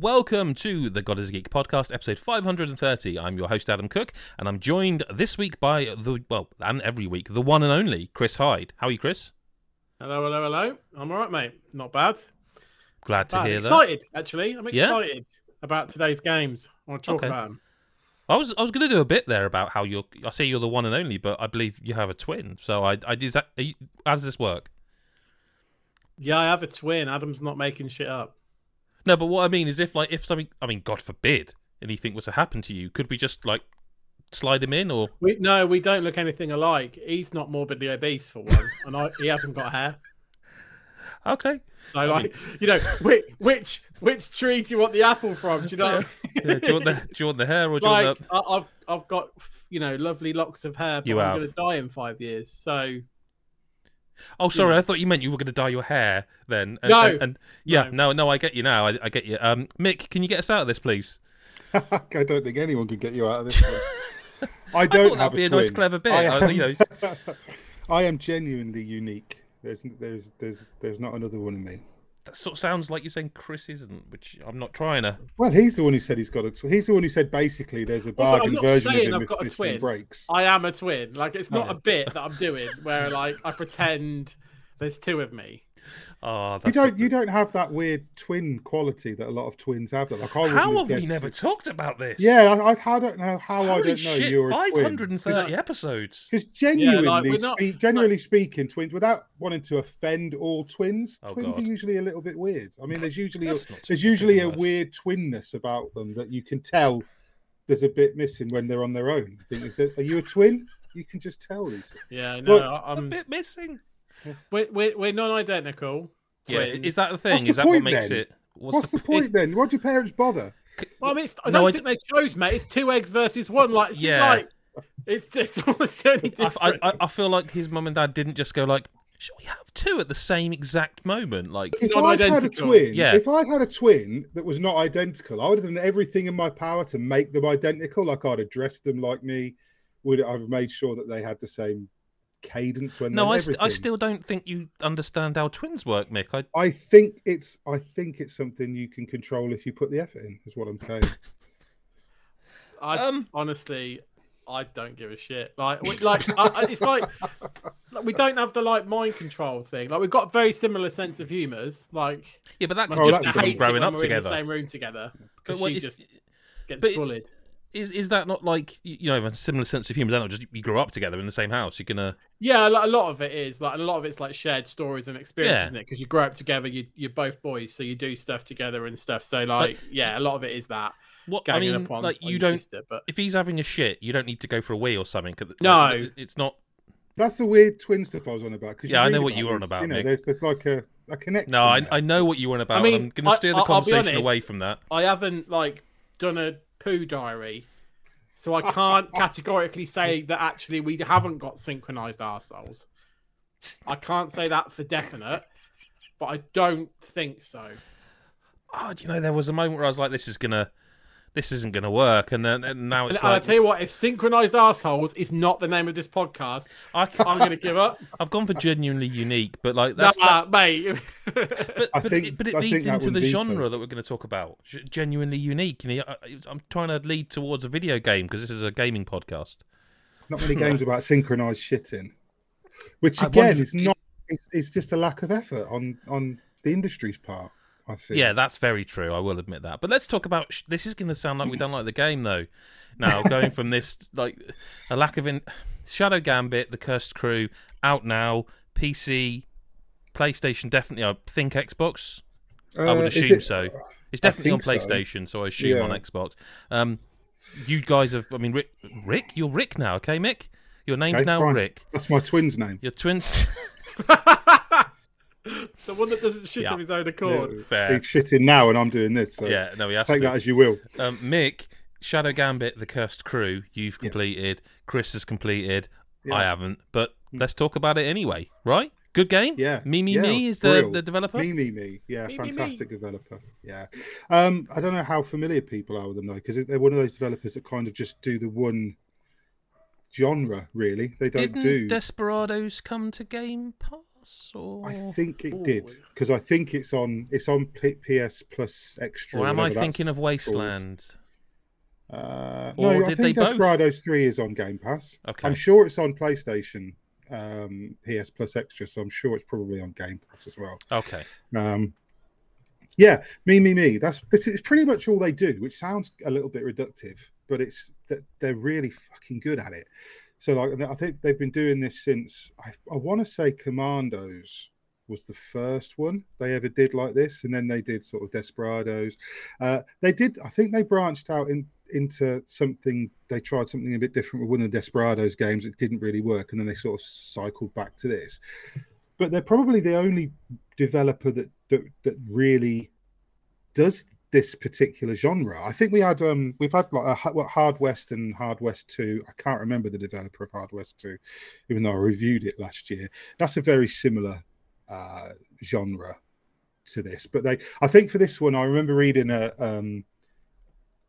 [0.00, 3.18] and welcome to the God is a Geek podcast, episode 530.
[3.18, 7.06] I'm your host, Adam Cook, and I'm joined this week by the, well, and every
[7.06, 8.72] week, the one and only Chris Hyde.
[8.76, 9.32] How are you, Chris?
[10.00, 10.76] Hello, hello, hello.
[10.96, 11.52] I'm all right, mate.
[11.72, 12.22] Not bad.
[13.04, 13.66] Glad to hear that.
[13.66, 14.52] excited, actually.
[14.52, 14.84] I'm Yeah?
[14.84, 15.28] excited
[15.62, 16.66] about today's games.
[16.86, 17.26] I want to talk Okay.
[17.26, 17.60] about them.
[18.28, 20.04] I was I was going to do a bit there about how you're.
[20.24, 22.58] I say you're the one and only, but I believe you have a twin.
[22.60, 23.48] So I, I is that.
[23.58, 23.74] Are you,
[24.06, 24.70] how does this work?
[26.16, 27.08] Yeah, I have a twin.
[27.08, 28.36] Adam's not making shit up.
[29.06, 32.14] No, but what I mean is, if like if something, I mean, God forbid, anything
[32.14, 33.62] was to happen to you, could we just like
[34.32, 36.98] slide him in, or We no, we don't look anything alike.
[37.04, 39.96] He's not morbidly obese for one, and I, he hasn't got hair.
[41.26, 41.60] okay?
[41.92, 45.66] So like, you know, which which which tree do you want the apple from?
[45.66, 46.02] Do you know?
[46.36, 48.18] Yeah, do you want the do you want the hair, or do you like want
[48.20, 48.34] the?
[48.34, 49.30] I, I've I've got
[49.70, 52.50] you know lovely locks of hair, but You I'm going to die in five years.
[52.50, 53.00] So
[54.38, 54.78] Oh, sorry, yeah.
[54.78, 56.78] I thought you meant you were going to dye your hair then.
[56.82, 57.02] And, No.
[57.06, 58.12] and, and- yeah, no.
[58.12, 58.86] no, I get you now.
[58.86, 59.38] I, I get you.
[59.40, 61.20] Um, Mick, can you get us out of this, please?
[61.74, 63.62] I don't think anyone can get you out of this.
[64.74, 66.12] I I don't thought have that'd be a, nice, clever bit.
[66.12, 66.72] I I, am, you know,
[67.90, 69.38] I am genuinely unique.
[69.62, 71.80] There's, there's, there's, there's not another one of me.
[72.24, 75.16] That sort of sounds like you're saying Chris isn't, which I'm not trying to.
[75.38, 76.50] Well, he's the one who said he's got a.
[76.50, 79.02] Tw- he's the one who said basically there's a Also, I'm bargain not version of
[79.02, 79.80] him I've if got a this one twin.
[79.80, 80.26] breaks.
[80.28, 81.14] I am a twin.
[81.14, 81.72] Like it's not Oh.
[81.72, 84.34] a bit that I'm doing where like I pretend
[84.78, 85.62] there's two of me.
[86.22, 89.90] Oh, You don't, you don't have that weird twin quality that a lot of twins
[89.92, 90.10] have.
[90.10, 91.34] That like I How wouldn't have we never it.
[91.34, 92.16] talked about this?
[92.20, 94.82] Yeah, I, I, I don't know how I don't know you're a twin.
[94.98, 96.28] 530 episodes.
[96.30, 101.32] Because genuinely, we're not- speak, generally speaking, twins, without wanting to offend all twins, Oh,
[101.32, 101.64] twins God.
[101.64, 102.72] are usually a little bit weird.
[102.82, 103.54] I mean, there's usually a,
[103.88, 104.58] there's usually a worse.
[104.58, 107.02] weird twinness about them that you can tell
[107.66, 109.38] there's a bit missing when they're on their own.
[109.38, 110.66] You think, is that, are you a twin?
[110.92, 111.86] You can just tell these.
[111.86, 112.04] things.
[112.10, 113.78] Yeah, no, Look, I- A I'm a bit missing.
[114.50, 116.10] We're, we're, we're non-identical.
[116.46, 116.86] Yeah, twins.
[116.86, 117.32] is that the thing?
[117.32, 118.18] What's is the that what point makes then?
[118.18, 118.32] it?
[118.54, 119.54] What's, the, point then?
[119.56, 120.54] Why do your parents bother?
[121.00, 122.54] Well, I mean, it's, I don't I think they chose, mate.
[122.54, 123.70] It's two eggs versus one.
[123.72, 124.28] Like, it's Yeah.
[124.28, 124.48] like
[125.06, 126.78] it's just almost only I, different.
[126.82, 128.88] I, I- I feel like his mum and dad didn't just go like,
[129.18, 132.94] "Should we have two at the same exact moment?" Like, If I had a twin,
[132.94, 133.14] Yeah.
[133.14, 136.34] if I had a twin that was not identical, I would have done everything in
[136.34, 138.06] my power to make them identical.
[138.06, 139.54] Like I'd have dressed them like me.
[140.04, 141.88] Would I've made sure that they had the same
[142.42, 146.26] cadence when no, I, st- I still don't think you understand how twins work, Mick.
[146.32, 150.00] I, I think it's I think it's something you can control if you put the
[150.00, 150.38] effort in.
[150.46, 151.02] Is what I'm saying.
[152.82, 154.00] I um, honestly,
[154.48, 155.52] I don't give a shit.
[155.58, 157.04] Like, we, like I, I- it's like,
[157.92, 159.90] like we don't have the like mind control thing.
[159.90, 161.88] Like we've got very similar sense of humours.
[161.92, 162.24] Like,
[162.58, 164.10] yeah, but that could Oh, just that's be sister it growing when up we're in
[164.10, 164.28] the together.
[164.30, 166.02] same room together because what she if- just
[166.68, 167.24] gets but- bullied.
[167.72, 170.08] Is is that not like you know a similar sense of humour?
[170.08, 171.78] Is that not just you grew up together in the same house?
[171.78, 174.66] You're gonna Yeah, a lot of it is like a lot of it's like shared
[174.66, 175.62] stories and experiences, Yeah.
[175.64, 175.86] isn't it?
[175.86, 178.98] Because you grow up together, you you're both boys, so you do stuff together and
[178.98, 179.22] stuff.
[179.22, 180.92] So like, yeah, a lot of it is that
[181.26, 181.48] what?
[181.48, 182.58] I ganging mean, upon like you don't.
[182.58, 184.96] sister, but If he's having a shit, you don't need to go for a wee
[184.96, 185.34] or something.
[185.34, 185.88] 'cause, like, No.
[185.94, 186.56] it's- it's not.
[187.16, 188.78] That's the weird twin stuff I was on about.
[188.78, 190.82] 'cause Yeah, I know what you were on about, You know, there's there's like a,
[191.08, 191.52] a connection.
[191.52, 191.94] No, I, there.
[191.94, 192.80] I know what you were on about.
[192.80, 194.16] I mean, I'm gonna steer the I- I'll conversation honest.
[194.24, 194.80] away from that.
[194.90, 195.84] I haven't like
[196.18, 197.64] done a poo diary,
[198.34, 202.84] so I can't categorically say that actually we haven't got synchronized arseholes.
[203.86, 205.42] I can't say that for definite,
[206.18, 207.70] but I don't think so.
[208.72, 210.70] Oh, do you know there was a moment where I was like, "This is gonna,
[211.34, 213.90] this isn't gonna work," and then and now And it's I'll tell you what, if
[213.90, 217.76] synchronized assholes is not the name of this podcast, I can't, I'm going to give
[217.76, 218.00] up.
[218.20, 220.98] I've gone for genuinely unique, but like that's nah, mate.
[221.32, 223.68] But, I but, think- it, but it I leads that into the genre true.
[223.68, 224.58] that we're going to talk about.
[224.64, 225.84] Genuinely unique.
[225.84, 226.16] You know, I,
[226.48, 229.58] I'm trying to lead towards a video game because this is a gaming podcast.
[230.28, 232.10] not many games about synchronized shitting,
[232.98, 233.96] which again is not.
[234.28, 237.52] It's, it's just a lack of effort on on the industry's part.
[237.90, 238.18] I think.
[238.20, 239.12] Yeah, that's very true.
[239.12, 239.80] I will admit that.
[239.80, 240.52] But let's talk about.
[240.52, 242.46] Sh- this is going to sound like we don't like the game, though.
[242.98, 244.38] Now, going from this, like
[244.90, 245.40] a lack of in
[245.88, 247.48] Shadow Gambit, The Cursed Crew,
[247.82, 249.44] out now, PC,
[250.14, 251.04] PlayStation, definitely.
[251.04, 252.22] I think Xbox.
[252.78, 253.68] I would Uh, assume it- so.
[254.12, 254.88] It's definitely on think so.
[254.88, 256.34] PlayStation, so, I assume on Xbox.
[256.70, 256.98] Um,
[257.66, 258.26] you guys have.
[258.32, 258.70] I mean, Rick,
[259.06, 260.48] Rick, you're Rick now, okay, Mick?
[260.86, 261.54] Your name's Okay, now fine.
[261.54, 261.82] Rick.
[261.92, 262.78] That's my twin's name.
[262.82, 263.46] Your twins.
[265.86, 266.72] the one that doesn't shit Yeah.
[266.74, 267.50] of his own accord.
[267.52, 267.92] Yeah, Fair.
[267.94, 269.34] He's shitting now, and I'm doing this.
[269.36, 270.24] So yeah, no, he has take to.
[270.24, 270.78] that as you will.
[270.98, 271.66] Um, Mick,
[272.00, 274.10] Shadow Gambit, The Cursed Crew, you've Yes.
[274.10, 274.62] completed.
[274.86, 275.88] Chris has completed.
[276.24, 276.34] Yeah.
[276.34, 278.92] I haven't, but let's talk about it anyway, right?
[279.12, 279.54] Good game.
[279.58, 279.80] Yeah.
[279.84, 281.38] Me Me Yeah, Me is the, the developer.
[281.38, 282.00] Mimimi.
[282.06, 282.36] Yeah, Mimimi.
[282.54, 283.40] fantastic developer.
[283.62, 283.86] Yeah.
[284.28, 286.98] Um, I don't know how familiar people are with them though, because they're one of
[286.98, 288.96] those developers that kind of just do the one
[290.14, 290.68] genre.
[290.74, 291.88] Really, they don't Didn't do.
[291.88, 294.00] Desperados come to Game Pass?
[294.20, 295.62] Plus or I think it Ooh.
[295.62, 299.40] did because I think it's on it's on PS Plus Extra.
[299.40, 301.06] or am I thinking of Wasteland?
[302.12, 303.50] Uh, Or no, I think they both?
[303.50, 305.16] Desperados Three is on Game Pass.
[305.28, 305.46] Okay.
[305.46, 306.92] I'm sure it's on PlayStation
[307.30, 310.78] um, PS Plus Extra, so I'm sure it's probably on Game Pass as well.
[310.90, 311.22] Okay.
[311.56, 311.94] Um,
[312.96, 314.00] yeah, Mimimi.
[314.00, 317.60] That's this is pretty much all they do, which sounds a little bit reductive, but
[317.60, 319.88] it's that they're really fucking good at it.
[320.40, 324.70] So, like, I think they've been doing this since I, I want to say Commandos
[325.06, 328.30] was the first one they ever did like this, and then they did sort of
[328.30, 329.18] Desperados.
[329.60, 333.10] Uh, they did, I think, they branched out in, into something.
[333.28, 335.66] They tried something a bit different with one of the Desperados games.
[335.66, 338.40] It didn't really work, and then they sort of cycled back to this.
[339.18, 340.32] But they're probably the only
[340.78, 342.90] developer that that, that really
[343.74, 345.64] does this particular genre.
[345.64, 348.88] I think we had um we've had like a what Hard West and Hard West
[348.90, 349.22] 2.
[349.28, 351.16] I can't remember the developer of Hard West 2,
[351.68, 353.08] even though I reviewed it last year.
[353.38, 354.42] That's a very similar
[354.88, 355.30] uh
[355.64, 356.16] genre
[356.92, 357.26] to this.
[357.26, 360.04] But they I think for this one I remember reading a um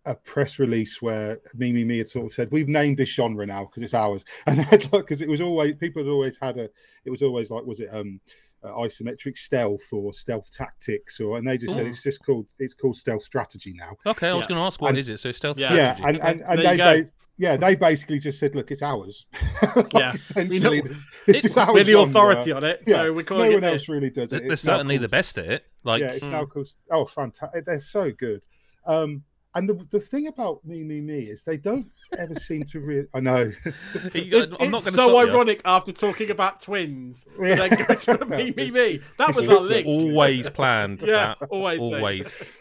[0.05, 3.83] a press release where Mimimi had sort of said we've named this genre now because
[3.83, 6.69] it's ours and because it was always people had always had a
[7.05, 8.19] it was always like was it um
[8.63, 11.89] uh, isometric stealth or stealth tactics or and they just said Mm.
[11.89, 14.49] it's just called it's called stealth strategy now Okay, I was Yeah.
[14.49, 15.17] going to ask what And- is it?
[15.19, 15.73] So stealth Yeah.
[15.73, 17.01] yeah and and, and There they you go.
[17.03, 19.25] ba- yeah they basically just said look it's ours
[19.75, 20.13] like, Yeah.
[20.13, 22.09] essentially We know- this, this is our We're the genre.
[22.09, 22.97] authority on it, Yeah.
[22.97, 23.89] so we're no one else this.
[23.89, 25.65] really does They're it they're It's now certainly the best at it.
[25.83, 26.31] Like, yeah, it's Mm.
[26.31, 26.67] now called.
[26.91, 27.65] Oh, fantastic!
[27.65, 28.43] They're so good.
[28.85, 29.23] Um,
[29.55, 31.85] and the, the thing about Mimimi is they don't
[32.17, 33.07] ever seem to really.
[33.13, 33.51] I know.
[34.13, 35.17] It- I'm not it's going to so stop you.
[35.31, 37.55] ironic after talking about twins Yeah.
[37.55, 39.01] then go to Mimimi.
[39.17, 39.85] That was our ridiculous.
[39.85, 39.87] link.
[39.87, 41.01] Always planned.
[41.01, 41.47] Yeah, that.
[41.49, 41.79] always.
[41.81, 42.55] Always.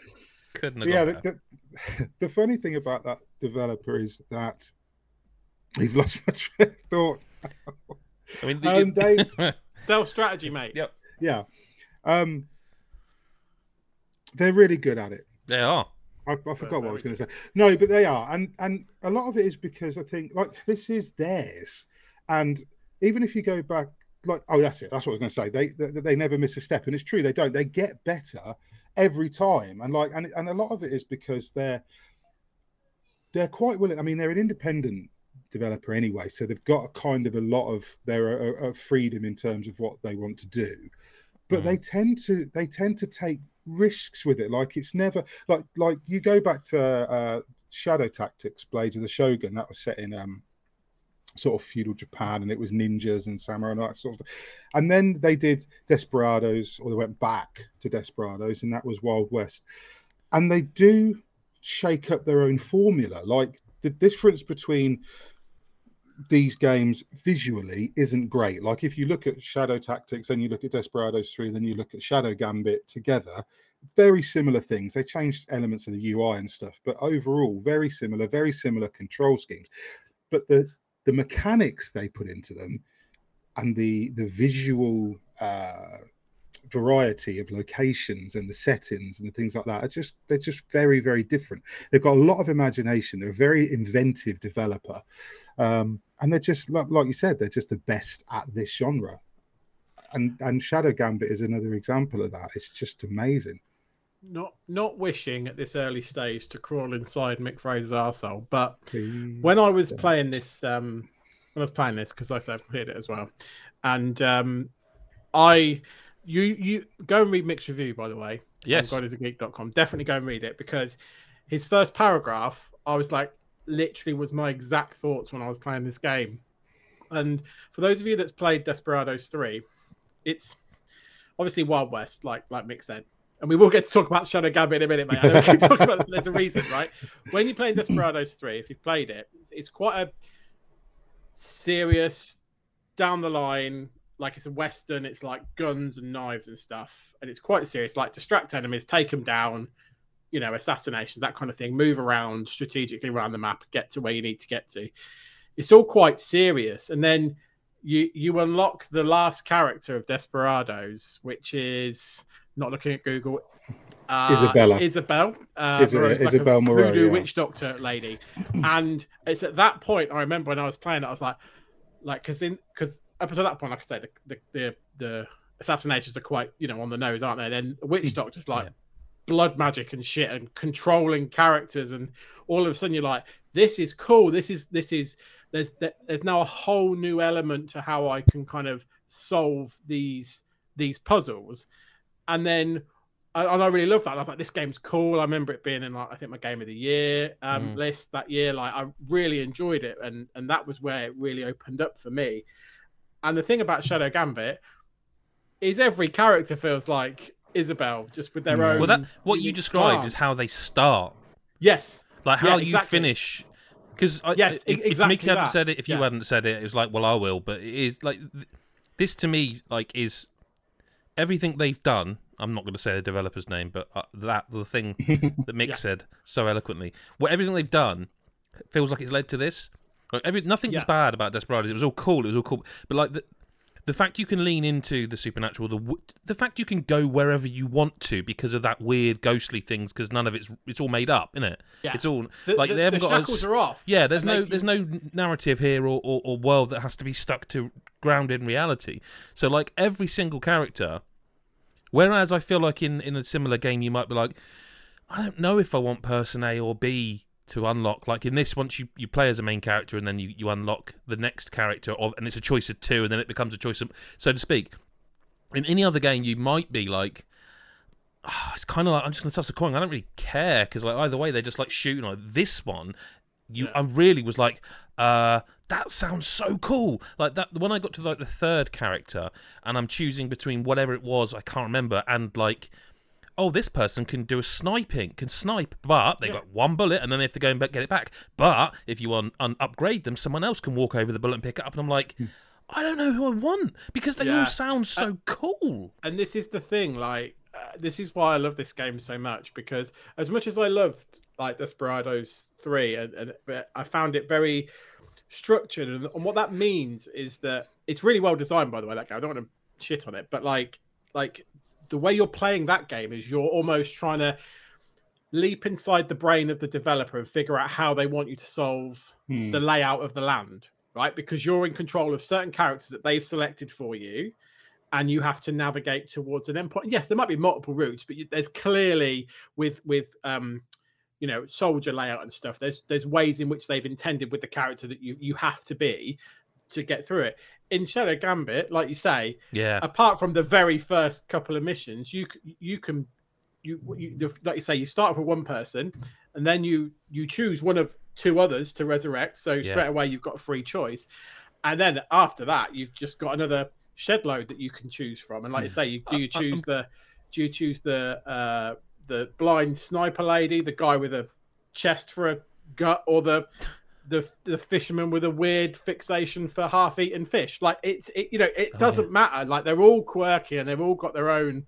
[0.55, 1.39] Couldn't have yeah, the,
[1.97, 4.69] the, the funny thing about that developer is that
[5.77, 7.19] we've lost my train of thought.
[8.43, 10.73] I mean, the- Um, they, Stealth strategy, mate.
[10.75, 10.91] Yep.
[11.21, 11.43] yeah,
[12.03, 12.45] um,
[14.35, 15.25] they're really good at it.
[15.47, 15.87] they are.
[16.27, 17.29] I, I forgot what I was going to say.
[17.55, 20.51] No, but they are, and and a lot of it is because I think like
[20.65, 21.85] this is theirs,
[22.29, 22.63] and
[23.01, 23.87] even if you go back,
[24.25, 25.49] like oh that's it, that's what I was going to say.
[25.49, 27.53] They, they they never miss a step, and it's true they don't.
[27.53, 28.55] They get better
[28.97, 31.83] every time, and like and and a lot of it is because they're
[33.33, 33.99] they're quite willing.
[33.99, 35.09] I mean, they're an independent
[35.51, 39.25] developer anyway, so they've got a kind of a lot of their uh, uh, freedom
[39.25, 40.75] in terms of what they want to do,
[41.47, 41.63] but Mm.
[41.63, 44.51] they tend to they tend to take risks with it.
[44.51, 49.07] Like it's never like like you go back to uh, Shadow Tactics, Blades of the
[49.07, 49.53] Shogun.
[49.55, 50.43] That was set in um
[51.35, 54.35] sort of feudal Japan, and it was ninjas and samurai and that sort of stuff.
[54.73, 59.29] And then they did Desperados, or they went back to Desperados, and that was Wild
[59.31, 59.63] West.
[60.31, 61.21] And they do
[61.61, 63.21] shake up their own formula.
[63.23, 65.03] Like the difference between
[66.29, 68.63] these games visually isn't great.
[68.63, 71.75] Like if you look at Shadow Tactics and you look at Desperados 3, then you
[71.75, 73.43] look at Shadow Gambit together,
[73.95, 74.93] very similar things.
[74.93, 79.37] They changed elements of the UI and stuff, but overall, very similar, very similar control
[79.37, 79.67] schemes.
[80.29, 80.69] But the
[81.05, 82.79] the mechanics they put into them
[83.57, 85.97] and the the visual uh
[86.69, 90.63] variety of locations and the settings and the things like that are just they're just
[90.71, 95.01] very very different they've got a lot of imagination they're a very inventive developer
[95.57, 99.17] um and they're just like, like you said they're just the best at this genre
[100.13, 103.59] and and shadow gambit is another example of that it's just amazing
[104.21, 109.41] Not not wishing at this early stage to crawl inside Mick Fraser's arsehole, but Please
[109.41, 109.99] when I was don't.
[109.99, 111.09] playing this, um,
[111.53, 113.29] when I was playing this, because like I said, I've played it as well,
[113.83, 114.69] and um,
[115.33, 115.81] I,
[116.23, 118.41] you, you go and read Mick's review, by the way.
[118.63, 118.93] Yes.
[118.93, 119.71] on godisageek.com.
[119.71, 120.97] Definitely go and read it because
[121.47, 123.33] his first paragraph, I was like,
[123.65, 126.39] literally was my exact thoughts when I was playing this game.
[127.11, 127.41] And
[127.71, 129.61] for those of you that's played Desperados 3,
[130.25, 130.55] it's
[131.37, 133.05] obviously Wild West, like like Mick said.
[133.41, 135.23] And we will get to talk about Shadow Gambit in a minute, mate.
[135.23, 136.91] I know we talk about there's a reason, right?
[137.31, 140.11] When you're playing Desperados 3, if you've played it, it's, it's quite a
[141.33, 142.37] serious,
[142.97, 143.89] down the line,
[144.19, 147.15] like it's a western, it's like guns and knives and stuff.
[147.21, 149.67] And it's quite serious, like distract enemies, take them down,
[150.31, 154.01] you know, assassinations, that kind of thing, move around strategically around the map, get to
[154.01, 154.89] where you need to get to.
[155.57, 156.89] It's all quite serious.
[156.89, 157.35] And then
[157.83, 162.23] you you unlock the last character of Desperados, which is
[162.55, 163.39] not looking at Google.
[164.07, 164.79] Uh, Isabella.
[164.79, 165.35] Isabelle.
[165.55, 167.11] Uh, Isa- Moreau, it's like Isabelle Moreau, voodoo yeah.
[167.11, 168.19] witch doctor lady.
[168.63, 171.37] and it's at that point I remember when I was playing it, I was like,
[172.03, 175.27] like because in because up until that point, like I say, the the the, the
[175.59, 177.49] assassinations are quite you know on the nose, aren't they?
[177.49, 178.71] Then witch doctor's like Yeah.
[179.31, 182.11] Blood magic and shit and controlling characters, and
[182.47, 183.23] all of a sudden you're like,
[183.53, 184.29] this is cool.
[184.29, 185.15] This is this is
[185.51, 185.71] there's
[186.07, 190.41] there's now a whole new element to how I can kind of solve these
[190.75, 191.65] these puzzles,
[192.27, 192.81] and then
[193.33, 194.15] and I really love that.
[194.15, 195.21] I was like, this game's cool.
[195.21, 197.75] I remember it being in like I think my game of the year um, Mm.
[197.77, 198.51] list that year.
[198.51, 202.09] Like I really enjoyed it, and and that was where it really opened up for
[202.11, 202.43] me.
[203.23, 204.59] And the thing about Shadow Gambit
[205.61, 208.71] is every character feels like Isabelle, just with their Yeah.
[208.73, 208.77] own.
[208.79, 210.05] Well, that what you described style.
[210.05, 211.13] is how they start,
[211.59, 212.89] yes, like how Yeah, you exactly.
[212.99, 213.43] finish.
[213.95, 216.03] Because Yes, if, e- if exactly Mickey hadn't said it, if you Yeah.
[216.03, 217.39] hadn't said it, it was like, well, I will.
[217.39, 218.47] But it is like th-
[218.97, 220.27] this to me, like, is
[221.17, 222.17] everything they've done.
[222.39, 224.95] I'm not going to say the developer's name, but uh, that the thing
[225.45, 225.75] that Mick Yeah.
[225.75, 226.93] said so eloquently.
[227.17, 228.07] What everything they've done
[228.69, 229.69] feels like it's led to this.
[230.11, 231.69] Like every nothing was bad about Desperados.
[231.69, 232.25] It was all cool.
[232.25, 232.65] It was all cool.
[232.87, 233.23] But like the
[233.85, 235.95] the fact you can lean into the supernatural, the
[236.25, 239.91] the fact you can go wherever you want to because of that weird ghostly things,
[239.91, 241.63] because none of it's it's all made up, isn't it?
[241.83, 241.93] Yeah.
[241.93, 243.15] It's all the, like the, they haven't the got.
[243.15, 243.83] a shackles s- are off.
[243.85, 247.13] yeah, there's no there's no narrative here or, or, or world that has to be
[247.13, 247.71] stuck to
[248.01, 248.99] grounded in reality.
[249.33, 251.01] So like every single character,
[251.91, 254.37] whereas I feel like in in a similar game you might be like,
[255.09, 258.07] I don't know if I want person A or B to unlock.
[258.07, 260.49] Like in this, once you, you play as a main character and then you, you
[260.49, 263.53] unlock the next character of, and it's a choice of two, and then it becomes
[263.53, 264.73] a choice of so to speak.
[265.53, 267.25] In any other game, you might be like.
[268.23, 269.73] "Ah, it's kind of like I'm just going to toss a coin.
[269.73, 272.03] I don't really care because like either way they're just like shooting.
[272.03, 272.93] Like this one,
[273.49, 273.71] you Yeah.
[273.75, 274.61] I really was like,
[274.97, 277.01] uh, that sounds so cool.
[277.17, 279.29] Like that when I got to like the third character
[279.63, 282.69] and I'm choosing between whatever it was I can't remember and like,
[283.41, 286.33] oh this person can do a sniping, can snipe, but they Yeah.
[286.33, 288.11] got one bullet and then they have to go and get it back.
[288.37, 291.43] But if you un- un- upgrade them, someone else can walk over the bullet and
[291.43, 291.73] pick it up.
[291.73, 292.15] And I'm like.
[292.17, 292.25] Hmm.
[292.73, 294.39] I don't know who I want because they Yeah.
[294.39, 295.91] all sound uh, so cool.
[296.03, 299.17] and this is the thing like uh, this is why i love this game so
[299.17, 301.05] much because as much as i loved
[301.37, 304.69] like desperados 3 and, and uh, i found it very
[305.27, 308.95] structured and, and what that means is that it's really well designed by the way
[308.95, 310.79] that game i don't want to shit on it but like
[311.13, 311.45] like
[311.91, 314.37] the way you're playing that game is you're almost trying to
[315.31, 318.45] leap inside the brain of the developer and figure out how they want you to
[318.45, 319.51] solve Hmm.
[319.51, 321.15] the layout of the land, right?
[321.15, 324.33] Because you're in control of certain characters that they've selected for you,
[324.91, 326.83] and you have to navigate towards an endpoint.
[326.85, 330.61] Yes, there might be multiple routes, but you, there's clearly with with um,
[331.21, 332.59] you know, soldier layout and stuff.
[332.59, 335.75] There's there's ways in which they've intended with the character that you you have to
[335.75, 336.17] be
[336.71, 337.37] to get through it.
[337.71, 339.79] In Shadow Gambit, like you say, Yeah.
[339.81, 342.27] apart from the very first couple of missions, you
[342.59, 343.07] you can
[343.63, 345.93] you, you like you say you start with one person,
[346.35, 349.37] and then you you choose one of two others to resurrect.
[349.37, 349.63] So Yeah.
[349.63, 351.07] straight away you've got a free choice,
[351.63, 355.45] and then after that you've just got another shed load that you can choose from.
[355.45, 356.87] And like you say, you do you uh, uh, choose um, the
[357.31, 358.75] do you choose the uh
[359.07, 361.27] the blind sniper lady, the guy with a
[361.73, 362.37] chest for a
[362.75, 363.47] gut, or the
[364.11, 367.61] the the fisherman with a weird fixation for half-eaten fish.
[367.61, 369.45] Like it's it, you know it Oh, doesn't matter.
[369.45, 371.65] Like they're all quirky and they've all got their own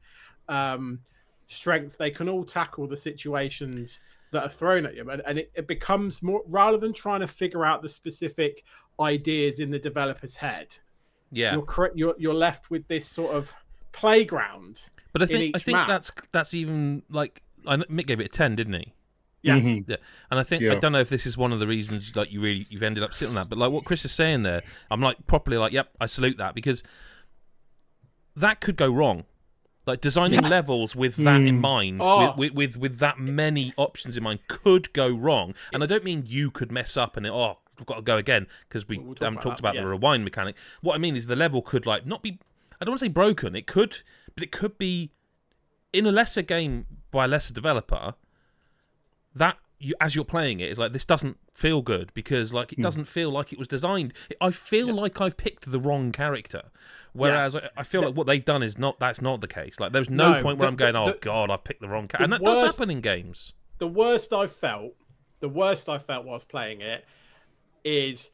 [0.50, 1.00] um
[1.48, 1.96] strengths.
[1.96, 4.00] They can all tackle the situations
[4.32, 7.28] that are thrown at you, and, and it, it becomes more rather than trying to
[7.28, 8.64] figure out the specific
[9.00, 10.76] ideas in the developer's head.
[11.32, 11.54] Yeah.
[11.56, 13.52] You're you're you're left with this sort of
[13.92, 14.82] playground.
[15.14, 15.88] But I think I think map.
[15.88, 18.94] that's that's even like I Mick gave it a ten, didn't he?
[19.44, 19.60] Yeah.
[19.60, 19.84] Mhm.
[19.88, 19.98] Yeah,
[20.32, 22.42] and I think I don't know if this is one of the reasons like you
[22.42, 25.02] really you've ended up sitting on that, but like what Chris is saying there, I'm
[25.02, 26.82] like properly like, yep, I salute that because
[28.36, 29.26] that could go wrong.
[29.86, 31.62] Like designing levels with that in Mm.
[31.62, 32.34] mind, Oh.
[32.38, 35.54] with, with with with that many options in mind, could go wrong.
[35.74, 38.16] And I don't mean you could mess up and it, oh, we've got to go
[38.18, 40.56] again because we We'll- we'll talk haven't about talked that, about the rewind mechanic.
[40.82, 42.40] What I mean is the level could like not be.
[42.80, 43.58] I don't want to say broken.
[43.58, 44.04] It could,
[44.36, 45.12] but it could be
[45.92, 48.16] in a lesser game by a lesser developer.
[49.36, 52.78] That you, as you're playing it, is like this doesn't feel good because like it
[52.78, 52.82] hmm.
[52.84, 54.14] doesn't feel like it was designed.
[54.40, 56.64] I feel like I've picked the wrong character,
[57.12, 59.00] whereas I, I feel like what they've done is not.
[59.00, 59.80] That's not the case.
[59.80, 61.82] Like there's no, No, point where the- I'm going, the- oh the- god, I've picked
[61.82, 63.54] the wrong character, and the that does happen in games.
[63.80, 64.94] the worst I felt,
[65.42, 67.06] the worst I felt whilst playing it
[67.84, 68.30] is,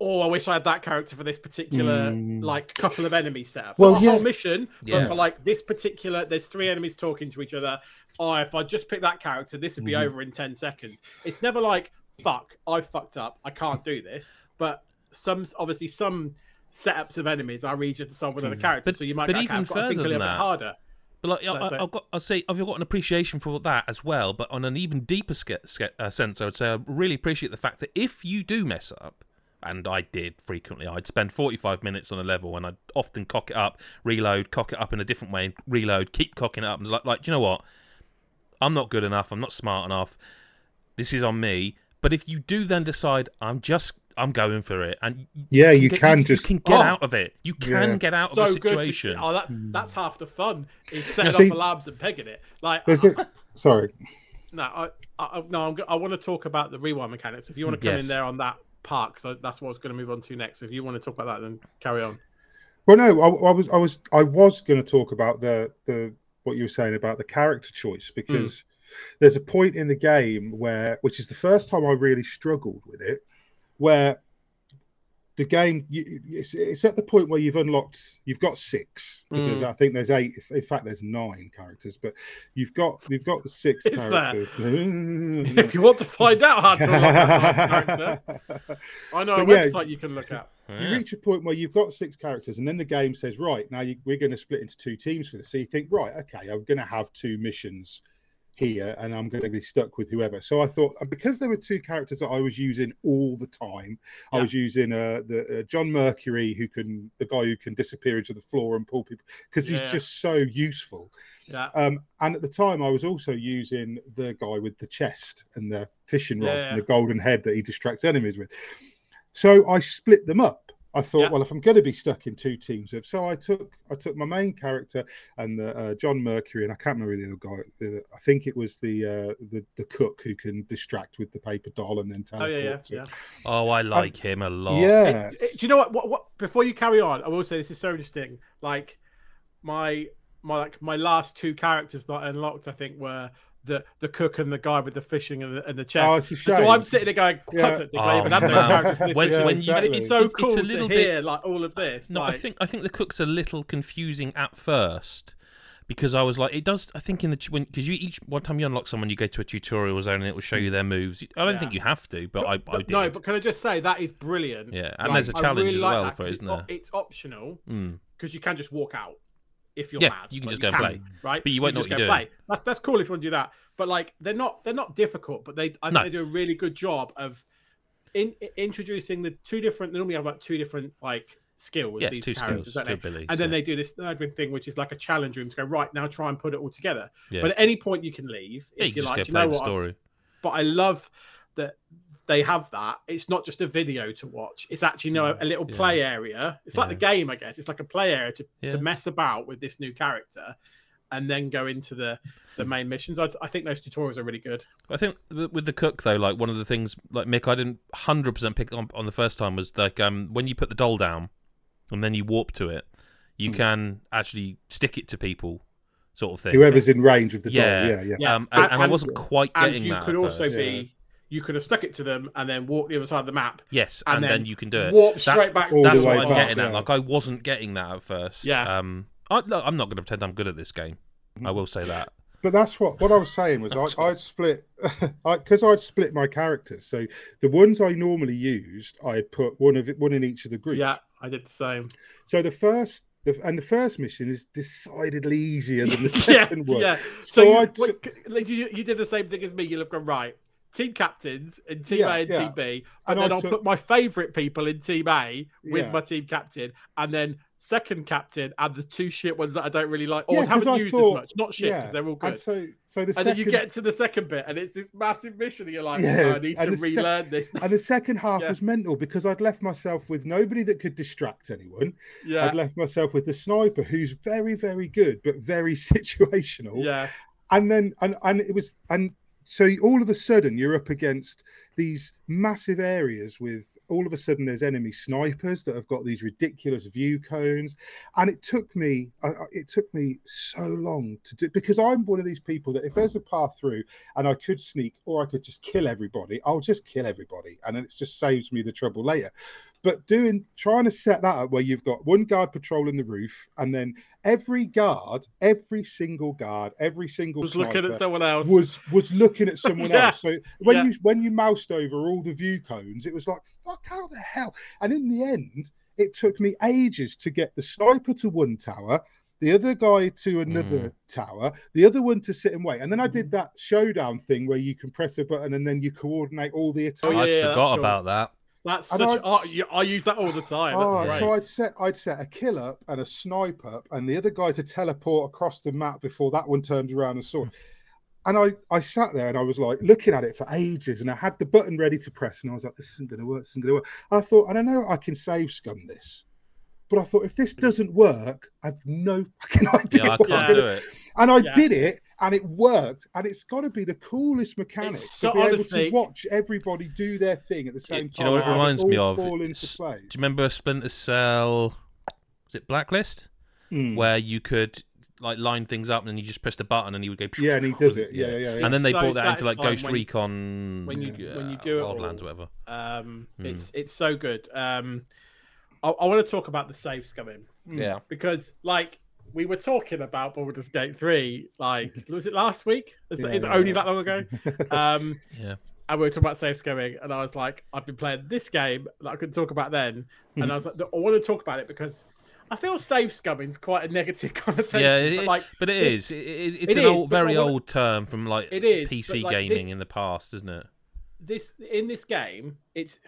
[0.00, 2.42] oh, I wish I had that character for this particular Mm.
[2.44, 3.78] like couple of enemies set up.
[3.78, 4.10] Well, Not yeah.
[4.12, 5.00] whole mission, Yeah.
[5.00, 7.80] but for like this particular, there's three enemies talking to each other.
[8.20, 10.02] Oh, if I just pick that character, this would be Mhm.
[10.06, 11.00] over in ten seconds.
[11.24, 11.90] It's never like,
[12.22, 14.30] fuck, I fucked up, I can't do this.
[14.56, 16.34] But some, obviously, some
[16.72, 18.60] setups of enemies are easier to solve with other Mm.
[18.60, 20.18] characters, But- so you might but go, even I've think a further little than bit
[20.20, 20.74] that, harder.
[21.22, 23.84] But like, So- I, so- I've got, I'll say, I've got an appreciation for that
[23.88, 24.32] as well.
[24.32, 27.50] But on an even deeper ske- ske- uh, sense, I would say I really appreciate
[27.50, 29.24] the fact that if you do mess up,
[29.62, 33.50] and I did frequently, I'd spend 45 minutes on a level, and I'd often cock
[33.50, 36.78] it up, reload, cock it up in a different way, reload, keep cocking it up,
[36.80, 37.62] and like, like, do you know what?
[38.60, 39.30] I'm not good enough.
[39.32, 40.16] I'm not smart enough.
[40.96, 41.76] This is on me.
[42.00, 45.88] But if you do then decide, I'm just, I'm going for it, and Yeah, you
[45.88, 46.82] get- can just you can get Oh.
[46.82, 47.36] out of it.
[47.42, 47.96] You can Yeah.
[47.96, 48.62] get out so of a good.
[48.70, 49.16] To, situation.
[49.20, 50.66] oh, that's that's half the fun.
[50.92, 52.40] Is setting See- up the labs and pegging it.
[52.62, 53.90] Like there's a sorry.
[54.52, 54.88] no, I,
[55.18, 57.50] I no, I'm, I want to talk about the rewind mechanics.
[57.50, 58.04] If you want to come Yes.
[58.04, 60.36] in there on that part, because that's what I was going to move on to
[60.36, 60.60] next.
[60.60, 62.18] So if you want to talk about that, then carry on.
[62.86, 66.14] Well, no, I, I was, I was, I was going to talk about the the
[66.44, 68.14] what you were saying about the character choice hmm.
[68.14, 68.64] because
[69.20, 72.82] there's a point in the game where, which is the first time I really struggled
[72.86, 73.20] with it,
[73.76, 74.20] where
[75.38, 79.24] the game it's, it's at the point where you've unlocked, you've got six.
[79.30, 79.66] 'cause there's- mm.
[79.68, 80.32] I think there's eight.
[80.50, 82.12] In fact, there's nine characters, but
[82.54, 84.10] you've got you've got the six Is there?
[84.10, 84.54] characters.
[84.58, 88.78] if you want to find out how to unlock character,
[89.14, 90.50] I know a yeah, website you can look at.
[90.68, 93.70] you reach a point where you've got six characters, and then the game says, right,
[93.70, 95.50] now you, we're going to split into two teams for this.
[95.50, 98.02] So you think, right, okay, I'm going to have two missions
[98.58, 100.40] here, and I'm going to be stuck with whoever.
[100.40, 103.98] So I thought, because there were two characters that I was using all the time,
[104.32, 108.18] I was using uh, the uh, John Mercury, who can, the guy who can disappear
[108.18, 109.78] into the floor and pull people, because Yeah.
[109.78, 111.12] he's just so useful.
[111.46, 111.68] Yeah.
[111.76, 115.70] Um, and at the time, I was also using the guy with the chest and
[115.72, 116.68] the fishing rod Yeah.
[116.70, 118.50] and the golden head that he distracts enemies with.
[119.32, 120.67] So I split them up.
[120.98, 121.28] I thought, Yeah.
[121.30, 123.94] well, if I'm going to be stuck in two teams, of so I took I
[123.94, 125.04] took my main character
[125.36, 127.62] and the uh, John Mercury, and I can't remember the other guy.
[127.78, 131.38] The, I think it was the uh, the the cook who can distract with the
[131.38, 132.50] paper doll and then Oh teleport.
[132.50, 133.04] yeah, yeah, to- yeah.
[133.46, 134.80] Oh, I like him a lot.
[134.80, 135.28] Yeah.
[135.28, 136.08] It- it- do you know what, what?
[136.08, 136.24] What?
[136.38, 138.38] Before you carry on, I will say this is so interesting.
[138.60, 138.98] Like
[139.62, 140.06] my
[140.42, 143.30] my like my last two characters that I unlocked, I think, were
[143.68, 146.06] the the cook and the guy with the fishing and the, and the chest.
[146.10, 146.68] Oh, it's a And so.
[146.68, 147.62] I'm sitting there going, I Yeah.
[147.74, 149.44] don't think I Oh, even had those characters for When- mission.
[149.44, 149.96] when you- exactly.
[149.98, 152.10] it's so It's a cool little to bit- hear like all of this.
[152.10, 155.34] No, like, I think I think the cook's a little confusing at first
[155.86, 156.90] because I was like, it does.
[156.94, 159.26] I think in the when because you each one time you unlock someone, you go
[159.26, 161.22] to a tutorial zone and it will show you their moves.
[161.36, 161.58] I don't Yeah.
[161.60, 162.90] think you have to, but, I, I but did.
[162.90, 164.72] no, but can I just say that is brilliant.
[164.74, 166.50] yeah, and Like, there's a challenge really as like well that for it, 'cause isn't
[166.50, 166.76] it's, there?
[166.76, 167.98] it's optional Mm.
[168.16, 169.14] because you can just walk out
[169.78, 170.28] if you're Yeah, mad.
[170.30, 171.00] you can just go and play.
[171.22, 171.42] right?
[171.42, 172.28] But you won't know just what go you're play.
[172.48, 173.52] That's that's cool if you want to do that.
[173.76, 176.02] But like they're not they're not difficult, but they I think No.
[176.02, 177.44] they do a really good job of
[178.14, 179.92] in, introducing the two different.
[179.92, 182.02] They normally have like two different like skills.
[182.02, 183.26] Yes, these two characters, skills, two abilities.
[183.28, 183.56] And then yeah.
[183.58, 186.06] they do this third thing, which is like a challenge room to go right now.
[186.06, 187.10] Try and put it all together.
[187.30, 187.42] Yeah.
[187.42, 189.28] But at any point you can leave if you you can like.
[189.28, 189.64] you know the what?
[189.64, 189.94] story.
[190.42, 191.08] but I love
[191.56, 191.74] that
[192.28, 192.98] they have that.
[193.08, 194.66] It's not just a video to watch.
[194.70, 195.76] It's actually you know, a little Yeah.
[195.76, 196.60] play area.
[196.66, 197.58] It's like the game, I guess.
[197.58, 198.72] It's like a play area to, Yeah.
[198.72, 200.54] to mess about with this new character
[201.10, 202.18] and then go into the,
[202.56, 203.18] the main missions.
[203.18, 204.64] I, I think those tutorials are really good.
[204.90, 207.54] I think with with the cook though, like one of the things, like Mick, I
[207.54, 210.68] didn't hundred percent pick on on the first time was like um when you put
[210.68, 211.30] the doll down
[211.90, 212.86] and then you warp to it,
[213.38, 213.56] you Hmm.
[213.56, 215.64] can actually stick it to people,
[216.12, 216.54] sort of thing.
[216.54, 217.80] Whoever's in range of the Yeah.
[217.80, 217.88] doll.
[217.88, 218.16] Yeah, yeah.
[218.18, 218.34] Yeah.
[218.34, 220.02] Um, and, And- and I wasn't quite And getting you that.
[220.02, 220.58] could at also first.
[220.58, 220.92] be,
[221.28, 223.32] you could have stuck it to them and then walk the other side of the
[223.32, 223.62] map.
[223.70, 224.92] yes, and and, then then, you can do it.
[224.94, 226.72] Warp That's- straight back That's the what I'm back, getting at.
[226.72, 228.44] Like I wasn't getting that at first.
[228.44, 228.78] Yeah.
[228.78, 230.96] Um, I, look, I'm not going to pretend I'm good at this game.
[231.44, 232.12] I will say that.
[232.40, 234.64] But that's what what I was saying was I I'd split
[235.24, 236.86] because I'd split my characters.
[236.86, 237.04] So
[237.40, 240.52] the ones I normally used, I had put one of it one in each of
[240.52, 240.78] the groups.
[240.78, 241.88] Yeah, I did the same.
[242.26, 246.68] So the first the, and the first mission is decidedly easier than the yeah, second
[246.68, 246.80] one.
[246.80, 246.96] yeah.
[246.96, 249.64] So So, you, I what- like, you, you did the same thing as me.
[249.64, 250.36] You'll have gone right.
[250.74, 252.38] Team captains in Team Yeah, A and yeah.
[252.38, 252.62] Team B,
[253.06, 255.92] And and, then I'll took- put my favourite people in Team A with Yeah.
[255.92, 259.90] my team captain, and then second captain and the two shit ones that I don't
[259.90, 261.32] really like oh, or 'cause haven't I used thought- as much.
[261.36, 262.30] Not shit because they're all good.
[262.32, 264.70] And so so the And second then you get to the second bit, and it's
[264.72, 267.50] this massive mission, and you're like, Yeah, oh, I need to and sec- relearn this.
[267.60, 271.50] and the second half was mental because I'd left myself with nobody that could distract
[271.50, 271.94] anyone.
[272.24, 276.84] yeah, I'd left myself with the sniper who's very, very good, but very situational.
[276.84, 277.08] yeah,
[277.50, 279.10] and then and and it was and
[279.50, 281.42] so all of a sudden you're up against
[281.74, 286.22] these massive areas with all of a sudden there's enemy snipers that have got these
[286.22, 287.74] ridiculous view cones
[288.16, 289.08] and it took me
[289.50, 292.94] it took me so long to do because i'm one of these people that if
[292.94, 293.82] there's a path through
[294.16, 297.74] and i could sneak or i could just kill everybody i'll just kill everybody and
[297.74, 299.30] then it just saves me the trouble later
[299.82, 303.48] but doing trying to set that up where you've got one guard patrolling the roof
[303.58, 308.48] and then every guard every single guard every single was looking at someone else.
[308.48, 310.06] was was looking at someone Yeah.
[310.06, 310.20] else.
[310.20, 310.84] So when Yeah.
[310.84, 314.18] you when you moused over all the view cones, it was like fuck, how the
[314.18, 314.54] hell?
[314.80, 319.00] And in the end, it took me ages to get the sniper to one tower,
[319.40, 320.92] the other guy to another mm.
[321.08, 323.32] tower, the other one to sit and wait, and then I did mm.
[323.32, 326.86] that showdown thing where you can press a button and then you coordinate all the
[326.86, 327.04] oh, attacks.
[327.04, 327.78] Oh, yeah, I yeah, that's forgot cool.
[327.78, 328.32] about that.
[328.64, 329.20] That's And such.
[329.24, 330.78] I'd- Oh, I use that all the time.
[330.78, 331.18] That's Oh, great.
[331.18, 334.30] so I'd set I'd set a kill up and a snipe up, and the other
[334.30, 337.44] guy to teleport across the map before that one turned around and saw.
[337.44, 337.50] it.
[338.28, 341.10] And I, I sat there and I was like looking at it for ages and
[341.10, 343.26] I had the button ready to press and I was like, this isn't going to
[343.26, 343.40] work.
[343.40, 343.88] This isn't going to work.
[344.10, 346.24] And I thought, I don't know, I can save scum this.
[346.90, 350.04] But I thought, if this doesn't work, I've no fucking idea.
[350.04, 350.82] Yeah, I can't I'm do it.
[351.18, 351.52] And I Yeah.
[351.54, 353.06] did it and it worked.
[353.14, 356.26] And it's got to be the coolest mechanic so to be honestly- able to watch
[356.30, 358.12] everybody do their thing at the same do time.
[358.18, 359.16] you know what it and have reminds me of?
[359.16, 360.00] Fall into place.
[360.00, 361.76] Do you remember Splinter Cell?
[362.46, 363.28] Was it Blacklist?
[363.70, 363.94] Mm.
[363.96, 364.82] Where you could
[365.20, 367.28] like line things up and then you just pressed a button and he would go.
[367.38, 368.12] Yeah, and he does it.
[368.12, 368.64] Yeah, yeah, yeah.
[368.64, 371.50] And then they So brought that into like Ghost when- Recon, when you- uh, when
[371.50, 372.28] you do it Wildlands, all.
[372.28, 372.48] or whatever.
[372.66, 373.46] Um, Hmm.
[373.46, 374.48] It's it's so good.
[374.54, 375.02] Um,
[375.82, 377.78] I, I want to talk about the save scumming Mm.
[377.80, 378.98] Yeah, because like
[379.34, 381.48] we were talking about Baldur's Gate three.
[381.58, 382.96] Like was it last week?
[383.10, 383.74] Is, Yeah, is it only yeah.
[383.74, 384.24] that long ago?
[384.70, 385.56] Um, yeah.
[385.90, 388.48] and we were talking about save scumming, and I was like, I've been playing this
[388.48, 390.42] game that I couldn't talk about then, Hmm.
[390.44, 392.04] and I was like, I want to talk about it because
[392.50, 394.80] I feel save scumming is quite a negative connotation.
[394.80, 396.10] Yeah, it- but like, But it this- is.
[396.10, 398.88] It, it's it's it an is, old, very wanna- old term from like It is,
[398.88, 400.66] PC like, gaming this- in the past, isn't it?
[401.20, 402.98] this in this game, it's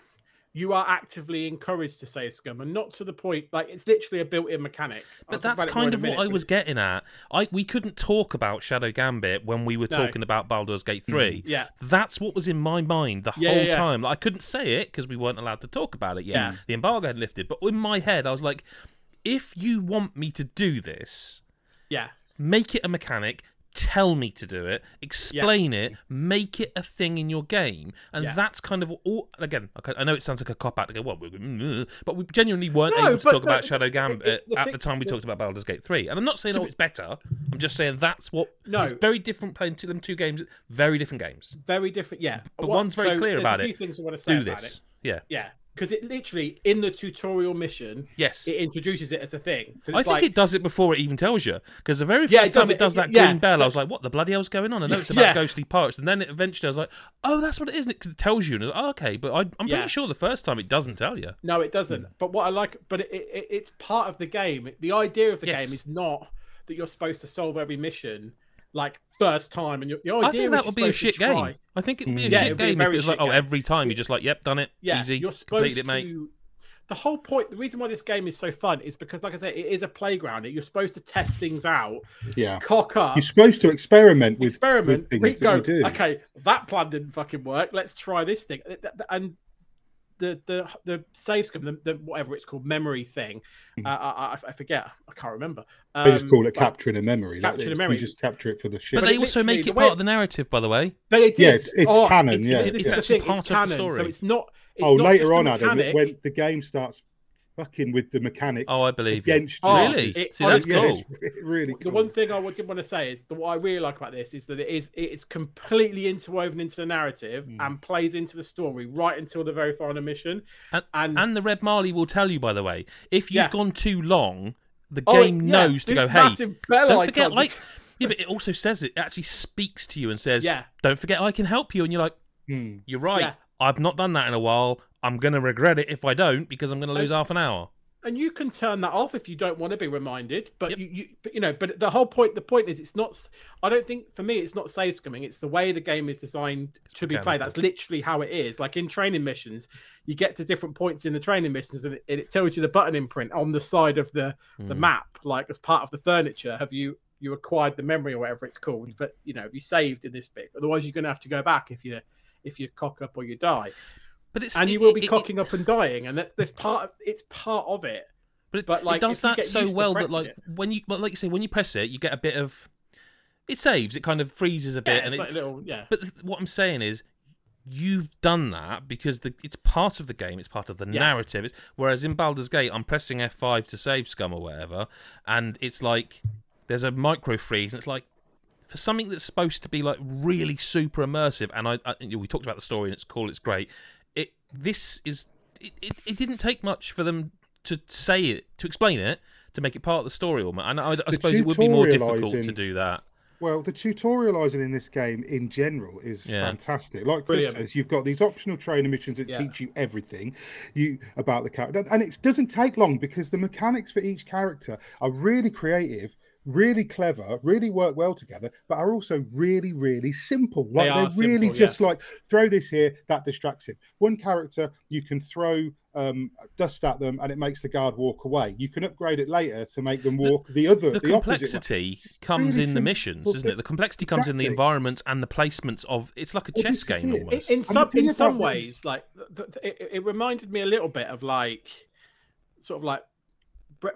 [0.52, 4.20] you are actively encouraged to save scum, and not to the point like it's literally
[4.20, 5.04] a built-in mechanic.
[5.28, 7.04] I'll But that's about it more kind of what minute, I was getting at.
[7.30, 9.96] I we couldn't talk about Shadow Gambit when we were No.
[9.98, 10.06] Mm-hmm.
[10.06, 11.44] talking about Baldur's Gate 3.
[11.46, 13.76] Yeah, That's what was in my mind the Yeah, whole yeah.
[13.76, 14.02] time.
[14.02, 16.34] Like, I couldn't say it because we weren't allowed to talk about it yet.
[16.34, 16.52] Yeah.
[16.66, 17.46] The embargo had lifted.
[17.46, 18.64] But in my head, I was like,
[19.24, 21.42] if you want me to do this,
[21.88, 23.42] yeah, make it a mechanic.
[23.72, 28.24] Tell me to do it, explain it, make it a thing in your game, and
[28.24, 28.32] Yeah.
[28.34, 29.28] that's kind of all.
[29.38, 32.24] Again, I know it sounds like a cop out to go, well, mm, but we
[32.32, 34.98] genuinely weren't No, able to talk about Shadow Gambit it- the at thing- the time
[34.98, 36.08] we talked about Baldur's Gate three.
[36.08, 37.16] And I'm not saying To oh it's better.
[37.52, 38.52] I'm just saying that's what.
[38.66, 38.82] No.
[38.82, 41.56] it's very different playing two, them two games, very different games.
[41.64, 42.22] very different.
[42.22, 43.78] Yeah, But What- one's very so clear about a few it.
[43.78, 44.80] Things I want to say Do this, it.
[45.04, 48.46] yeah, Yeah, because it literally in the tutorial mission yes.
[48.46, 49.80] it introduces it as a thing.
[49.88, 51.58] I think like, it does it before it even tells you.
[51.78, 53.62] Because the very first Yeah, it time does it it- does that yeah, green bell,
[53.62, 55.32] I was like, "What the bloody hell's going on?" I know it's about Yeah.
[55.32, 56.90] ghostly parts, and then it, eventually I was like,
[57.24, 58.56] "Oh, that's what it is," because it tells you.
[58.56, 59.76] And like, oh, okay, but I, I'm Yeah.
[59.76, 61.30] pretty sure the first time it doesn't tell you.
[61.42, 62.02] No, it doesn't.
[62.02, 62.12] Hmm.
[62.18, 64.68] But what I like, but it, it, it's part of the game.
[64.80, 65.64] The idea of the Yes.
[65.64, 66.28] game is not
[66.66, 68.32] that you're supposed to solve every mission
[68.72, 71.20] like first time, and your, the idea I think that would be a shit to
[71.20, 71.50] try.
[71.52, 71.54] game.
[71.76, 72.28] I think it would be a.
[72.28, 73.96] Yeah, shit it'd a game if very it was like, shit "Oh, every time you're
[73.96, 76.30] just like, yep, done it, Yeah, easy, you're supposed completed it, mate." to.
[76.88, 79.36] The whole point, the reason why this game is so fun is because, like I
[79.36, 80.44] said, it is a playground.
[80.46, 81.98] You're supposed to test things out,
[82.36, 82.58] Yeah.
[82.58, 85.58] cock up, You're supposed to experiment with, experiment, with re- things go.
[85.60, 85.86] that you do.
[85.86, 87.70] Okay, that plan didn't fucking work.
[87.72, 88.60] Let's try this thing.
[88.66, 89.36] Th- th- And
[90.20, 93.40] the the the save scum, the, the whatever it's called, memory thing.
[93.78, 93.86] Mhm.
[93.86, 94.86] Uh, I, I, I forget.
[95.08, 95.64] I can't remember.
[95.94, 97.40] They just Um, call it capturing a memory.
[97.40, 97.96] like capturing a memory.
[97.96, 98.98] You just capture it for the shit.
[98.98, 100.94] But But they it also make it part it- of the narrative, by the way.
[101.08, 101.38] They did.
[101.40, 102.58] Yeah, it's- it's Oh, canon, It's, yeah.
[102.58, 103.96] it's, It's the actually thing, part it's of the story.
[103.98, 104.52] So it's not.
[104.76, 105.94] It's oh, not later on, Adam, mechanic.
[105.94, 107.02] when the game starts
[107.56, 109.34] fucking with the mechanic Oh, I believe you.
[109.34, 109.80] against Oh.
[109.90, 110.08] Really?
[110.08, 110.98] it- See, that's honestly, yeah, cool.
[110.98, 113.54] it's re- really The one thing I did want to say is that what I
[113.56, 117.56] really like about this is that it is it's completely interwoven into the narrative Mm.
[117.60, 120.42] and plays into the story right until the very final mission.
[120.72, 123.50] And- and And the Red Marley will tell you, by the way, if you've Yeah.
[123.50, 124.54] gone too long,
[124.90, 126.34] the Oh, game yeah, knows to this go, hey,
[126.68, 127.60] don't icon forget, like, just-
[127.98, 130.64] yeah, but it also says it, it actually speaks to you and says, Yeah.
[130.82, 131.84] don't forget, I can help you.
[131.84, 132.16] And you're like,
[132.48, 132.78] Hmm.
[132.86, 133.20] you're right.
[133.20, 133.32] Yeah.
[133.60, 134.80] I've not done that in a while.
[135.02, 137.36] I'm going to regret it if I don't because I'm going to lose half an
[137.36, 137.70] hour.
[138.02, 140.50] and you can turn that off if you don't want to be reminded.
[140.58, 140.78] But Yep.
[140.78, 143.28] you, you, but, you know, but the whole point, the point is, it's not.
[143.62, 145.22] I don't think for me, it's not save scumming.
[145.22, 147.40] It's the way the game is designed to be played.
[147.42, 148.58] That's literally how it is.
[148.58, 149.68] Like in training missions,
[150.06, 152.68] you get to different points in the training missions, and it, it tells you the
[152.68, 154.78] button imprint on the side of the the Mm.
[154.78, 156.56] map, like as part of the furniture.
[156.58, 158.94] Have you you acquired the memory or whatever it's called?
[158.96, 160.50] But you know, you saved in this bit?
[160.56, 162.00] Otherwise, you're going to have to go back if you
[162.44, 163.70] if you cock up or you die,
[164.32, 166.50] But it's and you will be it- it- cocking up and dying, and that, there's
[166.50, 166.84] part.
[166.84, 168.06] Of, it's part of it.
[168.52, 171.12] But it, But, like, it does that so well that like when you well, like
[171.12, 172.68] you say when you press it, you get a bit of
[173.48, 173.96] it saves.
[173.96, 175.84] It kind of freezes a bit, Yeah, and like a little yeah.
[175.90, 177.02] But th- what I'm saying is,
[177.68, 180.38] you've done that because the, it's part of the game.
[180.38, 180.98] It's part of the Yeah.
[181.00, 181.44] narrative.
[181.44, 184.86] It's, whereas in Baldur's Gate, I'm pressing F5 to save scum or whatever,
[185.26, 186.22] and it's like
[186.66, 188.04] there's a micro freeze, and it's like
[188.66, 191.50] for something that's supposed to be like really super immersive.
[191.54, 193.28] And I, I you know, we talked about the story, and it's cool.
[193.30, 193.68] It's great.
[194.54, 195.26] It this is
[195.60, 197.32] it, it, it didn't take much for them
[197.64, 199.20] to say it to explain it
[199.52, 201.68] to make it part of the story almost and I, I suppose it would be
[201.68, 203.02] more difficult to do that
[203.40, 206.44] Well, the tutorializing in this game in general is Yeah.
[206.46, 207.06] fantastic.
[207.06, 207.56] Like Chris Brilliant.
[207.56, 209.38] says, you've got these optional training missions that Yeah.
[209.38, 210.34] teach you everything
[210.74, 214.78] you about the character, and it doesn't take long because the mechanics for each character
[215.00, 216.16] are really creative.
[216.46, 220.68] Really clever, really work well together, but are also really, really simple.
[220.72, 221.52] Like They they are are really simple, yeah.
[221.66, 223.76] just like throw this here, that distracts him.
[223.98, 228.24] One character you can throw um, dust at them and it makes the guard walk
[228.24, 228.54] away.
[228.58, 231.48] You can upgrade it later to make them walk the, other, the the, opposite way.
[231.50, 233.56] complexity It's comes really in the missions, Well, isn't it?
[233.56, 234.52] The complexity comes in the exactly.
[234.52, 236.12] environment and the placements of.
[236.16, 237.18] It's like a Well, chess this game it.
[237.24, 237.50] almost.
[237.50, 239.04] in, in some in some ways this- like
[239.36, 241.68] th- th- it, it reminded me a little bit of like
[242.60, 243.04] sort of like Bre-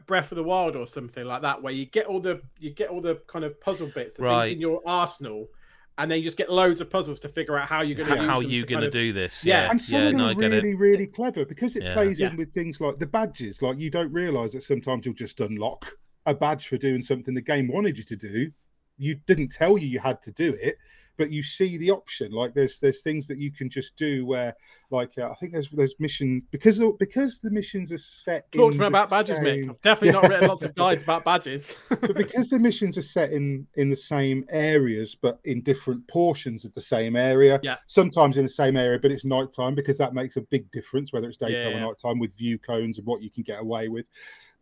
[0.07, 2.89] breath of the wild or something like that where you get all the you get
[2.89, 4.53] all the kind of puzzle bits the things Right.
[4.53, 5.49] in your arsenal
[5.99, 8.17] and then you just get loads of puzzles to figure out how you're going to
[8.27, 9.45] how you to going kind to of- do this?
[9.45, 9.65] Yeah.
[9.65, 10.79] Yeah, And some yeah, of them no, I are get really, it.
[10.79, 11.93] really clever because it Yeah.
[11.95, 12.31] plays Yeah.
[12.31, 13.63] in with things like the badges.
[13.63, 15.87] Like you don't realize that sometimes you'll just unlock
[16.27, 18.51] a badge for doing something the game wanted you to do.
[18.99, 20.79] You didn't tell you you had to do it,
[21.17, 22.33] but you see the option.
[22.33, 24.55] Like there's there's things that you can just do where,
[24.91, 28.51] like uh, I think there's there's mission because because the missions are set.
[28.53, 30.29] talk in to me about badges same- mick i've definitely not Yeah.
[30.29, 33.97] written lots of guides about badges but because the missions are set in in the
[33.97, 37.77] same areas but in different portions of the same area Yeah.
[37.87, 41.29] sometimes in the same area but it's nighttime because that makes a big difference whether
[41.29, 41.85] it's daytime Yeah, yeah.
[41.85, 44.07] or nighttime with view cones and what you can get away with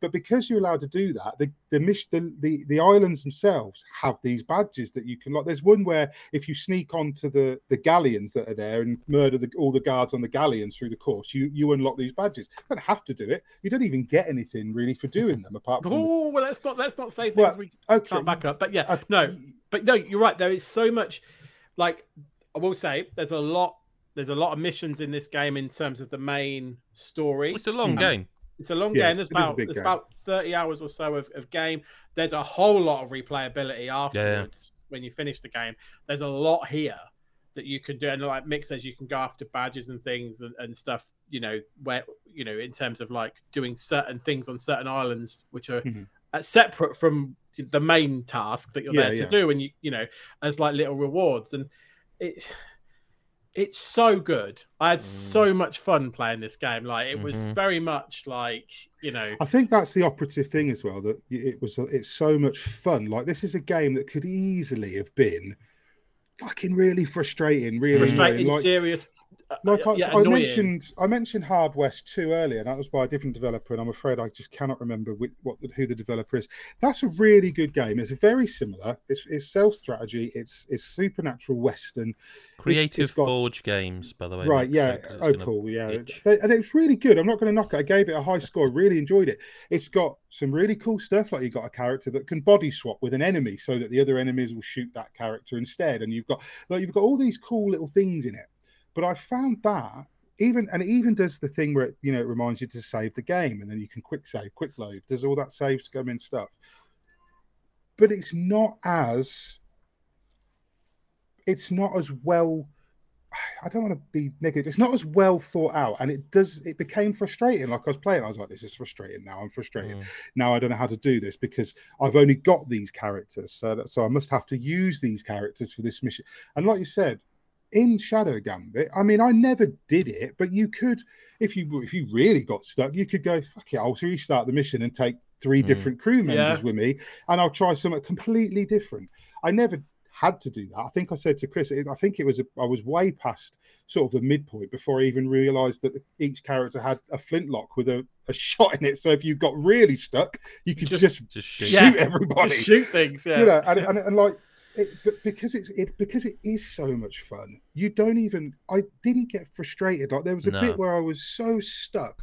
[0.02, 3.82] but because you're allowed to do that the the, mission, the the the islands themselves
[4.02, 7.58] have these badges that you can like there's one where if you sneak onto the
[7.70, 10.90] the galleons that are there and murder the, all the guards on the galleons through
[10.90, 13.82] the course you you unlock these badges you don't have to do it you don't
[13.82, 16.98] even get anything really for doing them apart from the- oh well let's not let's
[16.98, 19.34] not say things Well, we okay can't back up but yeah uh, no
[19.70, 20.36] but no, you're right.
[20.36, 21.22] There is so much.
[21.78, 22.04] Like
[22.54, 23.76] I will say, there's a lot.
[24.14, 27.54] There's a lot of missions in this game in terms of the main story.
[27.54, 28.28] It's a long Um, game.
[28.58, 29.16] It's a long Yes, game.
[29.16, 29.80] There's about there's game.
[29.80, 31.82] about 30 hours or so of, of game.
[32.14, 35.74] There's a whole lot of replayability afterwards when you finish the game.
[36.06, 36.98] There's a lot here
[37.54, 38.08] that you can do.
[38.08, 41.40] And like Mick says, you can go after badges and things and, and stuff, you
[41.40, 45.68] know, where you know, in terms of like doing certain things on certain islands, which
[45.70, 46.06] are Mhm.
[46.32, 49.28] uh, separate from the main task that you're Yeah, there to yeah.
[49.28, 50.06] do, and you you know,
[50.42, 51.68] as like little rewards, and
[52.20, 52.46] it
[53.54, 54.62] it's so good.
[54.80, 55.02] I had Mm.
[55.02, 56.84] so much fun playing this game.
[56.84, 57.54] Like it was Mhm.
[57.54, 58.68] very much like
[59.02, 61.00] you know, I think that's the operative thing as well.
[61.02, 63.06] That it was it's so much fun.
[63.06, 65.56] Like this is a game that could easily have been
[66.38, 68.54] fucking really frustrating, really frustrating, annoying.
[68.56, 69.06] Like, serious.
[69.52, 72.88] Uh, like I, yeah, I mentioned, I mentioned Hard West two earlier, and that was
[72.88, 75.86] by a different developer, and I'm afraid I just cannot remember which, what the, who
[75.86, 76.48] the developer is.
[76.80, 77.98] That's a really good game.
[77.98, 78.96] It's very similar.
[79.08, 80.32] It's, it's stealth strategy.
[80.34, 82.14] It's it's supernatural western.
[82.58, 84.46] Creative it's got- Forge games, by the way.
[84.46, 86.22] right yeah so- oh cool yeah itch.
[86.24, 88.22] They- and it's really good i'm not going to knock it i gave it a
[88.22, 89.38] high score really enjoyed it
[89.68, 92.98] it's got some really cool stuff like you've got a character that can body swap
[93.00, 96.26] with an enemy so that the other enemies will shoot that character instead and you've
[96.28, 98.46] got like you've got all these cool little things in it
[98.94, 100.06] but i found that
[100.38, 102.80] even and it even does the thing where it you know it reminds you to
[102.80, 105.80] save the game and then you can quick save quick load there's all that save
[105.80, 106.48] scumming stuff
[107.96, 109.60] but it's not as
[111.46, 112.66] it's not as well
[113.64, 114.66] I don't want to be negative.
[114.66, 116.58] It's not as well thought out, and it does.
[116.66, 117.68] It became frustrating.
[117.68, 119.96] Like I was playing, I was like, "This is frustrating." Now I'm frustrated.
[119.96, 120.04] Mm.
[120.36, 123.74] Now I don't know how to do this because I've only got these characters, so
[123.74, 126.24] that, so I must have to use these characters for this mission.
[126.56, 127.20] And like you said,
[127.72, 131.00] in Shadow Gambit, I mean, I never did it, but you could,
[131.40, 134.52] if you if you really got stuck, you could go, "Fuck it, I'll restart the
[134.52, 135.66] mission and take three Mm.
[135.66, 136.62] different crew members Yeah.
[136.62, 139.08] with me, and I'll try something completely different."
[139.44, 139.82] I never
[140.22, 140.78] had to do that.
[140.78, 143.58] I think I said to Chris, I think it was a, I was way past
[143.88, 147.88] sort of the midpoint before I even realised that each character had a flintlock with
[147.88, 148.98] a, a shot in it.
[148.98, 151.74] So if you got really stuck, you could Just- just, Just shoot, shoot.
[151.74, 151.94] Yeah.
[151.98, 152.50] everybody.
[152.50, 153.26] Just shoot things.
[153.26, 153.40] Yeah.
[153.40, 154.38] You know, and, and, and like
[154.76, 157.60] it, but because it's it because it is so much fun.
[157.74, 158.54] You don't even.
[158.70, 160.12] I didn't get frustrated.
[160.12, 160.60] Like there was a No.
[160.60, 162.22] bit where I was so stuck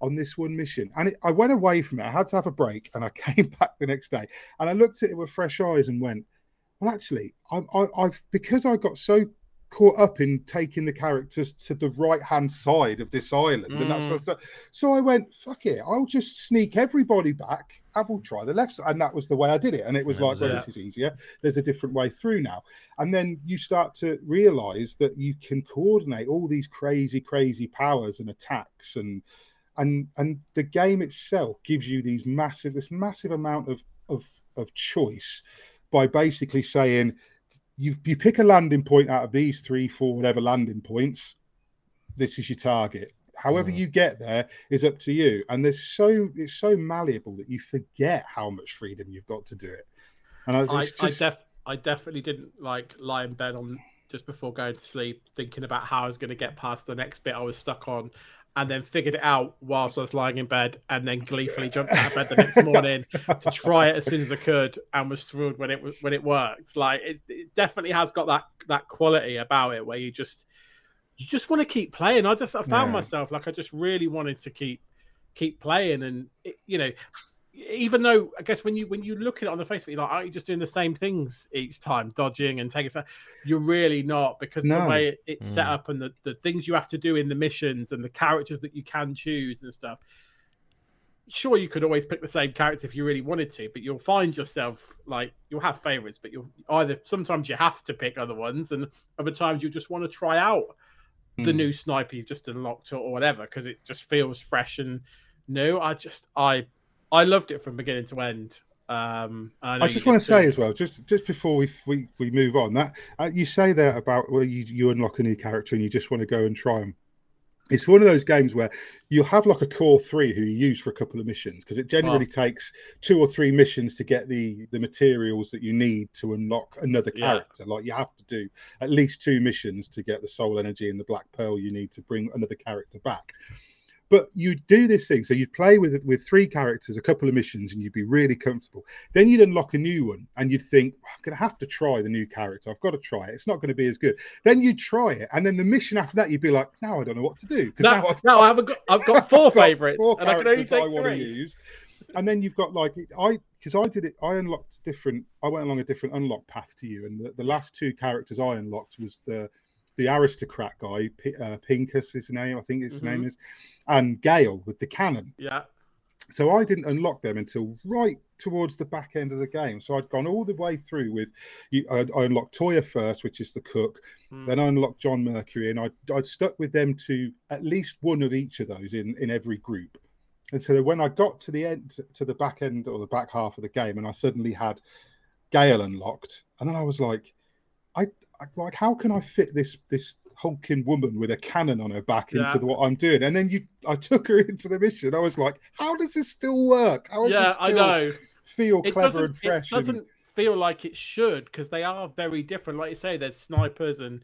[0.00, 2.04] on this one mission, and it, I went away from it.
[2.04, 4.26] I had to have a break, and I came back the next day,
[4.60, 6.24] and I looked at it with fresh eyes and went,
[6.80, 9.26] "Well, actually, I, I, I've because I got so."
[9.70, 13.90] caught up in taking the characters to the right hand side of this island and
[13.90, 14.10] that's Mm.
[14.12, 14.36] what I've done.
[14.72, 18.72] so i went fuck it i'll just sneak everybody back i will try the left
[18.72, 20.40] side and that was the way i did it and it was That like was
[20.40, 20.54] well it.
[20.54, 22.62] this is easier there's a different way through now
[22.96, 28.20] and then you start to realize that you can coordinate all these crazy crazy powers
[28.20, 29.20] and attacks and
[29.76, 34.24] and and the game itself gives you these massive this massive amount of of
[34.56, 35.42] of choice
[35.90, 37.14] by basically saying
[37.76, 41.36] you you pick a landing point out of these three four whatever landing points.
[42.16, 43.12] This is your target.
[43.36, 43.76] However Mm.
[43.76, 45.44] you get there is up to you.
[45.48, 49.54] And there's so it's so malleable that you forget how much freedom you've got to
[49.54, 49.86] do it.
[50.48, 53.78] And I, I, just, I, def- I definitely didn't like lie in bed on
[54.10, 56.94] just before going to sleep thinking about how I was going to get past the
[56.94, 58.10] next bit I was stuck on
[58.56, 61.96] and then figured it out whilst I was lying in bed, and then gleefully jumped
[61.96, 63.04] out of bed the next morning
[63.40, 66.12] to try it as soon as I could, and was thrilled when it was when
[66.12, 66.76] it worked.
[66.76, 70.44] Like it, it definitely has got that that quality about it where you just
[71.16, 72.26] you just want to keep playing.
[72.26, 72.92] I just I found Yeah.
[72.92, 74.82] myself like I just really wanted to keep
[75.34, 76.90] keep playing, and it, you know,
[77.66, 79.88] even though I guess when you when you look at it on the face of
[79.88, 82.88] it, you're like, aren't you just doing the same things each time, dodging and taking
[82.90, 83.06] stuff?
[83.44, 84.82] You're really not because No.
[84.82, 85.70] the way it, it's set Mm.
[85.70, 88.60] up and the, the things you have to do in the missions and the characters
[88.60, 89.98] that you can choose and stuff.
[91.30, 93.98] Sure, you could always pick the same character if you really wanted to, but you'll
[93.98, 98.34] find yourself like you'll have favorites, but you'll either sometimes you have to pick other
[98.34, 98.86] ones, and
[99.18, 100.64] other times you just want to try out
[101.36, 101.56] the Mm.
[101.56, 105.00] new sniper you've just unlocked or, or whatever because it just feels fresh and
[105.48, 105.78] new.
[105.78, 106.66] I just I
[107.10, 108.60] I loved it from beginning to end.
[108.88, 112.30] Um, I, I just want to say as well, just just before we we, we
[112.30, 115.74] move on, that uh, you say there about where you, you unlock a new character
[115.74, 116.94] and you just want to go and try them.
[117.70, 118.70] It's one of those games where
[119.10, 121.76] you'll have like a core three who you use for a couple of missions because
[121.76, 122.42] it generally Oh.
[122.42, 126.78] takes two or three missions to get the the materials that you need to unlock
[126.80, 127.26] another Yeah.
[127.26, 127.66] character.
[127.66, 128.48] Like you have to do
[128.80, 131.90] at least two missions to get the soul energy and the black pearl you need
[131.90, 133.34] to bring another character back.
[134.10, 137.34] But you do this thing, so you'd play with with three characters, a couple of
[137.34, 138.84] missions, and you'd be really comfortable.
[139.12, 142.00] Then you'd unlock a new one, and you'd think, "I'm going to have to try
[142.00, 142.70] the new character.
[142.70, 143.34] I've got to try it.
[143.34, 145.98] It's not going to be as good." Then you'd try it, and then the mission
[145.98, 148.06] after that, you'd be like, "Now I don't know what to do because Now, now
[148.06, 150.46] I've now I haven't got I've got four I've got favorites four and I can
[150.48, 151.24] only characters I want to three.
[151.24, 151.56] use."
[152.14, 154.14] And then you've got like I because I did it.
[154.22, 155.24] I unlocked different.
[155.42, 158.38] I went along a different unlock path to you, and the, the last two characters
[158.38, 159.50] I unlocked was the
[159.98, 163.04] the aristocrat guy, P, uh, Pinkus, his name, I think his Mhm.
[163.04, 163.36] name is,
[163.88, 165.34] and Gale with the cannon.
[165.36, 165.64] Yeah,
[166.30, 169.80] So I didn't unlock them until right towards the back end of the game.
[169.80, 171.32] So I'd gone all the way through with
[171.70, 171.86] you.
[171.90, 173.98] I, I unlocked Toya first, which is the cook.
[174.30, 174.46] Mm.
[174.46, 178.22] Then I unlocked John Mercury, and I I'd stuck with them to at least one
[178.22, 179.96] of each of those in in every group.
[180.52, 183.30] And so when I got to the end, to the back end or the back
[183.30, 184.80] half of the game, and I suddenly had
[185.50, 187.32] Gale unlocked, and then I was like,
[188.56, 192.32] like, how can I fit this this hulking woman with a cannon on her back
[192.32, 192.46] Yeah.
[192.46, 193.24] into the, what I'm doing?
[193.24, 195.14] And then you, I took her into the mission.
[195.14, 197.08] I was like, how does this still work?
[197.10, 198.10] How does yeah, this I still know.
[198.44, 199.72] feel It clever and fresh?
[199.72, 202.78] it doesn't feel like it should because they are very different.
[202.78, 204.20] Like you say, there's snipers and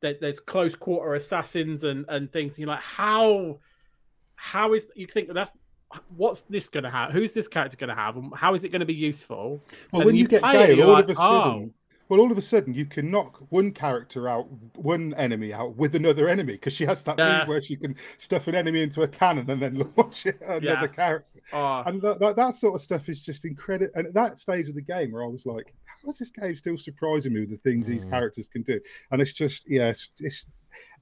[0.00, 2.54] there, there's close quarter assassins and and things.
[2.54, 3.58] And you're like, how
[4.36, 5.52] how is you think that's
[6.16, 7.10] what's this going to have?
[7.12, 8.16] Who's this character going to have?
[8.16, 9.64] And how is it going to be useful?
[9.92, 11.74] Well, And when you you, get Gale, all like, of a sudden, "Oh."
[12.08, 15.94] Well, all of a sudden, you can knock one character out, one enemy out with
[15.94, 17.38] another enemy because she has that Yeah.
[17.40, 20.62] move where she can stuff an enemy into a cannon and then launch it at
[20.62, 20.72] Yeah.
[20.72, 21.40] another character.
[21.52, 23.92] Oh, And that, that, that sort of stuff is just incredible.
[23.94, 26.54] And at that stage of the game, where I was like, "How is this game
[26.56, 28.10] still surprising me with the things these Mm.
[28.10, 30.46] characters can do?" And it's just, yeah, it's, it's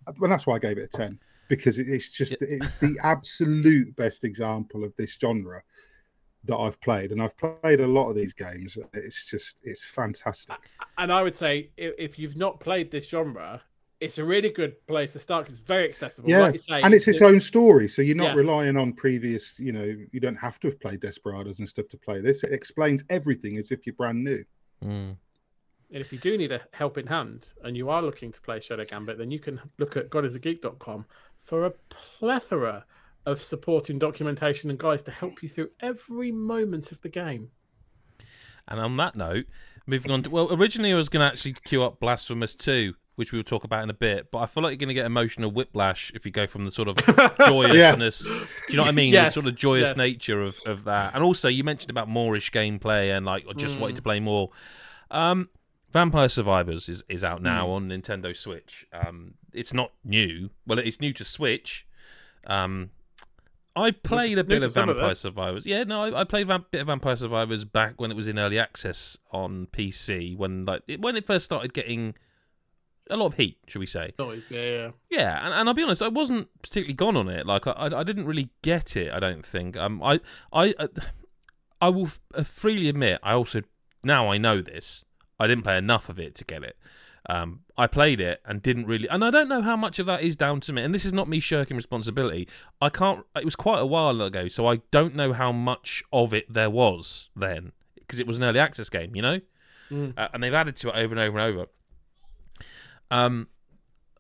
[0.06, 3.94] and that's why I gave it a ten because it, it's just it's the absolute
[3.96, 5.60] best example of this genre
[6.46, 8.78] that I've played, and I've played a lot of these games.
[8.94, 10.56] It's just it's fantastic.
[10.98, 13.61] and I would say if, if you've not played this genre,
[14.00, 16.28] it's a really good place to start 'cause it's very accessible.
[16.28, 18.42] Yeah, like you say, and it's its own story, so you're not Yeah.
[18.42, 19.59] relying on previous.
[19.59, 22.44] You know, you don't have to have played Desperados and stuff to play this.
[22.44, 24.44] It explains everything as if you're brand new.
[24.85, 25.16] Mm.
[25.92, 28.85] And if you do need a helping hand and you are looking to play Shadow
[28.85, 31.06] Gambit, then you can look at godisageek.com
[31.40, 32.85] for a plethora
[33.26, 37.50] of supporting documentation and guides to help you through every moment of the game.
[38.68, 39.46] And on that note,
[39.86, 43.32] moving on to well, originally I was going to actually queue up Blasphemous 2, which
[43.32, 45.06] we will talk about in a bit, but I feel like you're going to get
[45.06, 46.96] emotional whiplash if you go from the sort of
[47.38, 48.24] joyousness.
[48.24, 49.12] Do you know what I mean?
[49.12, 49.96] Yes, the sort of joyous yes.
[49.96, 51.14] nature of, of that.
[51.14, 53.94] And also, you mentioned about moreish gameplay and like I just Mm.
[53.94, 54.50] to play more.
[55.10, 55.48] Um,
[55.92, 58.86] Vampire Survivors is, is out now on Nintendo Switch.
[58.92, 60.50] Um, it's not new.
[60.66, 61.86] Well, it's new to Switch.
[62.46, 62.90] Um,
[63.76, 65.14] I played a bit of some of Vampire.
[65.14, 65.66] Survivors.
[65.66, 68.38] Yeah, no, I, I played a bit of Vampire Survivors back when it was in
[68.38, 70.36] early access on PC.
[70.36, 72.14] When like it, when it first started getting
[73.10, 74.14] a lot of heat, should we say?
[74.18, 74.90] Noise, yeah, yeah.
[75.10, 77.46] Yeah, and, and I'll be honest, I wasn't particularly gone on it.
[77.46, 79.12] Like I, I, I didn't really get it.
[79.12, 79.76] I don't think.
[79.76, 80.20] Um, I,
[80.53, 80.88] I, uh,
[81.80, 83.62] I will f- uh, freely admit, I also
[84.03, 85.05] now I know this.
[85.38, 86.76] I didn't play enough of it to get it.
[87.29, 90.22] Um, I played it and didn't really, and I don't know how much of that
[90.22, 90.83] is down to me.
[90.83, 92.49] And this is not me shirking responsibility.
[92.81, 93.24] I can't.
[93.35, 96.70] It was quite a while ago, so I don't know how much of it there
[96.70, 99.41] was then, because it was an early access game, you know.
[99.91, 100.14] Mm.
[100.16, 101.66] Uh, and they've added to it over and over and over.
[103.11, 103.49] Um,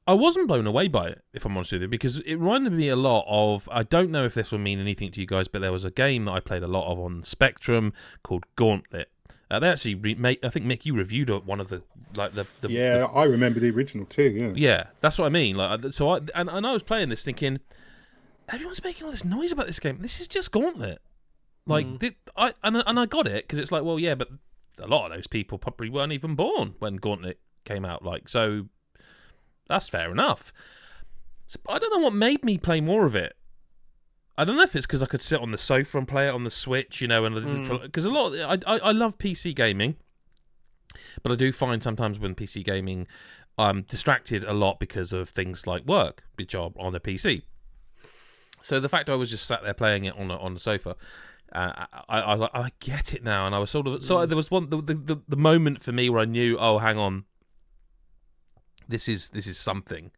[0.08, 2.88] I wasn't blown away by it, if I'm honest with you, because it reminded me
[2.88, 3.68] a lot of.
[3.72, 5.90] I don't know if this will mean anything to you guys, but there was a
[5.90, 7.92] game that I played a lot of on Spectrum
[8.22, 9.10] called Gauntlet.
[9.50, 11.82] Uh, they actually, re- made, I think Mick, you reviewed one of the
[12.16, 14.30] like the, the yeah, the- I remember the original too.
[14.30, 15.56] Yeah, yeah, that's what I mean.
[15.56, 17.60] Like, so I and, and I was playing this thinking,
[18.48, 19.98] everyone's making all this noise about this game.
[20.00, 21.00] This is just Gauntlet.
[21.66, 22.00] Like, Mm.
[22.00, 24.28] thi- I and, and I got it because it's like, well, yeah, but
[24.78, 28.04] a lot of those people probably weren't even born when Gauntlet came out.
[28.04, 28.66] Like, so
[29.68, 30.52] that's fair enough.
[31.46, 33.36] So, I don't know what made me play more of it.
[34.38, 36.34] I don't know if it's because I could sit on the sofa and play it
[36.34, 37.82] on the Switch, you know, and Mm.
[37.82, 39.96] because a lot, I, I I love PC gaming,
[41.22, 43.06] but I do find sometimes when PC gaming,
[43.56, 47.42] I'm distracted a lot because of things like work, which are on a PC.
[48.60, 50.96] So the fact I was just sat there playing it on a, on the sofa,
[51.54, 54.50] uh, I, I I get it now, and I was sort of so there was
[54.50, 57.24] one the, the the the moment for me where I knew, oh, hang on,
[58.88, 60.10] this is this is something.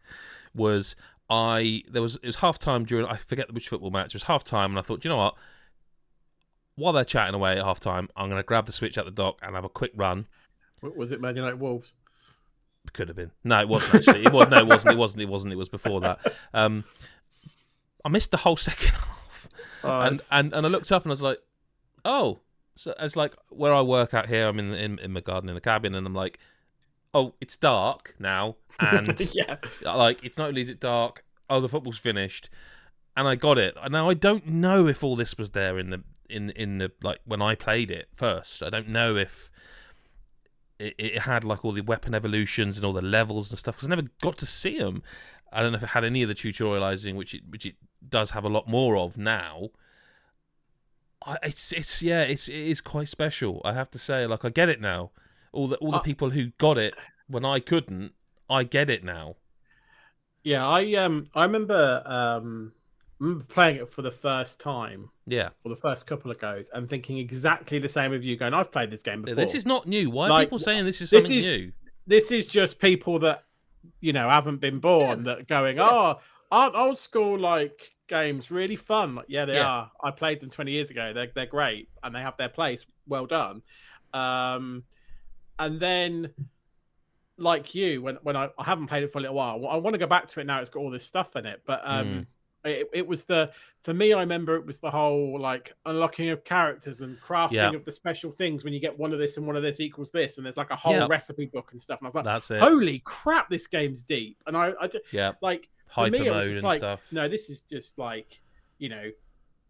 [0.55, 0.97] Was
[1.31, 4.09] I there was it was half time during I forget which football match.
[4.09, 5.35] It was half time, and I thought, you know what?
[6.77, 9.11] While they're chatting away at half time, I'm going to grab the switch at the
[9.11, 10.27] dock and have a quick run.
[10.81, 11.93] Was it Man United Wolves?
[12.93, 13.33] Could have been.
[13.45, 14.25] No, it wasn't actually.
[14.25, 14.95] It was no, it wasn't.
[14.95, 15.23] It wasn't.
[15.23, 15.53] It wasn't.
[15.53, 16.33] It was before that.
[16.55, 16.85] Um,
[18.05, 19.49] I missed the whole second half,
[19.83, 21.39] Oh, and it's- and and I looked up and I was like,
[22.05, 22.39] oh,
[22.77, 24.47] so it's like where I work out here.
[24.47, 26.39] I'm in in, in my garden in the cabin, and I'm like,
[27.19, 31.25] oh, it's dark now, and yeah, like it's not only is it dark.
[31.51, 32.51] Oh, the football's finished,
[33.17, 33.77] and I got it.
[33.91, 37.21] Now I don't know if all this was there in the in in the like
[37.25, 38.63] when I played it first.
[38.63, 39.51] I don't know if
[40.79, 43.89] it, it had like all the weapon evolutions and all the levels and stuff because
[43.89, 45.03] I never got to see them.
[45.53, 48.33] I don't know if it had any of the tutorializing, which it which it does
[48.33, 49.71] have a lot more of now.
[51.25, 53.61] I, it's it's yeah, it's it is quite special.
[53.65, 55.11] I have to say, like I get it now.
[55.53, 56.95] All the all the Uh, people who got it
[57.27, 58.13] when I couldn't,
[58.51, 59.37] I get it now.
[60.43, 60.67] yeah.
[60.67, 62.73] I um, I remember um,
[63.21, 65.51] I remember playing it for the first time, Yeah.
[65.65, 68.37] or the first couple of goes, and thinking exactly the same of you.
[68.37, 69.35] Going, I've played this game before.
[69.35, 70.11] This is not new.
[70.11, 71.73] Why are people saying this is this is- new?
[72.07, 73.45] this is just people that
[74.01, 76.19] you know haven't been born that are going oh
[76.51, 79.67] aren't old school like games really fun like yeah they Yeah.
[79.69, 82.87] are i played them 20 years ago they're, they're great and they have their place
[83.07, 83.61] well done
[84.15, 84.85] um
[85.59, 86.31] and then
[87.37, 89.95] like you when when I, I haven't played it for a little while i want
[89.95, 92.27] to go back to it now it's got all this stuff in it but um
[92.65, 92.71] Mm.
[92.71, 96.43] it, it was the for me i remember it was the whole like unlocking of
[96.43, 97.71] characters and crafting Yeah.
[97.75, 100.11] of the special things when you get one of this and one of this equals
[100.11, 101.07] this and there's like a whole Yeah.
[101.09, 102.61] recipe book and stuff and i was like That's it.
[102.61, 105.33] holy crap this game's deep and i, I Yeah.
[105.41, 107.01] like for Hyper me it was mode and like stuff.
[107.13, 108.41] no this is just like
[108.79, 109.11] you know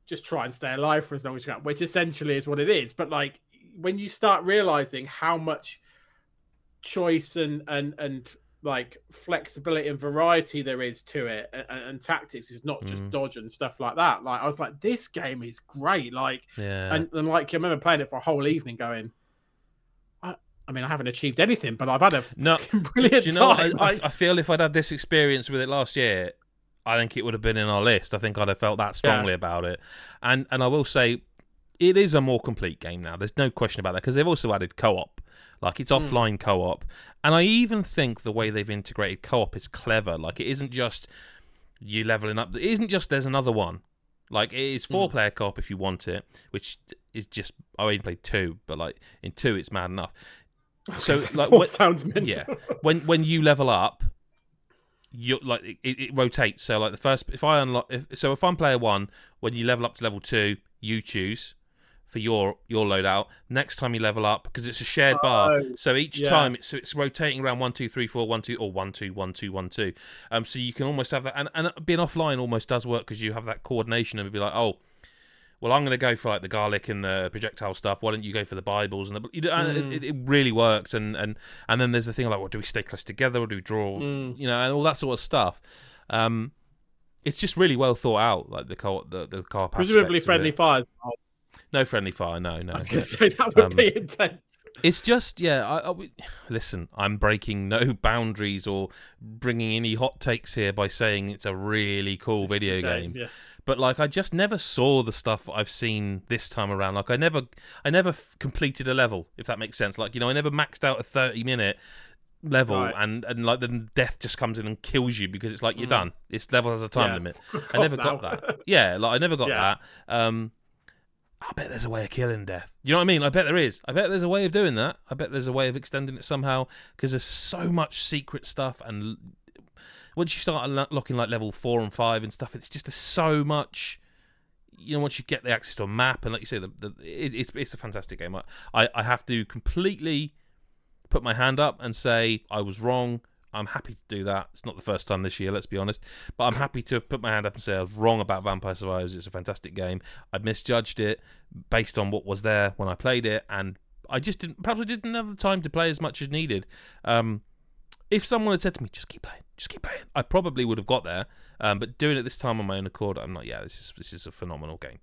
[0.06, 2.58] just try and stay alive for as long as you can which essentially is what
[2.58, 3.38] it is but like
[3.80, 5.80] when you start realizing how much
[6.82, 12.50] choice and and and like flexibility and variety there is to it and, and tactics
[12.50, 13.10] is not just Mm.
[13.10, 16.92] dodge and stuff like that like i was like this game is great like Yeah.
[16.94, 19.12] and, and like I remember playing it for a whole evening going
[20.22, 20.34] I,
[20.66, 23.54] I mean I haven't achieved anything but I've had a no, brilliant do you know
[23.54, 26.32] time I, I- I feel if I'd had this experience with it last year,
[26.86, 28.14] I think it would have been in our list.
[28.14, 29.78] I think I'd have felt that strongly about it.
[30.22, 31.22] And and I will say,
[31.80, 33.16] it is a more complete game now.
[33.16, 35.20] There's no question about that because they've also added co-op.
[35.60, 36.08] Like it's Mm.
[36.08, 36.84] offline co-op,
[37.24, 40.16] and I even think the way they've integrated co-op is clever.
[40.18, 41.08] Like it isn't just
[41.80, 42.54] you leveling up.
[42.56, 43.80] It isn't just there's another one.
[44.30, 46.78] Like it is four player co-op if you want it, which
[47.14, 50.12] is just I only played two, but like in two it's mad enough.
[50.98, 52.24] So like what, sounds mental.
[52.26, 52.44] yeah.
[52.82, 54.04] when when you level up,
[55.10, 56.62] you like it, it rotates.
[56.62, 59.10] So like the first, if I unlock, if, so if I'm player one,
[59.40, 61.54] when you level up to level two, you choose
[62.08, 63.26] for your your loadout.
[63.48, 66.28] Next time you level up, because it's a shared bar, Oh, so each yeah.
[66.30, 69.32] time it's it's rotating around one two three four one two or one two one
[69.32, 69.92] two one two.
[70.30, 73.22] Um, so you can almost have that, and and being offline almost does work because
[73.22, 74.78] you have that coordination and we'd be like, oh.
[75.60, 77.98] Well, I'm going to go for like the garlic and the projectile stuff.
[78.00, 79.28] Why don't you go for the Bibles and the?
[79.32, 79.92] You know, Mm.
[79.92, 80.94] it, it really works.
[80.94, 81.36] And and
[81.68, 83.60] and then there's the thing like, well, do we stay close together or do we
[83.60, 83.98] draw?
[83.98, 84.38] Mm.
[84.38, 85.60] You know, and all that sort of stuff.
[86.10, 86.52] Um,
[87.24, 89.72] it's just really well thought out, like the co the the co-op.
[89.72, 90.86] presumably friendly fires
[91.72, 92.40] No friendly fire.
[92.40, 92.72] No, no.
[92.72, 94.40] I was gonna say that would Um, be intense
[94.82, 95.66] It's just yeah.
[95.68, 96.12] I, I, we-
[96.48, 98.88] listen, I'm breaking no boundaries or
[99.20, 103.12] bringing any hot takes here by saying it's a really cool video game.
[103.16, 103.26] yeah
[103.64, 106.94] But like, I just never saw the stuff I've seen this time around.
[106.94, 107.42] Like, I never,
[107.84, 109.98] I never f- completed a level, if that makes sense.
[109.98, 111.76] Like, you know, I never maxed out a 30 minute
[112.44, 112.94] level, Right.
[112.96, 115.86] and and like then death just comes in and kills you because it's like you're
[115.88, 115.90] Mm.
[115.90, 116.12] done.
[116.30, 117.14] This level has a time Yeah.
[117.14, 117.36] limit.
[117.74, 118.60] I never got that.
[118.64, 119.74] Yeah, like I never got Yeah.
[120.06, 120.14] that.
[120.20, 120.52] Um,
[121.40, 122.72] I bet there's a way of killing death.
[122.82, 123.22] You know what I mean?
[123.22, 123.80] I bet there is.
[123.86, 124.96] I bet there's a way of doing that.
[125.08, 126.66] I bet there's a way of extending it somehow
[126.96, 129.16] because there's so much secret stuff and
[130.18, 133.44] once you start unlocking like level four and five and stuff, it's just there's so
[133.44, 134.00] much.
[134.76, 136.72] You know, once you get the access to a map and like you say, the,
[136.78, 138.36] the it, it's it's a fantastic game.
[138.74, 140.34] I I have to completely
[141.08, 143.20] put my hand up and say I was wrong.
[143.52, 144.48] I'm happy to do that.
[144.52, 146.02] It's not the first time this year, let's be honest.
[146.36, 148.74] But I'm happy to put my hand up and say I was wrong about Vampire
[148.74, 149.14] Survivors.
[149.16, 150.00] It's a fantastic game.
[150.32, 151.20] I misjudged it
[151.70, 153.78] based on what was there when I played it, and
[154.10, 154.62] I just didn't.
[154.62, 156.66] Perhaps I didn't have the time to play as much as needed.
[157.04, 157.42] Um,
[158.10, 160.78] if someone had said to me, "Just keep playing, just keep playing," I probably would
[160.78, 161.26] have got there.
[161.60, 163.46] Um, but doing it this time on my own accord, I'm not.
[163.46, 164.98] Yeah, this is this is a phenomenal game.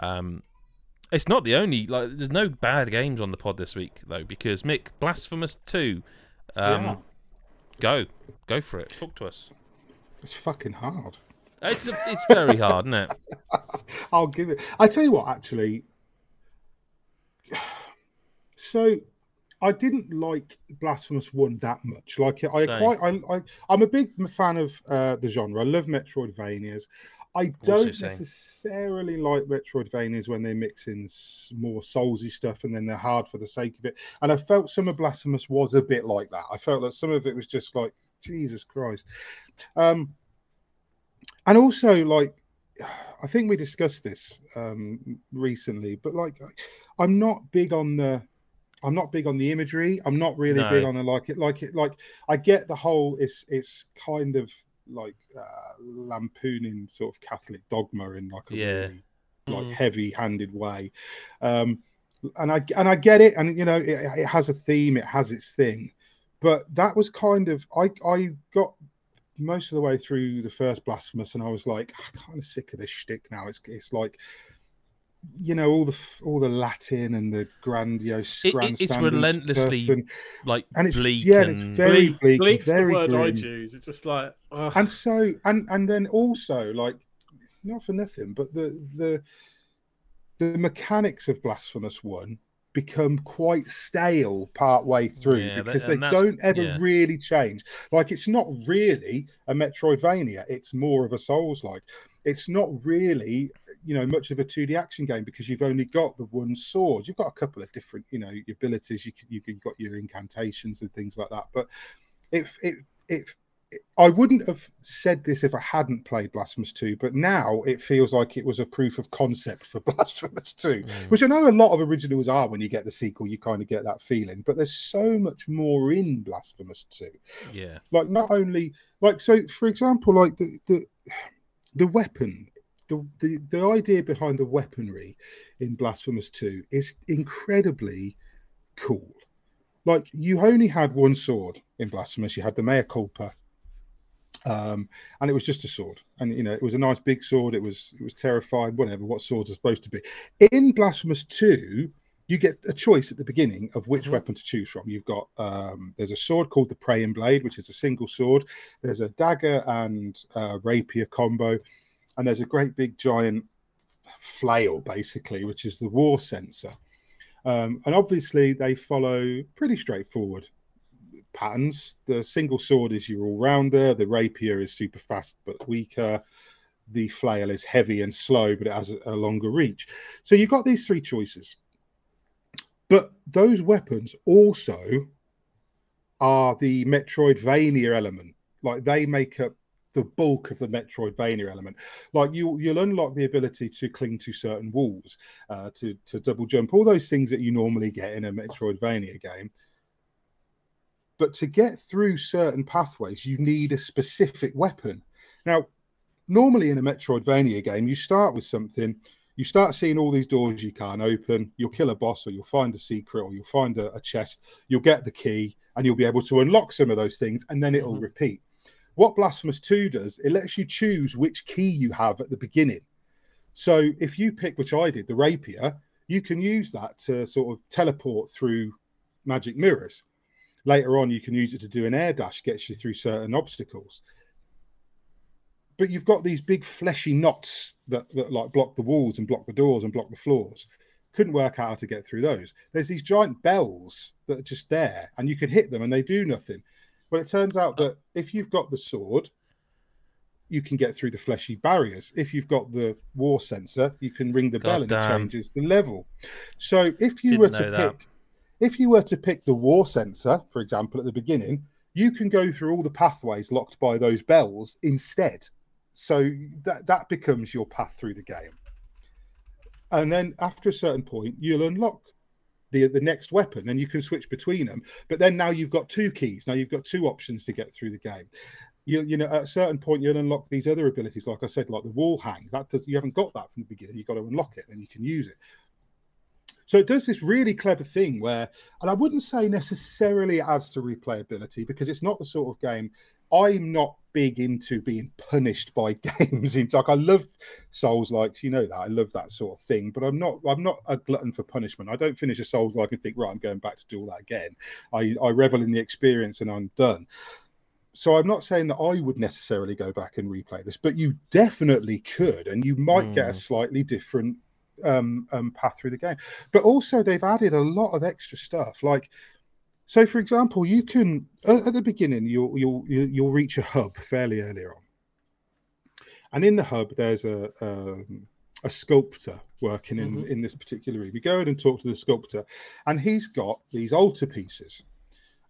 [0.00, 0.42] Um,
[1.10, 2.16] it's not the only like.
[2.16, 6.02] There's no bad games on the pod this week though, because Mick Blasphemous Two.
[6.56, 6.96] Um, Yeah.
[7.80, 8.06] Go,
[8.46, 8.92] go for it.
[8.98, 9.50] Talk to us.
[10.22, 11.16] It's fucking hard.
[11.62, 13.14] It's a, it's very hard, isn't it?
[14.12, 14.60] I'll give it.
[14.78, 15.84] I tell you what, actually.
[18.60, 18.96] So,
[19.62, 22.18] I didn't like Blasphemous One that much.
[22.18, 22.78] Like, I Same.
[22.78, 25.60] quite, I, I, I'm a big fan of uh, the genre.
[25.60, 26.88] I love Metroidvanias.
[27.34, 31.06] I don't necessarily like Metroidvanias when they mix in
[31.56, 33.96] more soulsy stuff and then they're hard for the sake of it.
[34.22, 36.44] And I felt some of Blasphemous was a bit like that.
[36.52, 39.06] I felt that some of it was just like Jesus Christ.
[39.76, 40.14] Um,
[41.46, 42.34] and also like
[43.22, 45.00] I think we discussed this um,
[45.32, 46.40] recently, but like
[46.98, 48.22] I'm not big on the
[48.84, 50.00] I'm not big on the imagery.
[50.06, 50.70] I'm not really No.
[50.70, 51.92] big on the like it like it like
[52.28, 54.52] I get the whole it's it's kind of
[54.88, 58.66] like uh, lampooning sort of Catholic dogma in like a Yeah.
[58.66, 59.02] really
[59.46, 59.72] like Mm.
[59.72, 60.92] heavy-handed way.
[61.40, 61.78] Um,
[62.36, 65.04] and I and I get it, and you know it, it has a theme, it
[65.04, 65.92] has its thing,
[66.40, 68.74] but that was kind of I I got
[69.38, 72.44] most of the way through the first blasphemous, and I was like, I'm kind of
[72.44, 73.46] sick of this shtick now.
[73.48, 74.18] It's it's like
[75.40, 80.08] you know all the all the Latin and the grandiose It- it- it's relentlessly and,
[80.46, 83.10] Like and it's bleak yeah, and and it's very Bleak, bleak, bleak's very the word
[83.10, 83.74] I grim choose.
[83.74, 84.72] It's just like, ugh.
[84.76, 86.96] and so and and then also like
[87.64, 89.20] not for nothing but the the
[90.38, 92.38] the mechanics of blasphemous one
[92.72, 96.76] become quite stale part way through Yeah, because they don't ever yeah.
[96.78, 101.82] really change like it's not really a metroidvania it's more of a souls like
[102.24, 103.50] it's not really
[103.88, 107.06] you know much of a 2d action game because you've only got the one sword
[107.08, 109.96] you've got a couple of different you know abilities you can, you can got your
[109.96, 111.66] incantations and things like that but
[112.32, 112.74] it it
[113.08, 113.30] it
[113.98, 118.14] I wouldn't have said this if I hadn't played Blasphemous 2, but now it feels
[118.14, 121.10] like it was a proof of concept for Blasphemous 2, Mm.
[121.10, 123.60] which I know a lot of originals are when you get the sequel, you kind
[123.60, 127.10] of get that feeling, but there's so much more in Blasphemous 2.
[127.52, 128.72] yeah, Like, not only,
[129.02, 130.86] like, so for example, like the, the,
[131.74, 132.46] the weapon,
[132.88, 135.16] the, the, the idea behind the weaponry
[135.60, 138.16] in Blasphemous 2 is incredibly
[138.76, 139.14] cool.
[139.84, 143.32] Like, you only had one sword in Blasphemous, you had the Mea Culpa
[144.46, 144.88] um,
[145.20, 146.00] and it was just a sword.
[146.20, 147.54] And you know, it was a nice big sword.
[147.54, 148.76] It was it was terrifying.
[148.76, 150.00] Whatever, what swords are supposed to be.
[150.52, 151.90] In Blasphemous Two,
[152.28, 154.12] you get a choice at the beginning of which Mhm.
[154.12, 154.88] weapon to choose from.
[154.88, 158.44] You've got um, there's a sword called the Praying Blade, which is a single sword.
[158.82, 161.58] There's a dagger and uh, rapier combo,
[162.18, 163.44] and there's a great big giant
[164.18, 166.72] flail, basically, which is the War Censer.
[167.44, 170.48] Um, and obviously, they follow pretty straightforward
[171.32, 171.94] patterns.
[172.06, 176.22] The single sword is your all rounder, the rapier is super fast but weaker,
[176.90, 179.86] the flail is heavy and slow, but it has a, a longer reach.
[180.24, 181.56] So you've got these three choices.
[182.88, 185.06] But those weapons also
[186.20, 188.34] are the Metroidvania element.
[188.62, 189.52] Like they make up
[189.94, 191.76] the bulk of the Metroidvania element.
[192.12, 195.16] Like you, you'll unlock the ability to cling to certain walls,
[195.48, 199.20] uh, to to double jump, all those things that you normally get in a Metroidvania
[199.20, 199.50] game.
[201.18, 205.02] But to get through certain pathways, you need a specific weapon.
[205.46, 205.66] Now,
[206.28, 208.94] normally in a Metroidvania game, you start with something,
[209.34, 212.44] you start seeing all these doors you can't open, you'll kill a boss, or you'll
[212.44, 215.96] find a secret, or you'll find a, a chest, you'll get the key, and you'll
[215.96, 218.02] be able to unlock some of those things, and then it'll Mhm.
[218.02, 218.42] repeat.
[218.98, 222.80] What Blasphemous 2 does, it lets you choose which key you have at the beginning.
[223.54, 225.76] So if you pick, which I did, the rapier,
[226.08, 228.72] you can use that to sort of teleport through
[229.24, 230.02] magic mirrors.
[230.64, 233.36] Later on, you can use it to do an air dash, gets you through certain
[233.36, 234.02] obstacles.
[235.76, 239.46] But you've got these big fleshy knots that, that like block the walls and block
[239.46, 240.66] the doors and block the floors.
[241.12, 242.52] Couldn't work out how to get through those.
[242.72, 246.02] There's these giant bells that are just there, and you can hit them and they
[246.02, 246.64] do nothing.
[247.10, 249.30] Well, it turns out that if you've got the sword,
[250.48, 252.12] you can get through the fleshy barriers.
[252.16, 255.66] If you've got the war censer, you can ring the bell and it changes the
[255.66, 256.06] level.
[256.56, 257.98] So if you Didn't were to that.
[257.98, 258.08] pick,
[258.60, 262.28] if you were to pick the war censer, for example, at the beginning, you can
[262.28, 265.46] go through all the pathways locked by those bells instead.
[265.92, 266.30] So
[266.62, 268.56] that that becomes your path through the game.
[269.90, 272.02] And then after a certain point, you'll unlock
[272.70, 274.82] the the next weapon, then you can switch between them.
[275.08, 276.46] But then now you've got two keys.
[276.46, 278.28] Now you've got two options to get through the game.
[278.84, 281.68] You, you know, at a certain point, you'll unlock these other abilities, like I said,
[281.68, 282.48] like the wall hang.
[282.52, 283.96] That does you haven't got that from the beginning.
[283.96, 285.36] You've got to unlock it, and you can use it.
[286.68, 288.46] So it does this really clever thing where,
[288.82, 292.90] and I wouldn't say necessarily adds to replayability because it's not the sort of game
[293.32, 296.56] I'm not big into being punished by games.
[296.56, 297.24] In like I love
[297.70, 300.62] Souls likes, you know that I love that sort of thing, but I'm not I'm
[300.62, 301.90] not a glutton for punishment.
[301.90, 304.06] I don't finish a Souls like and think right, I'm going back to do all
[304.06, 304.50] that again.
[304.92, 307.06] I I revel in the experience and I'm done.
[307.94, 311.16] So I'm not saying that I would necessarily go back and replay this, but you
[311.30, 313.14] definitely could, and you might mm.
[313.14, 314.36] get a slightly different
[314.84, 316.16] um, um, path through the game.
[316.52, 318.84] But also, they've added a lot of extra stuff.
[318.84, 319.10] Like,
[319.88, 324.42] so for example, you can at the beginning you'll you'll you'll reach a hub fairly
[324.42, 324.82] early on,
[326.34, 328.26] and in the hub there's a um,
[328.64, 330.30] a sculptor working in mm-hmm.
[330.30, 331.10] in this particular room.
[331.14, 332.44] You go in and talk to the sculptor,
[332.86, 334.82] and he's got these altar pieces,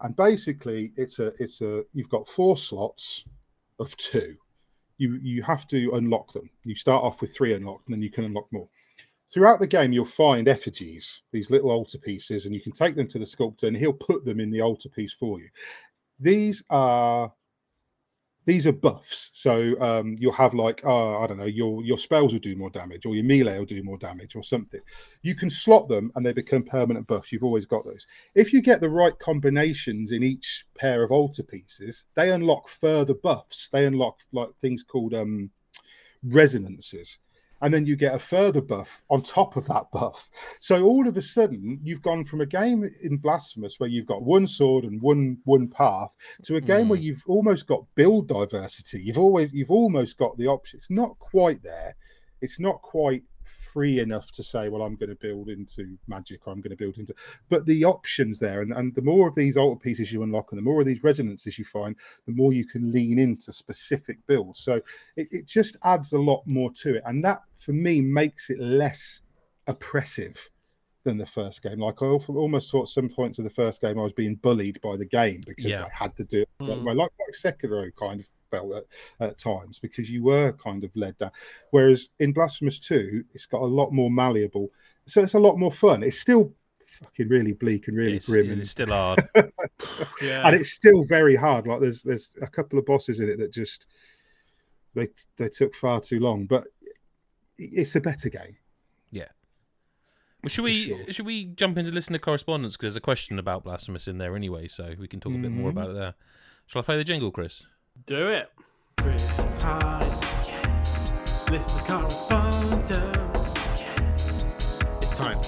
[0.03, 3.24] and basically it's a it's a you've got four slots
[3.80, 4.36] of two.
[4.99, 6.49] You you have to unlock them.
[6.62, 8.68] You start off with three unlocked, and then you can unlock more
[9.33, 13.09] throughout the game you'll find effigies these little altar pieces and you can take them
[13.09, 15.49] to the sculptor and he'll put them in the altar piece for you.
[16.18, 17.33] These are
[18.45, 19.29] these are buffs.
[19.35, 22.70] So um, you'll have like uh, i don't know your your spells will do more
[22.70, 24.81] damage or your melee will do more damage or something.
[25.22, 27.31] You can slot them and they become permanent buffs.
[27.31, 28.07] You've always got those.
[28.35, 33.14] If you get the right combinations in each pair of altar pieces they unlock further
[33.14, 33.68] buffs.
[33.68, 35.51] They unlock like things called um
[36.24, 37.18] resonances
[37.61, 40.30] and then you get a further buff on top of that buff.
[40.61, 44.22] So all of a sudden, you've gone from a game in Blasphemous where you've got
[44.22, 46.90] one sword and one one path to a game mm.
[46.90, 49.00] where you've almost got build diversity.
[49.02, 50.78] You've always you've almost got the option.
[50.78, 51.94] It's not quite there.
[52.40, 56.53] It's not quite free enough to say, well, I'm going to build into magic or
[56.53, 57.14] I'm going to build into.
[57.49, 60.59] But the options there, and, and the more of these altar pieces you unlock and
[60.59, 61.96] the more of these resonances you find,
[62.26, 64.61] the more you can lean into specific builds.
[64.61, 64.74] So
[65.16, 67.03] it, it just adds a lot more to it.
[67.07, 69.22] And that, for me, makes it less
[69.66, 70.51] oppressive
[71.05, 71.78] than the first game.
[71.78, 74.96] Like I almost thought some points of the first game I was being bullied by
[74.96, 75.84] the game because yeah.
[75.84, 76.49] I had to do it.
[76.61, 76.84] Mm.
[76.84, 78.84] Like, like Sekiro kind of felt at,
[79.20, 81.30] at, times because you were kind of led down.
[81.70, 84.70] Whereas in Blasphemous 2, it's got a lot more malleable.
[85.07, 86.03] So it's a lot more fun.
[86.03, 86.53] It's still
[87.01, 88.51] fucking really bleak and really it's, grim.
[88.51, 89.22] And it's still hard.
[90.22, 90.46] yeah.
[90.46, 91.66] And it's still very hard.
[91.66, 93.86] Like there's there's a couple of bosses in it that just
[94.94, 96.46] they they took far too long.
[96.46, 96.66] But
[97.59, 98.57] it's a better game.
[99.11, 99.28] Yeah.
[100.42, 101.12] Well, should we sure.
[101.12, 104.68] should we jump into listener correspondence because there's a question about blasphemous in there anyway,
[104.68, 105.44] so we can talk mm-hmm.
[105.44, 105.78] a bit more mm-hmm.
[105.78, 106.14] about it there.
[106.66, 107.62] Shall I play the jingle, Chris?
[108.07, 108.51] Do it.
[108.99, 109.22] Chris
[109.62, 110.03] Hyde.
[111.51, 113.53] Listener correspondence.
[115.03, 115.38] It's time.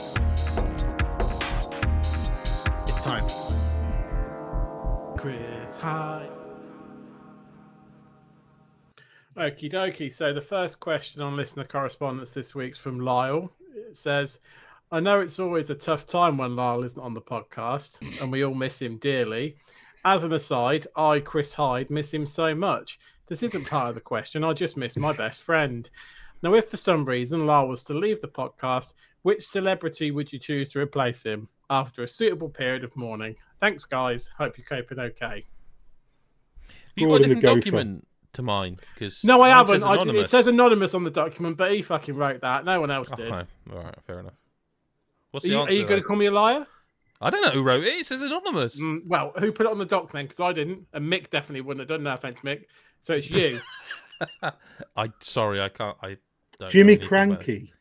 [2.86, 3.26] It's time.
[5.16, 6.30] Chris Hyde.
[9.36, 10.12] Okie dokie.
[10.12, 13.51] So the first question on listener correspondence this week's from Lyle.
[13.74, 14.38] It says,
[14.92, 18.44] I know it's always a tough time when Lyle isn't on the podcast, and we
[18.44, 19.57] all miss him dearly.
[20.05, 22.98] As an aside, I, Chris Hyde, miss him so much.
[23.26, 24.42] This isn't part of the question.
[24.44, 25.88] I just miss my best friend.
[26.42, 30.38] Now, if for some reason Lyle was to leave the podcast, which celebrity would you
[30.38, 33.36] choose to replace him after a suitable period of mourning?
[33.61, 34.30] Thanks, guys.
[34.38, 35.44] Hope you're coping okay.
[36.66, 38.78] Have you got a different document to mine?
[38.94, 39.82] Because no, I haven't.
[39.82, 42.64] I, it says anonymous on the document, but he fucking wrote that.
[42.64, 43.32] No one else oh, did.
[43.32, 43.44] Okay.
[43.72, 44.32] All right, fair enough.
[45.30, 45.72] What's the are you, answer?
[45.72, 46.66] Are you going to call me a liar?
[47.21, 47.95] I don't know who wrote it.
[47.95, 48.81] It says anonymous.
[48.81, 50.27] Mm, well, who put it on the doc then?
[50.27, 52.05] Because I didn't, and Mick definitely wouldn't have done.
[52.05, 52.64] No offense, Mick.
[53.03, 53.61] So it's you.
[54.97, 55.97] I sorry, I can't.
[56.03, 56.16] I
[56.59, 57.73] don't Jimmy Cranky.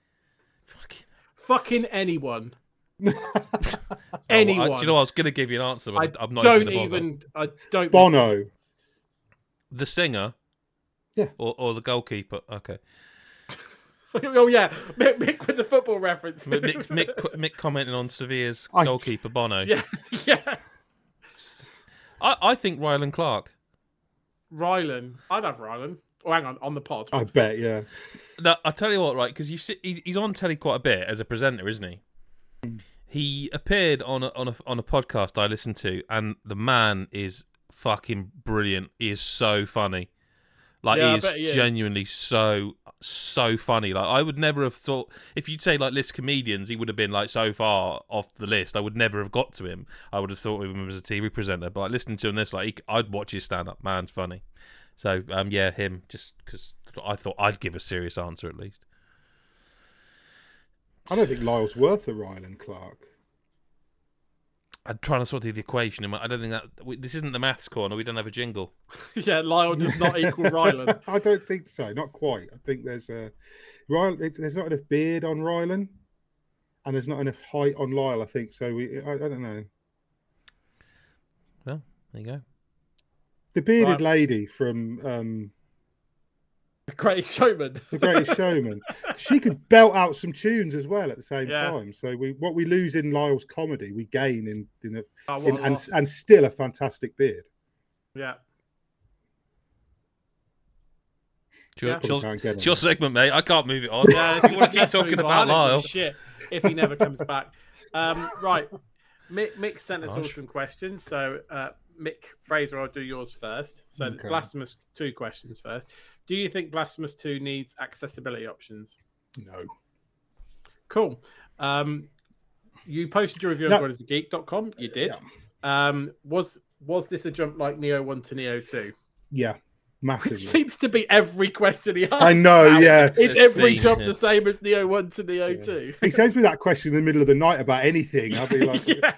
[0.66, 2.54] Fucking, fucking anyone.
[4.30, 4.70] anyone.
[4.70, 6.24] Oh, I, do you know I was going to give you an answer, but I
[6.24, 7.24] am not don't even, even.
[7.34, 7.92] I don't.
[7.92, 8.46] Bono.
[9.72, 10.34] The singer.
[11.16, 11.28] Yeah.
[11.38, 12.42] Or, or the goalkeeper.
[12.52, 12.78] Okay.
[14.24, 16.48] oh yeah, Mick, Mick, with the football reference.
[16.48, 18.86] Mick, Mick, Mick, commenting on Sevilla's I...
[18.86, 19.62] goalkeeper Bono.
[19.62, 19.82] Yeah,
[20.26, 20.56] yeah.
[22.22, 23.54] I, I think Rylan Clark.
[24.54, 25.98] Rylan, I'd have Rylan.
[26.26, 27.10] Oh, hang on, on the pod.
[27.14, 27.82] I bet, yeah.
[28.42, 29.30] No, I tell you what, right?
[29.30, 32.80] Because you see, he's, he's on telly quite a bit as a presenter, isn't he?
[33.08, 37.08] He appeared on a, on a on a podcast I listened to, and the man
[37.12, 38.92] is fucking brilliant.
[39.00, 40.10] He is so funny.
[40.82, 43.94] Like yeah, he is genuinely so so funny.
[43.94, 46.96] Like I would never have thought if you'd say like list comedians, he would have
[46.96, 48.78] been like so far off the list.
[48.78, 49.88] I would never have got to him.
[50.14, 51.70] I would have thought of him as a TV presenter.
[51.70, 53.84] But like listening to him this, like he, I'd watch his stand up.
[53.84, 54.44] Man's funny.
[54.96, 56.76] So um yeah, him just because
[57.06, 58.86] I thought I'd give a serious answer at least.
[61.12, 63.08] I don't think Lyle's worth a Rylan Clark.
[64.86, 66.12] I'm trying to sort of the equation.
[66.14, 67.96] I don't think that we, this isn't the maths corner.
[67.96, 68.74] We don't have a jingle.
[69.16, 71.00] yeah, Lyle does not equal Rylan.
[71.08, 71.92] I don't think so.
[71.94, 72.48] Not quite.
[72.54, 73.32] I think there's a
[73.90, 74.36] Rylan.
[74.36, 75.90] There's not enough beard on Rylan,
[76.86, 78.22] and there's not enough height on Lyle.
[78.22, 78.74] I think so.
[78.74, 79.00] We.
[79.02, 79.64] I, I don't know.
[81.66, 81.82] Well,
[82.14, 82.42] there you go.
[83.54, 84.02] The bearded Right.
[84.02, 85.52] lady from um,
[86.98, 87.80] Greatest showman.
[87.92, 88.82] The Greatest Showman.
[89.18, 91.70] She could belt out some tunes as well at the same Yeah.
[91.72, 91.92] time.
[91.94, 95.58] So we what we lose in Lyle's comedy, we gain in in, a, Oh, in
[95.58, 97.44] and and still a fantastic beard.
[98.16, 98.36] yeah.
[101.74, 101.98] It's your, Yeah.
[101.98, 103.32] it's your- Probably can't get it's your segment, mate.
[103.32, 104.06] I can't move it on.
[104.10, 105.50] Yeah, I want to keep talking about on.
[105.50, 105.82] I don't give a Lyle.
[105.82, 106.16] Shit,
[106.52, 107.54] if he never comes back.
[107.94, 108.70] Um, right,
[109.32, 111.04] Mick, Mick sent us all some questions.
[111.04, 111.70] So, uh,
[112.00, 113.84] Mick Fraser, I'll do yours first.
[113.90, 114.28] So, Okay.
[114.28, 115.90] Blasphemous two questions first.
[116.30, 118.98] Do you think Blasphemous 2 needs accessibility options?
[119.36, 119.64] No.
[120.88, 121.24] Cool.
[121.58, 122.08] Um,
[122.86, 123.84] you posted your review no.
[123.84, 124.74] on geek.com.
[124.78, 125.08] You uh, did.
[125.08, 125.88] Yeah.
[125.88, 128.92] Um, was was this a jump like Nioh 1 to Nioh 2?
[129.32, 129.56] Yeah.
[130.04, 130.36] Massively.
[130.36, 132.14] It seems to be every question he asks.
[132.14, 132.80] I know, now.
[132.80, 133.10] yeah.
[133.18, 134.06] Is every jump yeah.
[134.06, 135.66] the same as Nioh 1 to Nioh yeah.
[135.66, 135.94] 2?
[136.00, 138.38] he sends me that question in the middle of the night about anything.
[138.38, 139.14] I'll be like, yeah.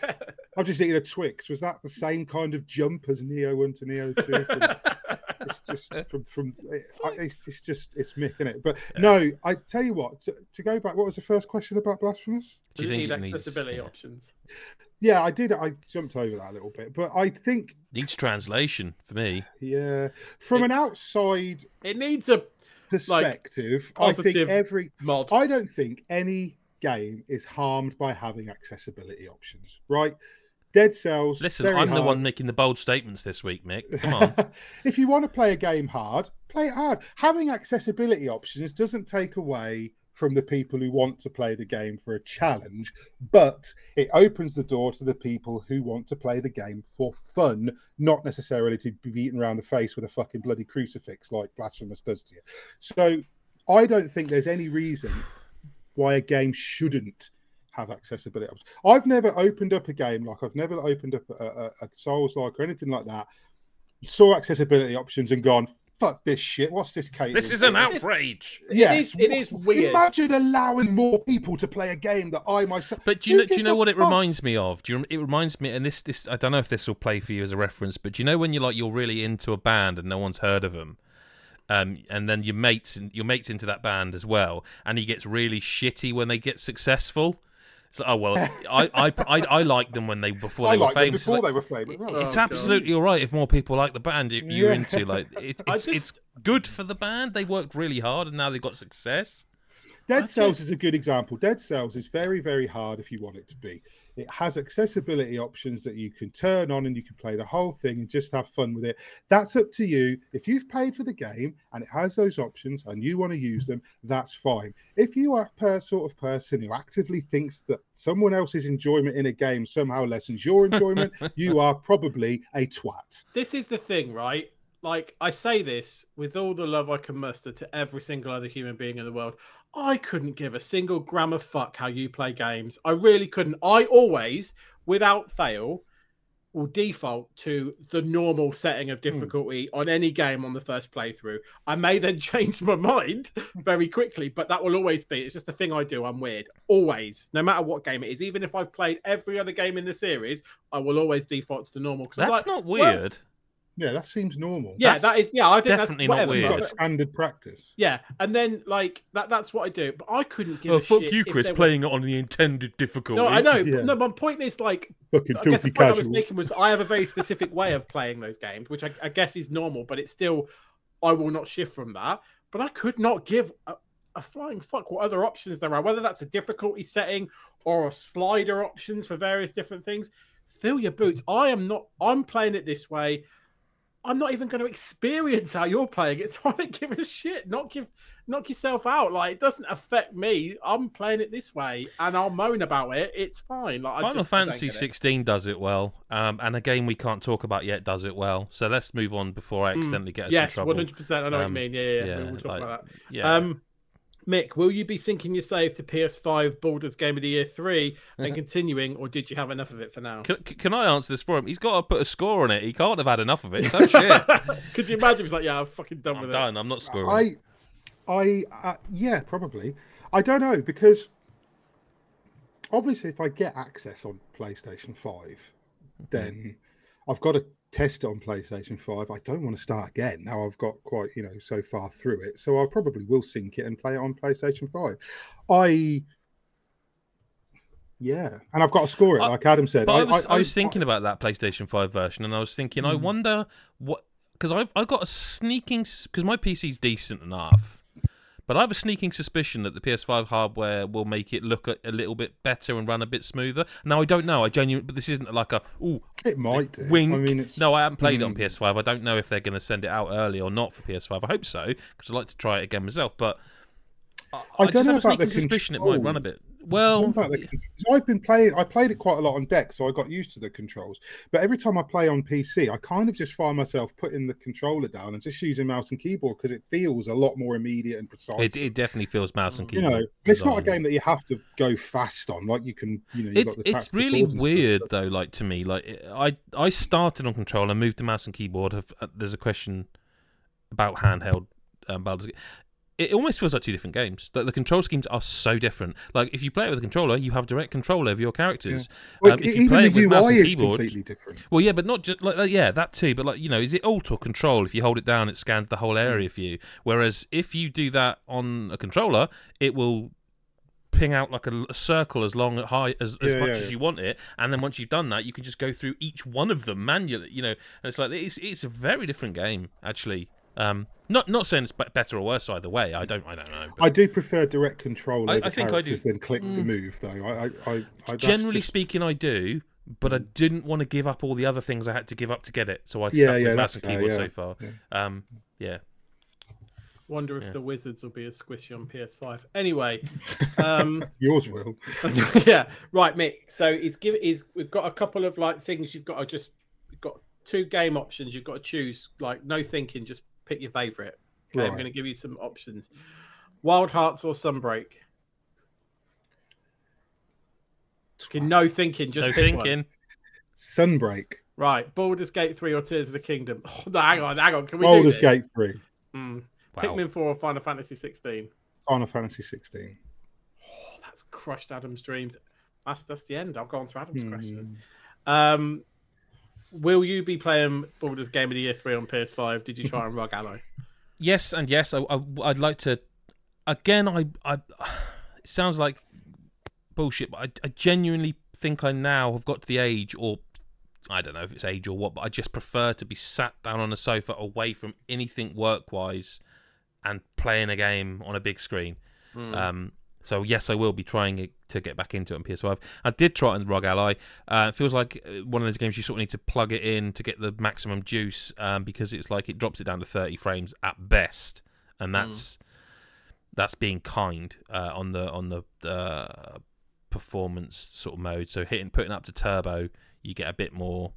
[0.55, 1.49] I'm just thinking of Twix.
[1.49, 4.91] Was that the same kind of jump as Nioh 1 to Nioh 2?
[5.42, 8.64] it's just from from it's, it's just it's Mick in it.
[8.64, 10.22] But no, I tell you what.
[10.22, 12.60] To, to go back, what was the first question about blasphemous?
[12.76, 13.84] Do Does you think need it needs accessibility yeah.
[13.84, 14.30] options?
[15.00, 15.52] Yeah, I did.
[15.52, 19.44] I jumped over that a little bit, but I think needs translation for me?
[19.60, 22.44] yeah, from It- an outside It needs a
[22.89, 25.30] perspective, I think every mod.
[25.32, 30.14] I don't think any game is harmed by having accessibility options, right?
[30.74, 31.42] Dead Cells.
[31.42, 34.00] Listen, I'm the one making the bold statements this week, Mick.
[34.02, 34.34] Come on.
[34.86, 37.00] if you want to play a game hard, play it hard.
[37.16, 41.98] Having accessibility options doesn't take away from the people who want to play the game
[41.98, 42.94] for a challenge,
[43.32, 47.14] but it opens the door to the people who want to play the game for
[47.34, 51.50] fun, not necessarily to be beaten around the face with a fucking bloody crucifix like
[51.56, 52.42] Blasphemous does to you.
[52.80, 53.22] So
[53.70, 55.12] I don't think there's any reason
[55.96, 57.30] why a game shouldn't
[57.72, 58.68] have accessibility options.
[58.86, 62.36] I've never opened up a game like I've never opened up a, a, a Souls
[62.36, 63.28] like or anything like that.
[64.04, 65.68] Saw accessibility options and gone,
[66.00, 66.72] fuck this shit.
[66.72, 67.34] What's this case?
[67.36, 68.60] this is an outrage.
[68.72, 69.92] Yes, It is- it is weird.
[69.92, 73.02] Imagine allowing more people to play a game that I myself.
[73.06, 73.48] But do you Who know?
[73.48, 74.82] Do you know a what it reminds me of?
[74.84, 75.06] Do you?
[75.10, 77.44] It reminds me, and this, this, I don't know if this will play for you
[77.44, 80.00] as a reference, but do you know when you're like you're really into a band
[80.00, 80.98] and no one's heard of them,
[81.70, 85.28] um, and then your mates, your mates into that band as well, and he gets
[85.28, 87.40] really shitty when they get successful.
[87.92, 90.78] It's like, oh well, I, I, I, I liked them when they before I they
[90.78, 91.22] were liked them famous.
[91.22, 91.96] It's before like, they were famous.
[91.96, 92.52] it- Oh, it's God.
[92.52, 94.76] absolutely all right if more people like the band you- you're Yeah.
[94.76, 95.06] into.
[95.06, 97.34] Like it, it's just- it's good for the band.
[97.34, 99.46] They worked really hard and now they've got success.
[100.08, 101.36] Dead I Cells just- is a good example.
[101.38, 103.84] Dead Cells is very, very hard if you want it to be.
[104.16, 107.72] It has accessibility options that you can turn on and you can play the whole
[107.72, 108.97] thing and just have fun with it.
[109.30, 110.18] That's up to you.
[110.34, 113.39] If you've paid for the game and it has those options and you want to
[113.39, 114.74] use them, that's fine.
[114.95, 119.28] If you are a sort of person who actively thinks that someone else's enjoyment in
[119.28, 123.24] a game somehow lessens your enjoyment, you are probably a twat.
[123.34, 124.49] This is the thing, right?
[124.84, 128.47] Like I say this with all the love I can muster to every single other
[128.47, 129.36] human being in the world.
[129.74, 132.78] I couldn't give a single gram of fuck how you play games.
[132.84, 133.56] I really couldn't.
[133.64, 134.54] I always,
[134.86, 135.84] without fail,
[136.54, 139.04] will default to the normal setting of hmm.
[139.04, 141.38] difficulty on any game on the first playthrough.
[141.66, 145.22] I may then change my mind very quickly, but that will always be.
[145.22, 146.06] It's just a thing I do.
[146.06, 146.50] I'm weird.
[146.68, 149.86] Always, no matter what game it is, even if I've played every other game in
[149.86, 152.12] the series, I will always default to the normal.
[152.16, 153.18] That's like, not well, weird.
[153.78, 154.76] Yeah, that seems normal.
[154.78, 155.30] yeah, That's that is.
[155.34, 156.50] Yeah, I think definitely that's not weird.
[156.52, 157.74] Like standard practice.
[157.78, 159.30] Yeah, and then like that.
[159.30, 159.94] That's what I do.
[159.98, 160.74] But I couldn't give.
[160.74, 163.22] Oh a fuck shit you, if Chris, there were- playing it on the intended difficulty.
[163.22, 163.56] No, I know.
[163.56, 163.78] Yeah.
[163.78, 166.38] But no, my point is like Fucking I guess the filthy point I was making
[166.38, 169.36] was I have a very specific way of playing those games, which I, I guess
[169.36, 170.50] is normal, but it's still
[171.02, 172.22] I will not shift from that.
[172.52, 173.76] But I could not give a,
[174.16, 177.30] a flying fuck what other options there are, whether that's a difficulty setting
[177.64, 180.12] or a slider options for various different things.
[180.60, 181.24] Fill your boots.
[181.28, 181.86] I am not.
[182.00, 183.24] I'm playing it this way.
[184.04, 187.06] I'm not even going to experience how you're playing it, so I don't give a
[187.06, 187.47] shit.
[187.47, 187.86] Knock your,
[188.28, 189.12] knock yourself out.
[189.12, 190.58] Like it doesn't affect me.
[190.66, 193.12] I'm playing it this way, and I'll moan about it.
[193.16, 193.84] It's fine.
[193.84, 197.43] Like Final just, Fantasy 16 does it well, um, and a game we can't talk
[197.43, 198.47] about yet does it well.
[198.49, 199.78] So let's move on before I Mm.
[199.78, 200.76] accidentally get us Yes, in trouble.
[200.76, 201.26] hundred percent.
[201.26, 201.74] I know what Um, you mean.
[201.74, 201.89] Yeah, yeah.
[201.91, 202.06] yeah.
[202.06, 202.93] yeah, we'll talk like- about that.
[203.12, 203.62] Yeah, Um,
[204.28, 207.98] Mick, will you be syncing your save to PS5 Baldur's Game of the Year three
[208.18, 210.22] and continuing, or did you have enough of it for now?
[210.22, 211.48] can, can I answer this for him?
[211.48, 212.64] He's got to put a score on it.
[212.64, 213.72] He can't have had enough of it.
[213.72, 214.22] So shit.
[214.74, 215.26] Could you imagine?
[215.26, 216.56] He's like, yeah, I'm fucking done I'm with done.
[216.56, 217.38] I'm not scoring.
[218.08, 219.76] I, I, uh, yeah, probably.
[220.14, 221.08] I don't know because
[222.72, 225.52] obviously, if I get access on PlayStation Five,
[226.10, 226.58] then
[227.08, 229.10] I've got to test it on PlayStation 5.
[229.12, 230.24] I don't want to start again.
[230.24, 232.38] Now I've got quite, you know, so far through it.
[232.38, 234.98] So I probably will sync it and play it on PlayStation 5.
[235.50, 236.04] I
[238.04, 239.86] yeah, and I've got to score it, I- like Adam said.
[239.86, 242.84] But I, was, I, was thinking about that PlayStation 5 version, and I was thinking,
[242.84, 243.02] I Mm.
[243.02, 243.46] wonder
[243.78, 244.04] what.
[244.34, 245.86] Because I, I got a sneaking.
[246.04, 247.81] Because my PC's decent enough.
[248.52, 251.78] But I have a sneaking suspicion that the PS5 hardware will make it look a,
[251.86, 253.64] a little bit better and run a bit smoother.
[253.86, 254.43] Now, I don't know.
[254.43, 254.86] I genuinely.
[254.86, 255.62] But this isn't like a.
[255.82, 256.86] Ooh, it might do.
[256.89, 257.14] wink.
[257.14, 258.39] I mean, it's No, I haven't played it on Mm.
[258.39, 258.78] PS5.
[258.78, 261.24] I don't know if they're going to send it out early or not for PS5.
[261.24, 263.14] I hope so, because I'd like to try it again myself.
[263.16, 263.39] But
[264.34, 266.18] I, I I don't just know have a about the sneaking suspicion it might run
[266.18, 266.41] a bit.
[266.68, 267.70] Well, about the controls?
[267.78, 268.53] So I've been playing.
[268.55, 270.99] I played it quite a lot on deck, so I got used to the controls.
[271.32, 274.34] But every time I play on PC, I kind of just find myself putting the
[274.36, 277.99] controller down and just using mouse and keyboard because it feels a lot more immediate
[277.99, 278.39] and precise.
[278.39, 279.91] it, it definitely feels mouse and keyboard.
[279.91, 282.45] you know, it's not a game that you have to go fast on.
[282.47, 285.03] Like you can, you know, the it's really weird though.
[285.03, 288.74] Like to me, like I I started on controller, moved to mouse and keyboard.
[288.74, 289.88] Have, uh, there's a question
[290.72, 291.47] about handheld
[291.88, 292.36] um, Baldur's Gate.
[292.98, 294.30] It almost feels like two different games.
[294.36, 295.96] Like the control schemes are so different.
[296.14, 298.89] Like if you play it with a controller, you have direct control over your characters.
[299.22, 301.04] Well, um, if you even play the it with mouse UI and is keyboard- completely
[301.04, 301.46] different.
[301.50, 303.16] Well, yeah, but not just like yeah, that too.
[303.16, 304.66] But like you know, is it alt or control?
[304.66, 306.60] If you hold it down, it scans the whole area for you.
[306.84, 309.30] Whereas if you do that on a controller,
[309.60, 310.12] it will
[310.92, 313.54] ping out like a, a circle as long as high as, as Yeah, much yeah,
[313.56, 313.70] as yeah.
[313.70, 316.26] you want it, and then once you've done that, you can just go through each
[316.26, 317.30] one of them manually.
[317.32, 320.30] You know, and it's like it's it's a very different game actually.
[320.58, 322.93] Um, not not saying it's better or worse either way.
[322.93, 323.68] I don't I don't know.
[323.78, 325.91] but I do prefer direct control I- over I think I do.
[325.91, 326.66] characters than click to Mm.
[326.66, 327.10] move, though.
[327.26, 329.62] I, I, I, I generally just- speaking, I do.
[329.99, 332.32] But I didn't want to give up all the other things I had to give
[332.32, 334.12] up to get it, so I Yeah, stuck yeah, with mouse that's and fair, keyboard
[334.12, 334.56] yeah, so far.
[334.62, 335.06] yeah.
[335.06, 335.24] Um,
[335.60, 335.78] yeah.
[337.08, 337.49] Wonder if Yeah.
[337.52, 339.41] the Wizards will be as squishy on PS5.
[339.54, 340.02] Anyway,
[340.64, 341.76] um, yours will.
[342.45, 343.34] yeah, right, Mick.
[343.49, 346.52] So it's give is we've got a couple of like things you've got to just
[347.02, 349.10] got two game options you've got to choose.
[349.20, 350.22] Like no thinking, just
[350.52, 351.18] pick your favorite.
[351.56, 352.89] Okay, I'm going to give you some options:
[353.64, 354.86] Wild Hearts or Sunbreak.
[358.26, 359.64] Okay, no thinking, just no pick one.
[359.66, 359.86] thinking.
[360.58, 361.34] Sunbreak.
[361.58, 363.64] Right, Baldur's Gate three or Tears of the Kingdom.
[363.68, 364.68] Oh, no, hang on, hang on.
[364.68, 365.22] Can we Baldur's do?
[365.22, 365.74] Gate 3.
[366.16, 366.43] Mm.
[366.76, 366.84] Wow.
[366.84, 368.49] Pikmin four or Final Fantasy sixteen.
[368.88, 369.97] Final Fantasy 16.
[370.64, 372.38] Oh, that's crushed Adam's dreams.
[372.86, 373.58] That's that's the end.
[373.58, 374.30] I'll go on to Adam's Hmm.
[374.30, 374.72] questions.
[375.28, 375.84] Um,
[376.72, 379.64] will you be playing Baldur's Game of the Year three on PS5?
[379.64, 380.60] Did you try on ROG Ally?
[381.20, 383.00] Yes, and yes, I, I, would like to.
[383.68, 384.54] Again, I, I.
[384.54, 385.98] It sounds like
[386.96, 390.40] bullshit, but I, I genuinely think I now have got to the age, or
[391.10, 393.54] I don't know if it's age or what, but I just prefer to be sat
[393.64, 396.40] down on a sofa away from anything work-wise
[397.04, 398.98] and playing a game on a big screen.
[399.34, 399.54] Hmm.
[399.56, 399.92] Um,
[400.24, 402.78] so yes, I will be trying it to get back into it on PS5.
[403.04, 404.14] I did try it on ROG Ally.
[404.48, 406.72] Uh, it feels like uh, one of those games you sort of need to plug
[406.72, 410.00] it in to get the maximum juice um, because it's like it drops it down
[410.00, 411.62] to 30 frames at best,
[412.00, 412.58] and that's
[413.54, 416.58] that's being kind uh, on the on the uh,
[417.10, 418.50] performance sort of mode.
[418.50, 419.90] So hitting putting up to turbo,
[420.22, 421.14] you get a bit more.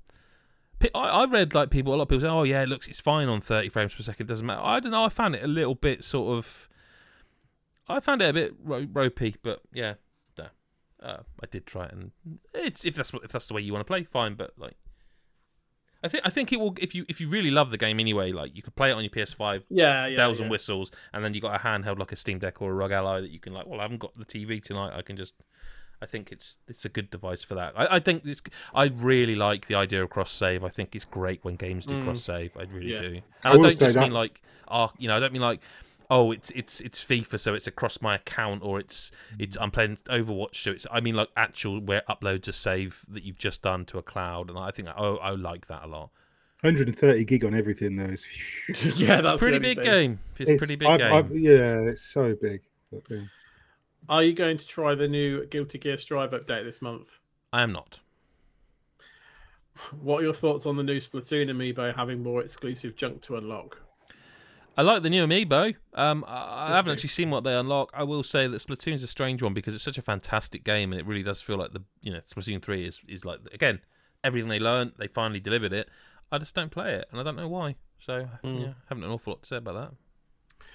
[0.95, 3.01] I, I read like people, a lot of people say, "Oh yeah, it looks it's
[3.01, 4.27] fine on 30 frames per second.
[4.27, 5.05] Doesn't matter." I don't know.
[5.05, 6.69] I found it a little bit sort of.
[7.89, 9.95] I found it a bit ro- ropey, but yeah,
[10.39, 10.47] no.
[11.03, 12.13] Uh, I did try it, and
[12.55, 14.35] it's if that's if that's the way you want to play, fine.
[14.35, 14.75] But like,
[16.03, 18.33] I think I think it will if you if you really love the game anyway,
[18.33, 20.43] like you could play it on your PS5, yeah, yeah, bells yeah.
[20.45, 22.93] and whistles, and then you got a handheld like a Steam Deck or a ROG
[22.93, 23.67] Ally that you can like.
[23.67, 24.93] Well, I haven't got the TV tonight.
[24.97, 25.35] I can just.
[26.03, 27.73] I think it's it's a good device for that.
[27.77, 28.43] I, I think this.
[28.75, 30.63] I really like the idea of cross save.
[30.65, 32.05] I think it's great when games do Mm.
[32.05, 32.55] cross save.
[32.59, 32.99] I really Yeah.
[33.01, 33.07] do.
[33.07, 35.61] And I I, don't just that- mean like, oh, you know, I don't mean like,
[36.11, 39.97] oh, it's it's it's FIFA, so it's across my account, or it's it's I'm playing
[40.09, 40.87] Overwatch, so it's.
[40.91, 44.03] I mean like actual where it uploads a save that you've just done to a
[44.03, 46.11] cloud, and I think oh, I like that a lot.
[46.61, 48.05] 130 gig on everything, though.
[48.05, 48.25] Is,
[48.69, 49.85] yeah, It's that's a pretty big thing.
[50.13, 50.19] game.
[50.39, 51.13] It's, a pretty big I've- game.
[51.13, 52.63] I've- yeah, it's so big.
[53.11, 53.19] Yeah.
[54.09, 57.19] Are you going to try the new Guilty Gear Strive update this month?
[57.53, 57.99] I am not.
[60.01, 63.79] What are your thoughts on the new Splatoon amiibo having more exclusive junk to unlock?
[64.77, 65.75] I like the new amiibo.
[65.95, 67.91] Um, I, I haven't actually seen what they unlock.
[67.95, 71.01] I will say that Splatoon's a strange one because it's such a fantastic game, and
[71.01, 73.81] it really does feel like the you know Splatoon three is is like again
[74.25, 75.89] everything they learned, they finally delivered it.
[76.33, 77.77] I just don't play it, and I don't know why.
[77.99, 78.61] So Mm.
[78.63, 80.67] yeah, haven't an awful lot to say about that.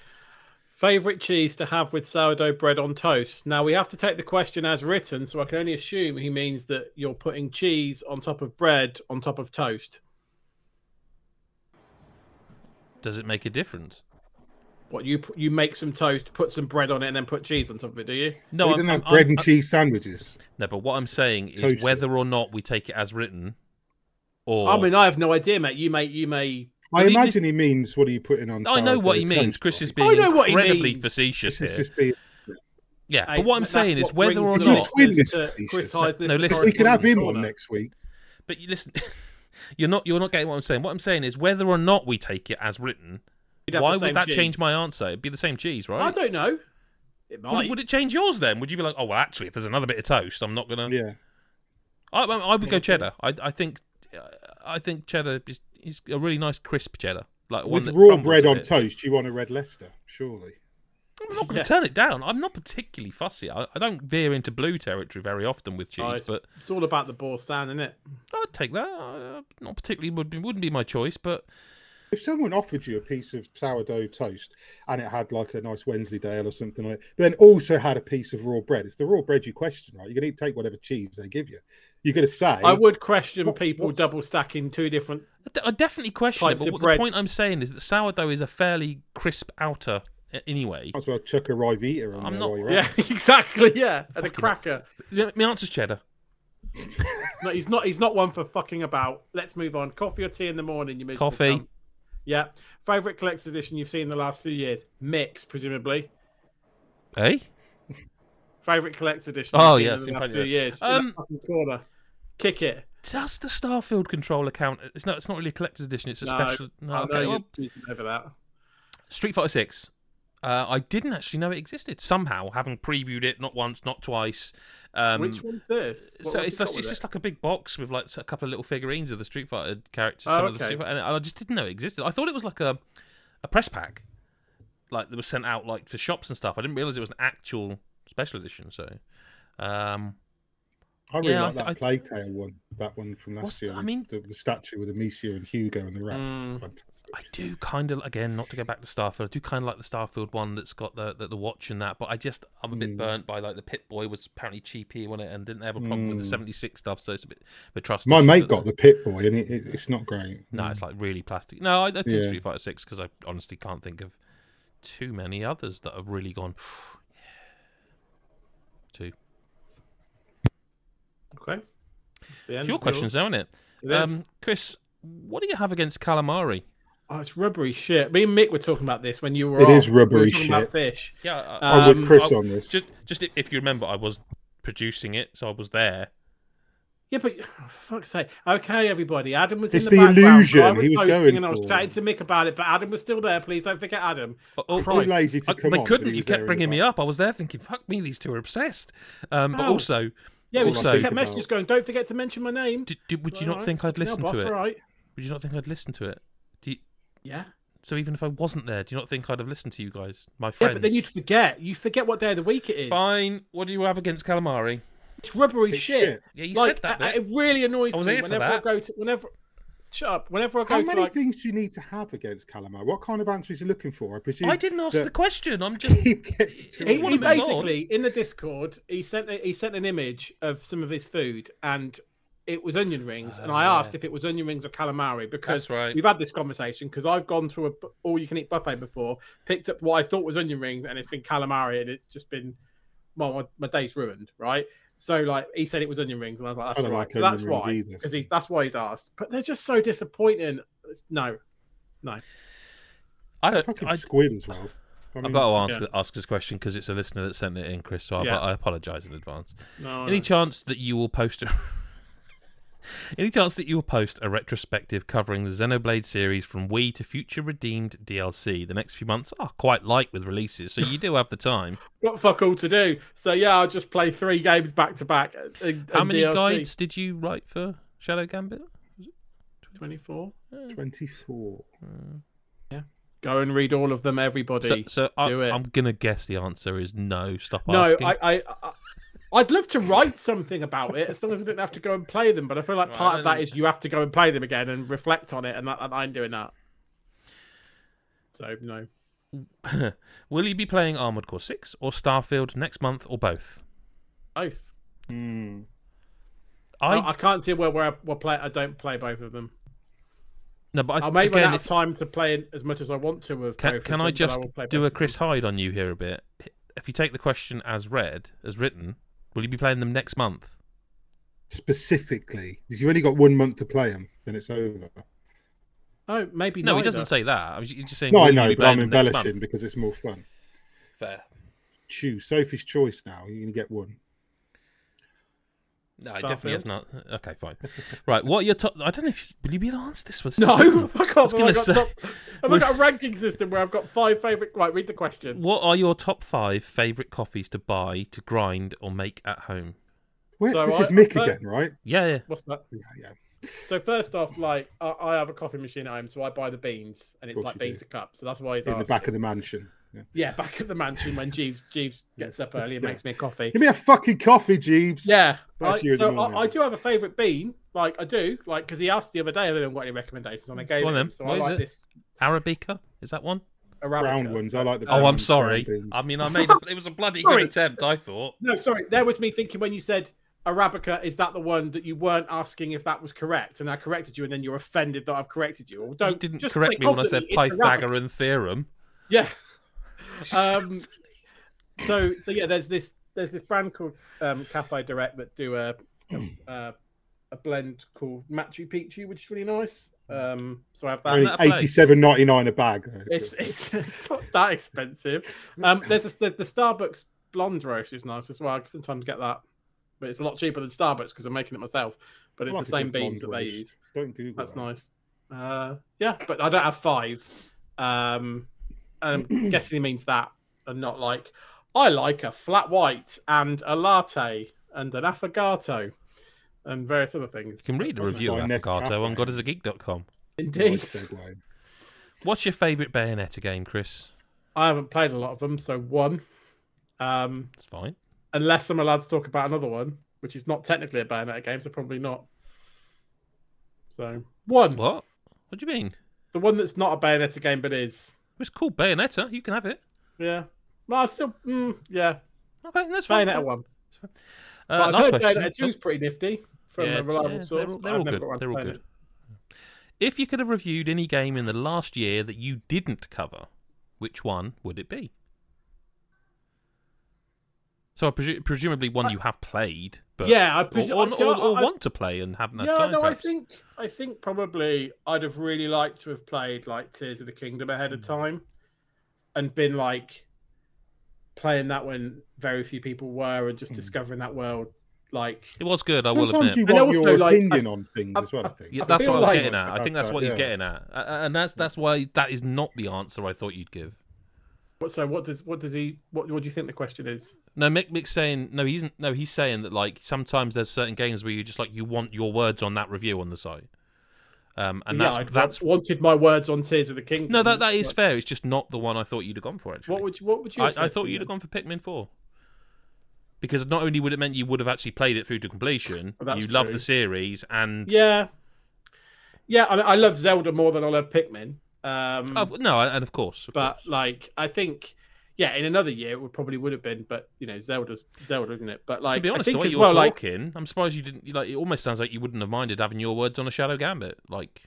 [0.70, 3.44] Favorite cheese to have with sourdough bread on toast?
[3.44, 6.30] Now we have to take the question as written, so I can only assume he
[6.30, 10.00] means that you're putting cheese on top of bread on top of toast.
[13.02, 14.02] Does it make a difference?
[14.90, 17.70] What you you make some toast, put some bread on it, and then put cheese
[17.70, 18.06] on top of it?
[18.08, 18.34] Do you?
[18.50, 20.36] No, we I'm, didn't I'm- have bread I'm- and cheese sandwiches.
[20.58, 21.82] No, but what I'm saying is Toast it.
[21.82, 23.54] whether or not we take it as written,
[24.46, 25.76] Or I mean, I have no idea, mate.
[25.76, 26.68] You may, you may.
[26.92, 28.66] I Well, even imagine he means what are you putting on?
[28.66, 29.56] I know what he means.
[29.56, 31.04] Chris is being I know what he incredibly means.
[31.04, 31.84] facetious This is here.
[31.84, 32.12] just being.
[33.06, 34.88] Yeah, Hey, but what I'm saying is whether or not- not.
[34.94, 35.70] Twin listeners this to facetious.
[35.70, 36.00] Chris No,
[36.36, 37.92] listen- of We can have him on next week.
[38.48, 38.92] But you listen,
[39.76, 40.82] you're not you're not getting what I'm saying.
[40.82, 43.20] What I'm saying is whether or not we take it as written,
[43.70, 44.36] why would that cheese.
[44.36, 45.08] change my answer?
[45.08, 46.02] It'd be the same cheese, right?
[46.02, 46.58] I don't know.
[47.28, 47.52] It might.
[47.52, 48.60] Would, would it change yours then?
[48.60, 50.68] Would you be like, oh well, actually, if there's another bit of toast, I'm not
[50.68, 50.88] gonna.
[50.90, 51.12] Yeah.
[52.12, 53.12] I, I I would go cheddar.
[53.22, 53.80] I I think
[54.64, 58.62] I think cheddar is, is a really nice crisp cheddar, like With raw bread on
[58.62, 60.52] toast, you want a red Leicester, surely.
[61.22, 61.62] I'm not going to Yeah.
[61.64, 62.22] turn it down.
[62.22, 63.50] I'm not particularly fussy.
[63.50, 66.70] I, I don't veer into blue territory very often with cheese, Oh, it's- but It's
[66.70, 67.94] all about the Boursin, isn't it?
[68.34, 68.88] I'd take that.
[68.88, 71.44] Uh, not particularly would be, wouldn't be my choice, but
[72.12, 74.54] If someone offered you a piece of sourdough toast
[74.88, 78.00] and it had like a nice Wensleydale or something like that, then also had a
[78.00, 80.08] piece of raw bread, it's the raw bread you question, right?
[80.10, 81.60] You're going to take whatever cheese they give you.
[82.02, 85.22] You're going to say, I would question what's- people what's- double stacking two different.
[85.64, 86.58] I definitely question it.
[86.58, 90.09] But what the point I'm saying is that sourdough is a fairly crisp outer a-
[90.46, 90.90] anyway.
[90.94, 93.72] might as well chuck a Ryvita on I'm there not- while you're Yeah, at exactly.
[93.74, 94.84] Yeah, and a Fucking- cracker.
[95.10, 96.00] Yeah, My answer's cheddar.
[97.42, 97.86] No, he's not.
[97.86, 99.22] He's not one for fucking about.
[99.32, 99.92] Let's move on.
[99.92, 101.00] Coffee or tea in the morning?
[101.00, 101.56] You miserable Coffee.
[101.60, 101.66] cunt.
[102.26, 102.48] Yeah.
[102.84, 104.84] Favorite collector's edition you've seen in the last few years?
[105.00, 106.10] Mix, presumably.
[107.16, 107.38] Eh?
[108.62, 109.58] Favorite collector's edition.
[109.58, 110.78] Oh, you've yeah, seen seen in the last few years.
[110.80, 110.90] that.
[111.00, 111.80] In Um, that corner.
[112.36, 112.84] Kick it.
[113.02, 114.80] Does the Starfield controller count?
[114.94, 115.16] It's not.
[115.16, 116.10] It's not really a collector's edition.
[116.10, 116.68] It's a No, special.
[116.82, 117.20] No, okay.
[117.22, 117.44] you're Well,
[117.88, 118.26] over that.
[119.08, 119.88] Street Fighter Six.
[120.42, 122.00] Uh, I didn't actually know it existed.
[122.00, 124.54] Somehow, having previewed it not once, not twice.
[124.94, 126.14] Um, Which one's this?
[126.22, 126.90] What- so it's just, it's it?
[126.90, 129.48] just like a big box with like a couple of little figurines of the Street
[129.48, 130.26] Fighter characters.
[130.26, 130.74] Oh, some of the okay.
[130.74, 132.04] Street Fighter, and I just didn't know it existed.
[132.04, 132.78] I thought it was like a
[133.44, 134.02] a press pack,
[134.90, 136.56] like that was sent out like for shops and stuff.
[136.56, 137.78] I didn't realize it was an actual
[138.08, 138.70] special edition.
[138.70, 138.98] So,
[139.58, 140.14] um,
[141.12, 143.60] I really Yeah, I like th- that I Plague Tale one, that one from last
[143.60, 143.74] the- year.
[143.74, 146.16] I mean- the, the statue with Amicia and Hugo and the rat.
[146.18, 146.60] Mm.
[146.60, 147.10] Fantastic.
[147.14, 149.24] I do kind of again not to go back to Starfield.
[149.24, 151.82] I do kind of like the Starfield one that's got the the, the watch and
[151.82, 152.98] that, but I just I'm a bit Mm.
[152.98, 156.08] burnt by like the Pip-Boy was apparently cheapy on it and didn't have a problem
[156.08, 156.30] with the Mm.
[156.30, 157.42] 76 stuff, so it's a bit
[157.74, 158.06] a trust.
[158.06, 160.44] My mate got the Pip-Boy, and it, it, it's not great.
[160.52, 161.60] No, it's like really plastic.
[161.60, 162.22] No, I, I think Yeah.
[162.28, 164.16] Street Fighter Six because I honestly can't think of
[164.82, 166.54] too many others that have really gone.
[166.54, 166.99] Two.
[171.36, 171.60] Okay.
[172.28, 173.48] That's the end It's your questions, though, isn't it?
[173.82, 174.10] It is.
[174.12, 176.62] Um, Chris, what do you have against calamari?
[177.08, 178.12] Oh, it's rubbery shit.
[178.12, 179.70] Me and Mick were talking about this when you were It off.
[179.70, 180.72] is We were rubbery talking about shit.
[180.72, 181.14] fish.
[181.22, 182.68] Yeah, I would Um, Chris I- on this.
[182.68, 184.20] just just if you remember, I was
[184.62, 186.08] producing it, so I was there.
[187.10, 188.28] Yeah, but for fuck's sake.
[188.46, 189.34] Okay, everybody.
[189.34, 190.34] Adam was It's in the, the background.
[190.36, 192.66] illusion I was he was going and I was chatting to Mick about it, but
[192.68, 193.40] Adam was still there.
[193.40, 194.36] Please don't forget Adam.
[194.56, 196.14] Oh, oh, Too lazy to I- come they on, couldn't.
[196.14, 197.00] You kept bringing me up.
[197.00, 198.92] I was there thinking, "Fuck me, these two are obsessed."
[199.32, 199.72] Um, but Oh.
[199.72, 200.12] also,
[200.52, 201.64] Yeah, we Also- just kept messages going.
[201.64, 202.84] Don't forget to mention my name.
[202.84, 203.64] d d- would you All not right.
[203.64, 204.46] think I'd No, listen boss, to it?
[204.46, 204.76] All right.
[205.16, 206.20] Would you not think I'd listen to it?
[206.62, 206.76] Do you,
[207.22, 207.44] Yeah.
[207.82, 209.90] so even if I wasn't there, do you not think I'd have listened to you
[209.90, 210.70] guys, my friends?
[210.70, 211.60] Yeah, but then you'd forget.
[211.60, 212.88] You forget what day of the week it is.
[212.88, 213.44] Fine.
[213.52, 214.80] What do you have against calamari?
[215.18, 216.00] It's rubbery It's shit.
[216.00, 216.22] shit.
[216.34, 217.02] Yeah, you like said that.
[217.02, 217.22] I- bit.
[217.22, 219.28] it really annoys I was me here for whenever I go to whenever.
[219.92, 220.30] Shut up.
[220.30, 221.12] Whenever I go How to many like.
[221.14, 222.84] things do you need to have against Calamar?
[222.84, 224.16] What kind of answer is he looking for?
[224.16, 224.48] I presume.
[224.48, 225.62] I didn't ask that- the question.
[225.62, 226.02] I'm just.
[226.02, 227.20] Keep getting to He He, he move on.
[227.20, 231.04] basically in the Discord he sent a, he sent an image of some of his
[231.04, 231.98] food and
[232.46, 233.78] it was onion rings and I yeah.
[233.78, 235.94] asked if it was onion rings or calamari because That's right.
[235.94, 237.70] we've had this conversation because I've gone through a
[238.02, 240.98] all you can eat buffet before, picked up what I thought was onion rings and
[240.98, 242.54] it's been calamari and it's just been
[243.16, 244.66] well my, my day's ruined right.
[245.00, 246.92] So like he said it was onion rings and I was like that's I don't
[246.92, 247.04] all right.
[247.04, 249.12] like so that's why because he's that's why he's asked.
[249.16, 250.60] But they're just so disappointing.
[251.08, 251.38] No,
[252.02, 252.18] no.
[253.42, 253.64] I don't.
[253.64, 254.68] Fucking I, squid as well.
[255.14, 257.70] I I've got to ask ask this question because it's a listener that sent it
[257.70, 258.04] in, Chris.
[258.04, 258.38] So I, Yeah.
[258.40, 259.54] I apologise in advance.
[259.78, 260.04] no.
[260.04, 260.22] Any no.
[260.22, 261.46] chance that you will post a
[263.18, 267.04] Any chance that you will post a retrospective covering the Xenoblade series from Wii to
[267.04, 268.66] Future Redeemed DLC?
[268.66, 271.78] The next few months are quite light with releases, so you do have the time.
[272.02, 272.98] got fuck all to do.
[273.14, 275.34] So yeah, I'll just play three games back to back.
[275.92, 276.34] How many DLC.
[276.34, 278.62] guides did you write for Shadow Gambit?
[279.74, 280.32] Twenty-four.
[280.74, 281.64] 24.
[282.70, 282.80] Yeah,
[283.22, 284.68] Go and read all of them, everybody.
[284.68, 285.50] So, so I, do it.
[285.50, 287.36] I'm gonna guess the answer is no.
[287.36, 288.06] Stop no, asking.
[288.06, 288.72] I, I, I,
[289.32, 291.94] I'd love to write something about it as long as I didn't have to go
[291.94, 292.48] and play them.
[292.48, 294.30] But I feel like Right, part of that is you have to go and play
[294.32, 296.52] them again and reflect on it, and, that, and I'm doing that.
[298.32, 298.86] So no,
[300.30, 303.62] Will you be playing Armored Core Six or Starfield next month or both?
[304.34, 304.72] both.
[305.08, 305.60] Hmm.
[306.80, 308.36] I, I I can't see where where I, where play.
[308.36, 309.50] I don't play both of them.
[310.72, 312.80] no, but I, I may run again, out if- of time to play as much
[312.80, 313.36] as I want to.
[313.36, 314.90] With Can, both can them, I but just will play do a.
[314.90, 316.22] Chris Hyde on you here a bit?
[316.76, 318.96] If you take the question as read, as written,
[319.34, 320.46] will you be playing them next month?
[321.50, 322.60] specifically.
[322.68, 324.88] If you've only got one month to play them, then it's over.
[326.08, 327.52] Oh, maybe No, he doesn't say that.
[327.52, 328.12] I was just saying.
[328.12, 330.24] No, I know, but I'm embellishing because it's more fun.
[330.98, 331.22] Fair.
[331.88, 333.24] Choose Sophie's choice now.
[333.28, 333.96] You're gonna get one.
[336.02, 336.54] No, it definitely Starfield?
[336.54, 336.86] has not.
[337.12, 337.56] Okay, fine.
[338.06, 338.74] right, what are your top?
[338.82, 340.32] I don't know if you, will you be able to answer this one.
[340.38, 341.32] No, fuck off.
[341.32, 341.88] Have I, gonna got say- top,
[342.42, 344.52] have I got a ranking system where I've got five favourite?
[344.56, 345.42] Right, read the question.
[345.42, 349.74] What are your top five favorite coffees to buy, to grind, or make at home?
[350.38, 351.70] Where, So this I- is Mick I- again, right?
[351.84, 352.18] Yeah, yeah.
[352.26, 352.64] What's that?
[352.72, 353.48] Yeah, yeah.
[353.68, 356.50] So first off, like I, I have a coffee machine at home, so I buy
[356.50, 357.78] the beans, and it's like beans bean do.
[357.78, 358.10] to cup.
[358.14, 359.68] So that's why he's In the back of the mansion.
[359.94, 360.02] Yeah.
[360.12, 362.90] Yeah, back at the mansion when Jeeves Jeeves gets up early and Yeah.
[362.90, 363.50] makes me a coffee.
[363.50, 365.04] Give me a fucking coffee, Jeeves.
[365.06, 366.18] Yeah, That's I, you in the so.
[366.18, 367.54] I, I do have a favourite bean.
[367.74, 370.48] Like I do, like because he asked the other day, I didn't got any recommendations,
[370.48, 371.06] and I gave Go on him.
[371.08, 371.10] then.
[371.10, 371.58] So What I like it?
[371.58, 371.86] this
[372.22, 373.40] Arabica is that one?
[373.82, 374.00] Arabica.
[374.02, 374.54] Brown ones.
[374.54, 374.86] I like the.
[374.86, 375.64] Oh, I'm sorry.
[375.64, 375.88] beans.
[375.92, 377.82] I mean, I made a, it was a bloody good attempt.
[377.82, 378.34] I thought.
[378.40, 380.10] No, sorry, there was me thinking when you said
[380.46, 383.76] Arabica, is that the one that you weren't asking if that was correct, and I
[383.76, 385.82] corrected you, and then you're offended that I've corrected you.
[385.82, 387.70] Or don't you didn't correct me when I said confidently, Arabica.
[387.72, 388.66] Pythagorean theorem.
[389.08, 389.26] Yeah.
[390.36, 390.82] Um.
[391.80, 395.74] So so yeah, there's this there's this brand called um, Cafe Direct that do a
[396.46, 396.74] a,
[397.32, 399.88] a blend called Machu Picchu, which is really nice.
[400.08, 400.62] Um.
[400.72, 401.12] So I have that.
[401.12, 401.58] Only that a place?
[401.58, 402.84] eighty-seven ninety-nine a bag.
[402.92, 403.02] though.
[403.06, 405.24] It's, it's it's not that expensive.
[405.62, 408.56] Um, there's a, the, the Starbucks blonde roast is nice as well.
[408.56, 409.40] I sometimes get that,
[410.00, 411.96] but it's a lot cheaper than Starbucks because I'm making it myself.
[412.36, 413.52] But it's like the same beans that they roast.
[413.52, 413.76] use.
[413.94, 414.34] Don't Google.
[414.36, 414.60] That's that.
[414.60, 414.90] nice.
[415.30, 417.26] Uh, yeah, but I don't have five.
[417.78, 418.48] Um,
[419.02, 420.30] and I'm guessing he means that,
[420.66, 421.32] and not like
[421.74, 425.92] I like a flat white and a latte and an affogato
[426.64, 427.58] and various other things.
[427.60, 429.62] You can read the review of Affogato on Nescafe.
[429.62, 430.04] godisageek.com.
[430.38, 430.82] Indeed,
[432.22, 434.10] What's your favourite Bayonetta game, Chris?
[434.54, 436.20] I haven't played a lot of them, so one.
[436.98, 437.96] Um, It's fine.
[438.34, 441.60] unless I'm allowed to talk about another one, which is not technically a Bayonetta game,
[441.62, 442.24] so probably not.
[443.96, 445.04] So one, What?
[445.48, 445.94] What do you mean?
[446.32, 449.30] the one that's not a Bayonetta game but is, It's called Bayonetta.
[449.32, 449.80] You can have it.
[450.18, 450.44] yeah.
[450.88, 452.16] Well, still, mm, yeah,
[452.66, 453.28] Okay, that's fine.
[453.28, 453.64] Bayonetta one.
[454.02, 454.08] Uh,
[454.68, 455.42] I've last heard question.
[455.42, 457.66] Bayonetta two is pretty nifty from Yeah, a reliable yeah, source.
[457.66, 458.74] they're all- they're all good, got around to they're all good.
[458.76, 458.82] it.
[460.00, 463.46] If you could have reviewed any game in the last year that you didn't cover,
[463.98, 465.12] which one would it be?
[467.94, 470.98] So presu- presumably one you have played, but yeah, I or, presume.
[470.98, 472.92] or, see, or, or I- want to play and haven't had yeah, time.
[472.92, 473.18] no, perhaps.
[473.24, 473.48] I think
[473.78, 477.70] I think probably I'd have really liked to have played like Tears of the Kingdom
[477.70, 477.94] ahead Hmm.
[477.94, 478.42] of time,
[479.36, 480.24] and been like
[481.36, 483.76] playing that when very few people were, and just Mm.
[483.76, 484.68] discovering that world.
[485.12, 486.06] Like, it was good.
[486.06, 486.56] I will Sometimes admit.
[486.56, 488.44] you And want also, your like, opinion I- on things I- as well.
[488.46, 488.70] I I- think.
[488.72, 489.68] Yeah, that's feel what I was like- getting at.
[489.68, 490.38] I think that's what he's Yeah.
[490.38, 493.96] getting at, and that's that's why that is not the answer I thought you'd give.
[494.80, 497.36] What- so what does what does he what what do you think the question is?
[497.54, 498.64] No, Mick, Mick's saying no.
[498.64, 499.12] He's no.
[499.12, 502.32] He's saying that like sometimes there's certain games where you just like you want your
[502.32, 503.68] words on that review on the site,
[504.56, 507.32] um, and yeah, that's I'd that's wanted my words on Tears of the Kingdom.
[507.32, 508.16] no that that is Like, fair.
[508.16, 509.74] It's just not the one I thought you'd have gone for.
[509.74, 510.62] Actually, What would you, what would you?
[510.64, 512.08] I, I thought you'd have gone for Pikmin Four.
[513.40, 516.14] Because not only would it meant you would have actually played it through to completion,
[516.36, 518.28] you love the series, and Yeah,
[519.46, 519.64] yeah.
[519.68, 521.54] I, mean, I love Zelda more than I love Pikmin.
[521.82, 523.86] Um, Oh, no, and of course, of but course.
[523.86, 524.94] like I think,
[525.36, 527.04] yeah, in another year it would probably would have been.
[527.08, 528.82] But you know, Zelda's Zelda, isn't it?
[528.86, 530.94] But like, to be honest, I think the way you're well, like, talking, I'm surprised
[530.96, 531.32] you didn't.
[531.32, 533.76] Like, it almost sounds like you wouldn't have minded having your words on a Shadow
[533.76, 534.18] Gambit.
[534.28, 534.62] Like,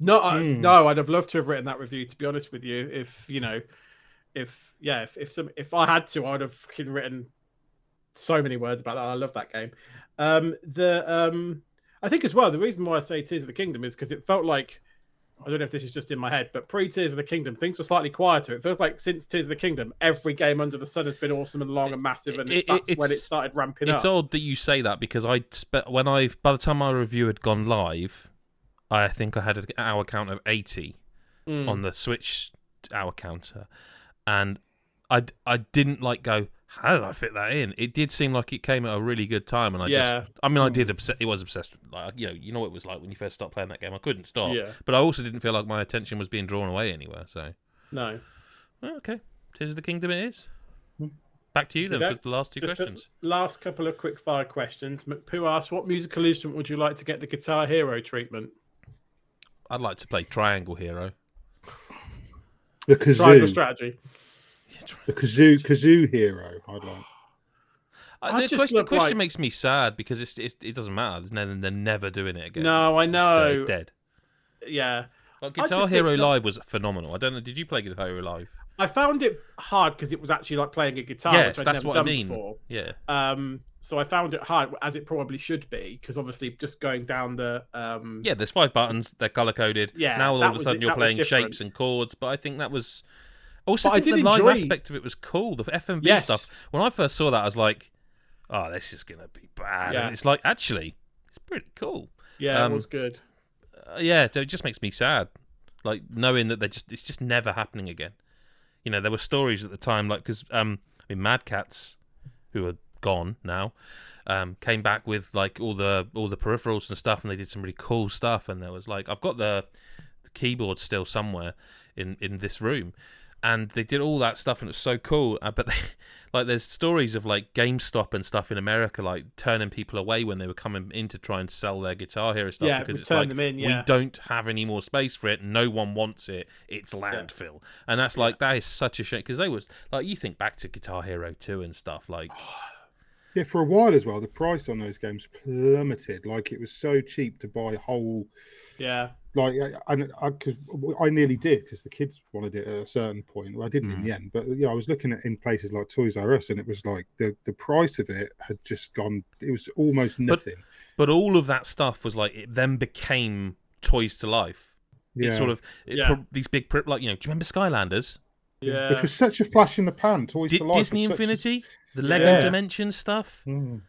[0.00, 0.60] no, I, Hmm.
[0.60, 2.06] no, I'd have loved to have written that review.
[2.06, 3.60] To be honest with you, if you know,
[4.34, 7.26] if yeah, if if some if I had to, I'd have fucking written
[8.14, 9.04] so many words about that.
[9.04, 9.72] I love that game.
[10.18, 11.62] Um, the um,
[12.02, 14.12] I think as well the reason why I say Tears of the Kingdom is because
[14.12, 14.80] it felt like
[15.44, 17.22] I don't know if this is just in my head, but pre Tears of the
[17.22, 18.54] Kingdom things were slightly quieter.
[18.54, 21.32] It feels like since Tears of the Kingdom, every game under the sun has been
[21.32, 23.98] awesome and long and massive, and It- that's when it started ramping it's up.
[23.98, 26.90] It's odd that you say that because I spe- when I by the time my
[26.90, 28.30] review had gone live,
[28.90, 30.96] I think I had an hour count of 80
[31.46, 31.68] Mm.
[31.68, 32.52] on the Switch
[32.92, 33.66] hour counter,
[34.26, 34.58] and
[35.10, 36.46] I I didn't like go.
[36.76, 37.74] How did I fit that in?
[37.78, 40.20] It did seem like it came at a really good time, and I Yeah.
[40.20, 41.16] just, I mean, I did obsess.
[41.20, 41.76] It was obsessed.
[41.92, 43.80] Like you know, you know what it was like when you first start playing that
[43.80, 43.94] game.
[43.94, 44.72] I couldn't stop, Yeah.
[44.84, 47.24] but I also didn't feel like my attention was being drawn away anywhere.
[47.26, 47.54] So,
[47.92, 48.20] No.
[48.80, 49.20] well, okay,
[49.54, 50.48] Tears of the Kingdom it is.
[50.98, 51.08] Hmm.
[51.52, 52.14] Back to you then Okay.
[52.16, 53.08] for the last two Just questions.
[53.22, 55.04] last couple of quick fire questions.
[55.04, 58.50] McPoo asked, "What musical instrument would you like to get the Guitar Hero treatment?"
[59.70, 61.12] I'd like to play Triangle Hero.
[62.86, 63.98] The Triangle strategy.
[65.06, 66.52] The kazoo, kazoo hero.
[66.68, 67.04] I'd like.
[68.22, 71.20] Uh, the question, the question like- makes me sad because it's, it's it doesn't matter.
[71.20, 72.62] There's never, they're never doing it again.
[72.62, 73.44] No, I know.
[73.52, 73.92] It's dead.
[74.66, 75.06] Yeah,
[75.42, 77.14] Like I Guitar Hero think so- Live was phenomenal.
[77.14, 77.40] I don't know.
[77.40, 78.50] Did you play Guitar Hero Live?
[78.78, 81.34] I found it hard because it was actually like playing a guitar.
[81.34, 82.26] yes, which I'd that's never what I mean.
[82.28, 82.56] Before.
[82.68, 86.80] Yeah, Um, so I found it hard, as it probably should be, because obviously just
[86.80, 88.32] going down the um, yeah.
[88.34, 89.14] There's five buttons.
[89.18, 89.92] They're color coded.
[89.94, 92.14] Yeah, Now all of a sudden it- you're that playing shapes and chords.
[92.14, 93.04] But I think that was
[93.66, 95.56] also I think the live enjoy- aspect of it was cool.
[95.56, 96.24] The FMV Yes.
[96.24, 96.50] stuff.
[96.70, 97.90] When I first saw that, I was like,
[98.50, 100.04] "Oh, this is gonna be bad." Yeah.
[100.06, 100.96] And it's like actually,
[101.28, 102.10] it's pretty cool.
[102.38, 103.18] yeah, um, it was good.
[103.86, 105.28] Uh, yeah, it just makes me sad.
[105.84, 108.12] Like knowing that they just it's just never happening again.
[108.84, 111.96] You know, there were stories at the time like because um, I mean, Mad Catz,
[112.52, 113.72] who are gone now,
[114.26, 117.48] um, came back with like all the all the peripherals and stuff, and they did
[117.48, 118.48] some really cool stuff.
[118.48, 119.64] And there was like I've got the,
[120.22, 121.54] the keyboard still somewhere
[121.96, 122.92] in in this room.
[123.44, 125.38] And they did all that stuff, and it was so cool.
[125.40, 125.74] Uh, but they,
[126.32, 130.38] like, there's stories of like GameStop and stuff in America, like turning people away when
[130.38, 133.10] they were coming in to try and sell their Guitar Hero stuff Yeah, because it's
[133.10, 135.42] like them in, we don't have any more space for it.
[135.42, 136.48] No one wants it.
[136.66, 140.16] It's landfill, and that's like that is such a shame because they was like you
[140.16, 142.30] think back to Guitar Hero two and stuff like
[143.34, 146.24] Yeah, for a while as well, the price on those games plummeted.
[146.24, 148.26] Like it was so cheap to buy whole.
[148.78, 150.54] Yeah, Like, I- and I, cause
[151.00, 153.56] I nearly did because the kids wanted it at a certain point.
[153.56, 154.04] Well, I didn't in Mm.
[154.04, 156.50] the end, but you know, I was looking at in places like Toys R Us,
[156.50, 159.24] and it was like the the price of it had just gone.
[159.40, 160.54] It was almost nothing.
[160.96, 164.76] But all of that stuff was like it then became toys to life.
[165.16, 166.06] yeah, It sort of it Yeah.
[166.08, 167.14] pro- these big pri- like you know.
[167.16, 168.18] Do you remember Skylanders?
[168.60, 168.88] yeah.
[168.90, 170.26] which was such a flash in the pan.
[170.26, 170.76] Toys Di- to life.
[170.76, 172.40] Disney such a- Infinity, the Lego Yeah.
[172.42, 173.42] Dimension stuff.
[173.46, 173.82] Mm.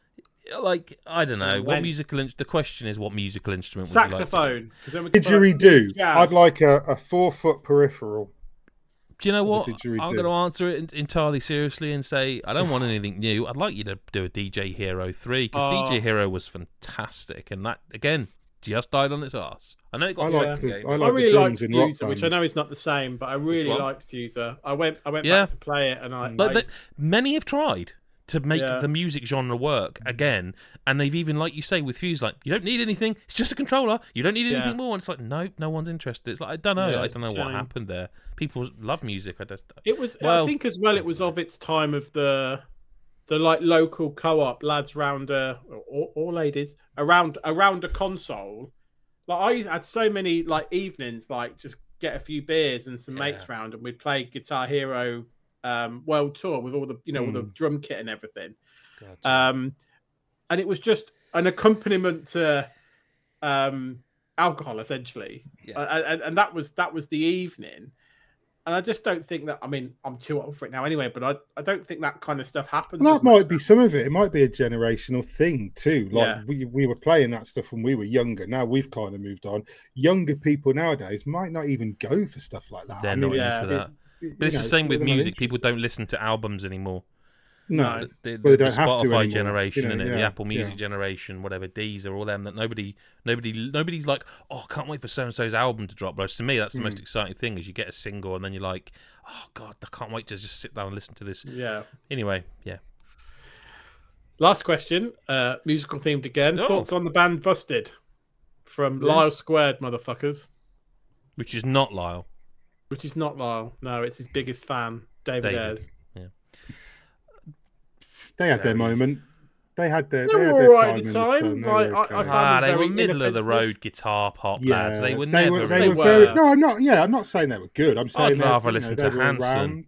[0.59, 2.19] Like I don't know what musical.
[2.19, 2.37] instrument?
[2.37, 3.89] the question is, what musical instrument?
[3.89, 4.71] Would you like to- saxophone.
[4.83, 5.99] 'cause then we can put Didgeridoo.
[5.99, 8.31] I'd like a, a four foot peripheral.
[9.21, 9.67] Do you know what?
[9.67, 12.83] What did you I'm going to answer it entirely seriously and say I don't want
[12.83, 13.47] anything new.
[13.47, 15.69] I'd like you to do a DJ Hero 3 because Oh.
[15.89, 18.27] DJ Hero was fantastic and that again
[18.61, 19.77] just died on its ass.
[19.93, 20.89] I know it got I a like second the, game.
[20.89, 22.75] I I like really the liked drums Rock Fuser, which I know is not the
[22.75, 24.57] same, but I really liked Fuser.
[24.63, 25.43] I went, I went Yeah.
[25.43, 26.65] back to play it, and I, But I- the,
[26.97, 27.93] many have tried
[28.27, 28.79] to make Yeah.
[28.79, 30.09] the music genre work mm.
[30.09, 30.55] again,
[30.87, 33.15] and they've even, like you say, with Fuse, like you don't need anything.
[33.25, 33.99] It's just a controller.
[34.13, 34.75] You don't need anything Yeah.
[34.75, 34.93] more.
[34.93, 36.31] And it's like, no, no one's interested.
[36.31, 36.89] It's like I don't know.
[36.89, 38.09] Yeah, I don't know what happened there.
[38.35, 39.37] People love music.
[39.39, 40.17] I just It was.
[40.21, 40.97] Well- I think as well.
[40.97, 42.61] It was of its time of the,
[43.27, 48.71] the like local co-op lads round a or, or ladies around around a console.
[49.27, 53.15] Like I had so many like evenings, like just get a few beers and some
[53.15, 55.25] mates round, and we'd play Guitar Hero
[55.65, 57.49] um, World Tour with all the you know all the Hmm.
[57.53, 58.55] drum kit and everything.
[59.23, 59.73] Um,
[60.49, 62.69] and it was just an accompaniment to
[63.41, 63.99] um,
[64.37, 65.43] alcohol, essentially.
[65.63, 65.81] Yeah.
[65.81, 67.91] And, and that was that was the evening.
[68.67, 69.59] And I just don't think that.
[69.61, 71.11] I mean, I'm too old for it now, anyway.
[71.13, 73.03] But I, I don't think that kind of stuff happens.
[73.03, 74.07] Well, that might be some of it.
[74.07, 76.09] It might be a generational thing too.
[76.11, 76.41] Like Yeah.
[76.47, 78.47] we, we were playing that stuff when we were younger.
[78.47, 79.63] Now we've kind of moved on.
[79.93, 83.03] Younger people nowadays might not even go for stuff like that.
[83.03, 83.61] They're I not mean, Yeah.
[83.61, 83.89] into it- that.
[83.89, 83.95] it-
[84.37, 85.35] But it's you the same with music.
[85.37, 87.03] People don't listen to albums anymore.
[87.67, 90.21] No, the, the, Well, they the don't have to Spotify generation you know, and the
[90.21, 90.77] Apple Music yeah.
[90.77, 91.67] generation, whatever
[92.05, 92.95] are all them that nobody,
[93.25, 96.15] nobody, nobody's like, oh, I can't wait for so and so's album to drop.
[96.15, 96.85] Whereas to me, that's the Hmm.
[96.85, 98.91] most exciting thing is you get a single and then you're like,
[99.27, 101.43] oh god, I can't wait to just sit down and listen to this.
[101.43, 101.83] Yeah.
[102.11, 102.77] Anyway, yeah,
[104.37, 105.13] Last question.
[105.27, 106.59] Uh, musical themed again.
[106.59, 106.67] Oh.
[106.67, 107.91] Thoughts on the band Busted
[108.65, 109.11] from Yeah.
[109.13, 110.49] Lyle Squared, motherfuckers.
[111.35, 112.27] which is not Lyle.
[112.95, 113.75] Which is not Lyle.
[113.81, 115.59] No, it's his biggest fan, David, David.
[115.61, 115.87] Ayres.
[118.37, 119.19] they had their moment.
[119.75, 120.97] They had their, They they had were their alright time.
[120.99, 121.61] at the time.
[121.61, 124.59] They like, were I- I Ah, they were very middle of the road guitar pop
[124.63, 125.01] yeah, lads.
[125.01, 125.51] They were they never.
[125.51, 126.03] were, they They were were.
[126.05, 126.33] very.
[126.33, 126.81] No, I'm not.
[126.81, 127.97] Yeah, I'm not saying they were good.
[127.97, 129.85] I'm saying they- rather you know, listen to were Hanson.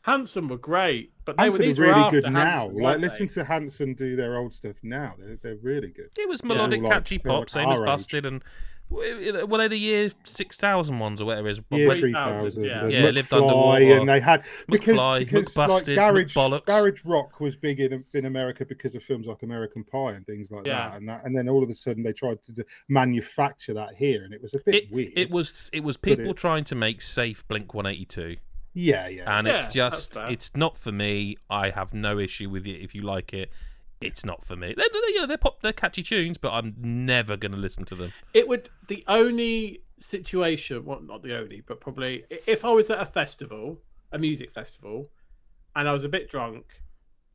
[0.00, 2.64] Hanson were great, but they Hanson were these really after good now.
[2.66, 5.14] Like weren't listen to Hanson do their old stuff now.
[5.18, 6.08] They're, they're really good.
[6.18, 7.90] it was melodic, All like- catchy they're pop, like same as our age.
[7.90, 8.42] Busted, and
[8.90, 11.60] well, they the year six thousand ones or whatever it is.
[11.70, 12.64] Year Three three thousand, thousand.
[12.64, 12.86] yeah.
[12.86, 13.98] Yeah, lived underwater.
[13.98, 16.66] And they had because McFly, because McBusted, like garage McBollocks.
[16.66, 20.50] garage rock was big in in America because of films like American Pie and things
[20.52, 20.90] like Yeah.
[20.90, 23.94] that, and that, and then all of a sudden they tried to do, manufacture that
[23.94, 25.12] here, and it was a bit It, weird.
[25.16, 28.36] it was it was people it- trying to make safe Blink One Eighty Two.
[28.74, 29.38] yeah, yeah.
[29.38, 31.36] and Yeah, it's just it's not for me.
[31.50, 33.50] I have no issue with it if you like it.
[34.04, 34.74] It's not for me.
[34.76, 37.84] They're, they're, you know, they're pop, they're catchy tunes, but I'm never going to listen
[37.86, 38.12] to them.
[38.32, 43.00] It would the only situation, well, not the only, but probably if I was at
[43.00, 43.80] a festival,
[44.12, 45.10] a music festival,
[45.74, 46.66] and I was a bit drunk,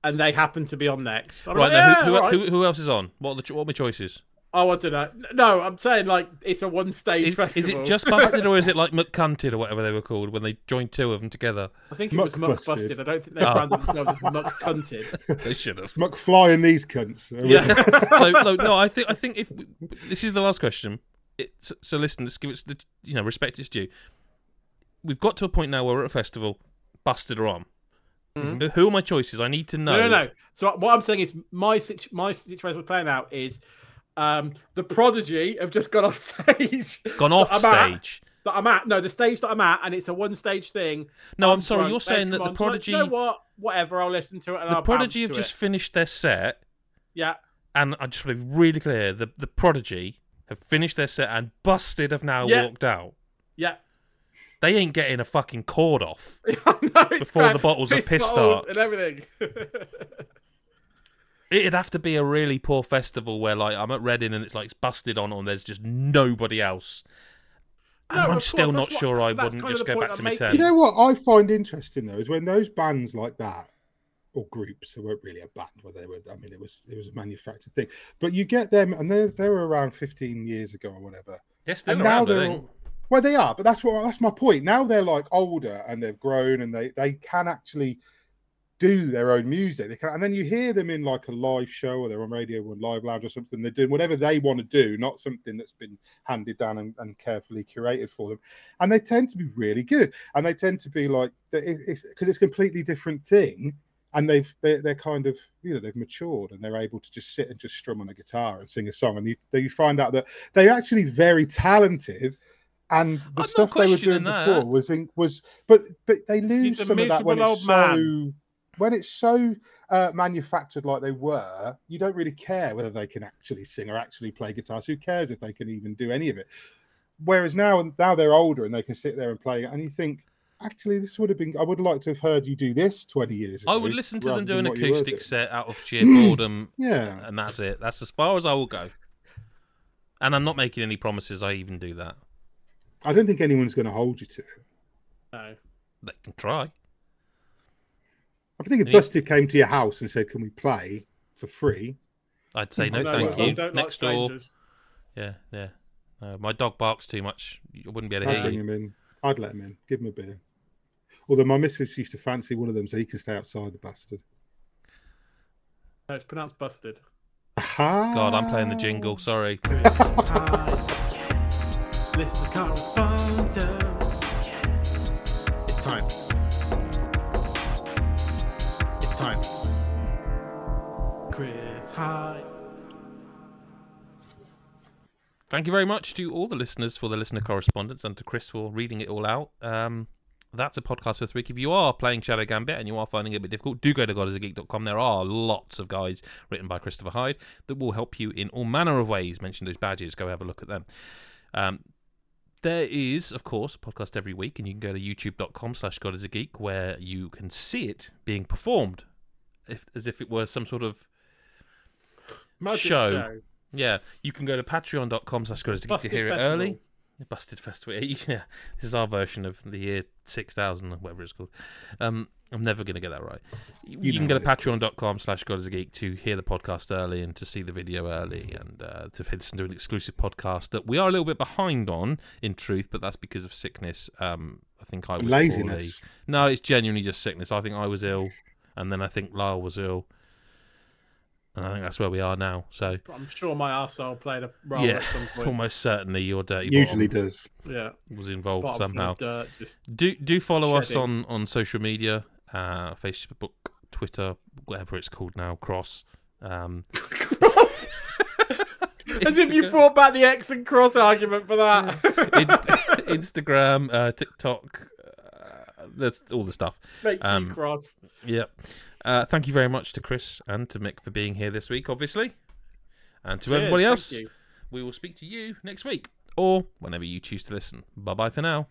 [0.04, 1.46] and they happened to be on next.
[1.46, 2.34] Right like, now, yeah, who, who, alright.
[2.34, 3.12] who, who else is on?
[3.20, 4.22] What are the what are my choices?
[4.52, 5.10] Oh, I don't know.
[5.34, 8.68] No, I'm saying like it's a one stage Is, is it just busted or is
[8.68, 11.70] it like McCunted or whatever they were called when they joined two of them together?
[11.92, 12.88] I think it was Muck Muck Busted.
[12.90, 13.00] Busted.
[13.00, 13.54] I don't think they Oh.
[13.54, 15.38] branded themselves as Muck Cunted.
[15.44, 15.86] They should have.
[15.86, 17.32] It's McFly and these cunts.
[17.48, 17.64] Yeah.
[18.18, 19.68] so no, no, I think I think if we,
[20.08, 21.00] this is the last question.
[21.38, 23.88] It, so, so listen, let's give it the you know respect its due.
[25.04, 26.58] We've got to a point now where we're at a festival.
[27.04, 27.66] Busted or on.
[28.36, 28.62] Mhm.
[28.62, 29.40] Who- Who are my choices?
[29.40, 29.96] I need to know.
[29.98, 30.30] No, no, no.
[30.56, 33.62] So what I'm saying is my situ- my situation we're playing out is
[34.20, 36.18] um, the prodigy have just got off
[36.58, 37.02] stage.
[37.18, 38.22] Gone off at- stage.
[38.46, 38.88] that I'm at.
[38.88, 41.08] No, the stage that I'm at, and it's a one stage thing.
[41.38, 41.80] No, I'm sorry.
[41.82, 41.92] drunk.
[41.92, 42.46] You're saying that the.
[42.46, 43.42] So prodigy, You know what?
[43.58, 44.02] Whatever.
[44.02, 44.62] I'll listen to it.
[44.62, 45.56] And the I'll prodigy have just it.
[45.58, 46.62] finished their set,
[47.14, 47.36] Yeah.
[47.76, 51.30] and I just want to be really clear: the the prodigy have finished their set,
[51.30, 52.66] and busted have now Yeah.
[52.66, 53.14] walked out.
[53.56, 53.76] Yeah.
[54.62, 56.40] They ain't getting a fucking cord off.
[56.48, 58.66] It's Before the bottles of piss start.
[58.68, 59.22] and everything.
[61.52, 64.54] It'd have to be a really poor festival where, like, I'm at Reading and it's
[64.54, 67.04] like it's busted on, and there's just nobody else.
[68.12, 70.12] And No, I'm of still course, not that's what- sure I wouldn't just go back
[70.18, 70.38] I'm my making.
[70.38, 70.54] tent.
[70.58, 73.70] You know what I find interesting though is when those bands like that,
[74.34, 76.20] or groups, they weren't really a band, where they were.
[76.32, 77.88] I mean, it was it was a manufactured thing.
[78.20, 81.42] But you get them, and they they were around 15 years ago or whatever.
[81.66, 82.64] Yes, they're and now around, I they're think.
[82.64, 82.70] all-
[83.12, 84.64] well, they are, but that's what that's my point.
[84.64, 88.00] Now they're like older and they've grown and they they can actually
[88.80, 89.90] do their own music.
[89.90, 92.30] They can, and then you hear them in like a live show or they're on
[92.30, 93.62] radio or live lounge or something.
[93.62, 97.18] They're doing whatever they want to do, not something that's been handed down and, and
[97.18, 98.40] carefully curated for them.
[98.80, 100.14] And they tend to be really good.
[100.34, 103.74] And they tend to be like because it's, it's a completely different thing.
[104.14, 107.36] And they've they're, they're kind of you know they've matured and they're able to just
[107.36, 109.18] sit and just strum on a guitar and sing a song.
[109.18, 112.38] And you you find out that they're actually very talented.
[112.92, 114.48] And the not stuff they were doing that.
[114.48, 118.34] before was in, was, but but they lose some of that when it's so.
[118.80, 119.56] When it's so
[119.90, 123.98] uh, manufactured like they were, you don't really care whether they can actually sing or
[123.98, 124.86] actually play guitars.
[124.86, 126.48] Who cares if they can even do any of it?
[127.24, 130.26] Whereas now, now they're older and they can sit there and play, and you think,
[130.62, 131.54] actually, this would have been.
[131.60, 133.74] I would like to have heard you do this twenty years ago.
[133.74, 135.78] I would listen to them do than an what you were acoustic set out of
[135.86, 137.80] sheer boredom, Yeah, and that's it.
[137.80, 138.90] That's as far as I will go.
[140.22, 142.16] And I'm not making any promises I even do that.
[143.06, 144.48] I don't think anyone's going to hold you to it.
[145.32, 145.56] no.
[146.04, 146.72] They can try.
[148.60, 148.94] I think if Yeah.
[148.94, 151.06] Busted came to your house and said, "Can we play
[151.36, 151.98] for free?"
[152.56, 153.54] I'd say no, No, thank I you.
[153.54, 154.10] don't like Next door.
[154.26, 154.54] strangers.
[155.16, 155.68] Yeah, yeah.
[156.22, 157.62] Uh, my dog barks too much.
[157.76, 158.62] I wouldn't be able to I'd hear bring you.
[158.62, 158.94] him in.
[159.24, 159.78] I'd let him in.
[159.88, 160.40] Give him a beer.
[161.30, 163.72] Although my missus used to fancy one of them, so he can stay outside.
[163.74, 164.22] The bastard.
[166.10, 167.00] No, it's pronounced busted.
[167.58, 168.14] Aha!
[168.16, 169.18] God, I'm playing the jingle.
[169.20, 169.60] Sorry.
[182.00, 182.46] Hyde.
[185.50, 188.48] Thank you very much to all the listeners for the listener correspondence and to Chris
[188.48, 189.50] for reading it all out.
[189.62, 190.08] Um,
[190.54, 191.50] that's a podcast for this week.
[191.50, 193.94] If you are playing Shadow Gambit and you are finding it a bit difficult, do
[193.94, 194.84] go to godisageek.com.
[194.86, 197.36] There are lots of guides written by Christopher Hyde
[197.68, 199.42] that will help you in all manner of ways.
[199.42, 200.86] Mention those badges, go have a look at them.
[201.54, 201.80] Um,
[202.62, 206.00] there is, of course, a podcast every week, and you can go to youtube.com slash
[206.00, 209.04] godisageek where you can see it being performed
[209.68, 211.09] if, as if it were some sort of
[212.60, 213.10] Magic Show.
[213.12, 213.42] show.
[213.74, 216.52] yeah, you can go to patreon.com slash to Busted hear it Festival.
[216.54, 216.80] early.
[217.28, 217.94] Busted Festival.
[218.28, 218.44] Yeah,
[218.76, 221.50] this is our version of the year 6000 or whatever it's called.
[222.00, 223.42] Um, I'm never going to get that right.
[223.84, 226.96] You, You can go to patreon.com slash God is a Geek to hear the podcast
[226.96, 230.70] early and to see the video early and uh, to listen to an exclusive podcast
[230.70, 234.10] that we are a little bit behind on, in truth, but that's because of sickness.
[234.20, 236.00] Um, I think I was Laziness.
[236.00, 236.12] poorly.
[236.28, 237.52] No, it's genuinely just sickness.
[237.52, 238.30] I think I was ill,
[238.78, 240.08] and then I think Lyle was ill.
[241.56, 242.66] And I think that's where we are now.
[242.70, 245.48] So, But I'm sure my arsehole played a role yeah, at some point.
[245.48, 247.50] almost certainly your dirty Usually bottom does.
[247.68, 247.90] Yeah.
[248.16, 249.16] was involved Bottom somehow.
[249.16, 249.48] dirt,
[249.94, 252.24] Do do follow us on on social media,
[252.54, 253.50] uh, Facebook,
[253.92, 254.36] Twitter,
[254.66, 256.06] whatever it's called now, Cross.
[256.42, 256.86] Um,
[259.26, 261.96] As if you brought back the X and cross argument for that.
[262.36, 264.88] Inst- Instagram, uh, TikTok,
[266.00, 266.80] that's all the stuff.
[267.04, 267.96] Makes um, you cross.
[268.26, 268.52] Yep.
[269.06, 271.90] Uh, thank you very much to Chris and to Mick for being here this week,
[271.90, 272.34] obviously,
[273.24, 274.14] and to Cheers, everybody else.
[274.72, 277.84] We will speak to you next week or whenever you choose to listen.
[277.96, 278.68] Bye bye for now.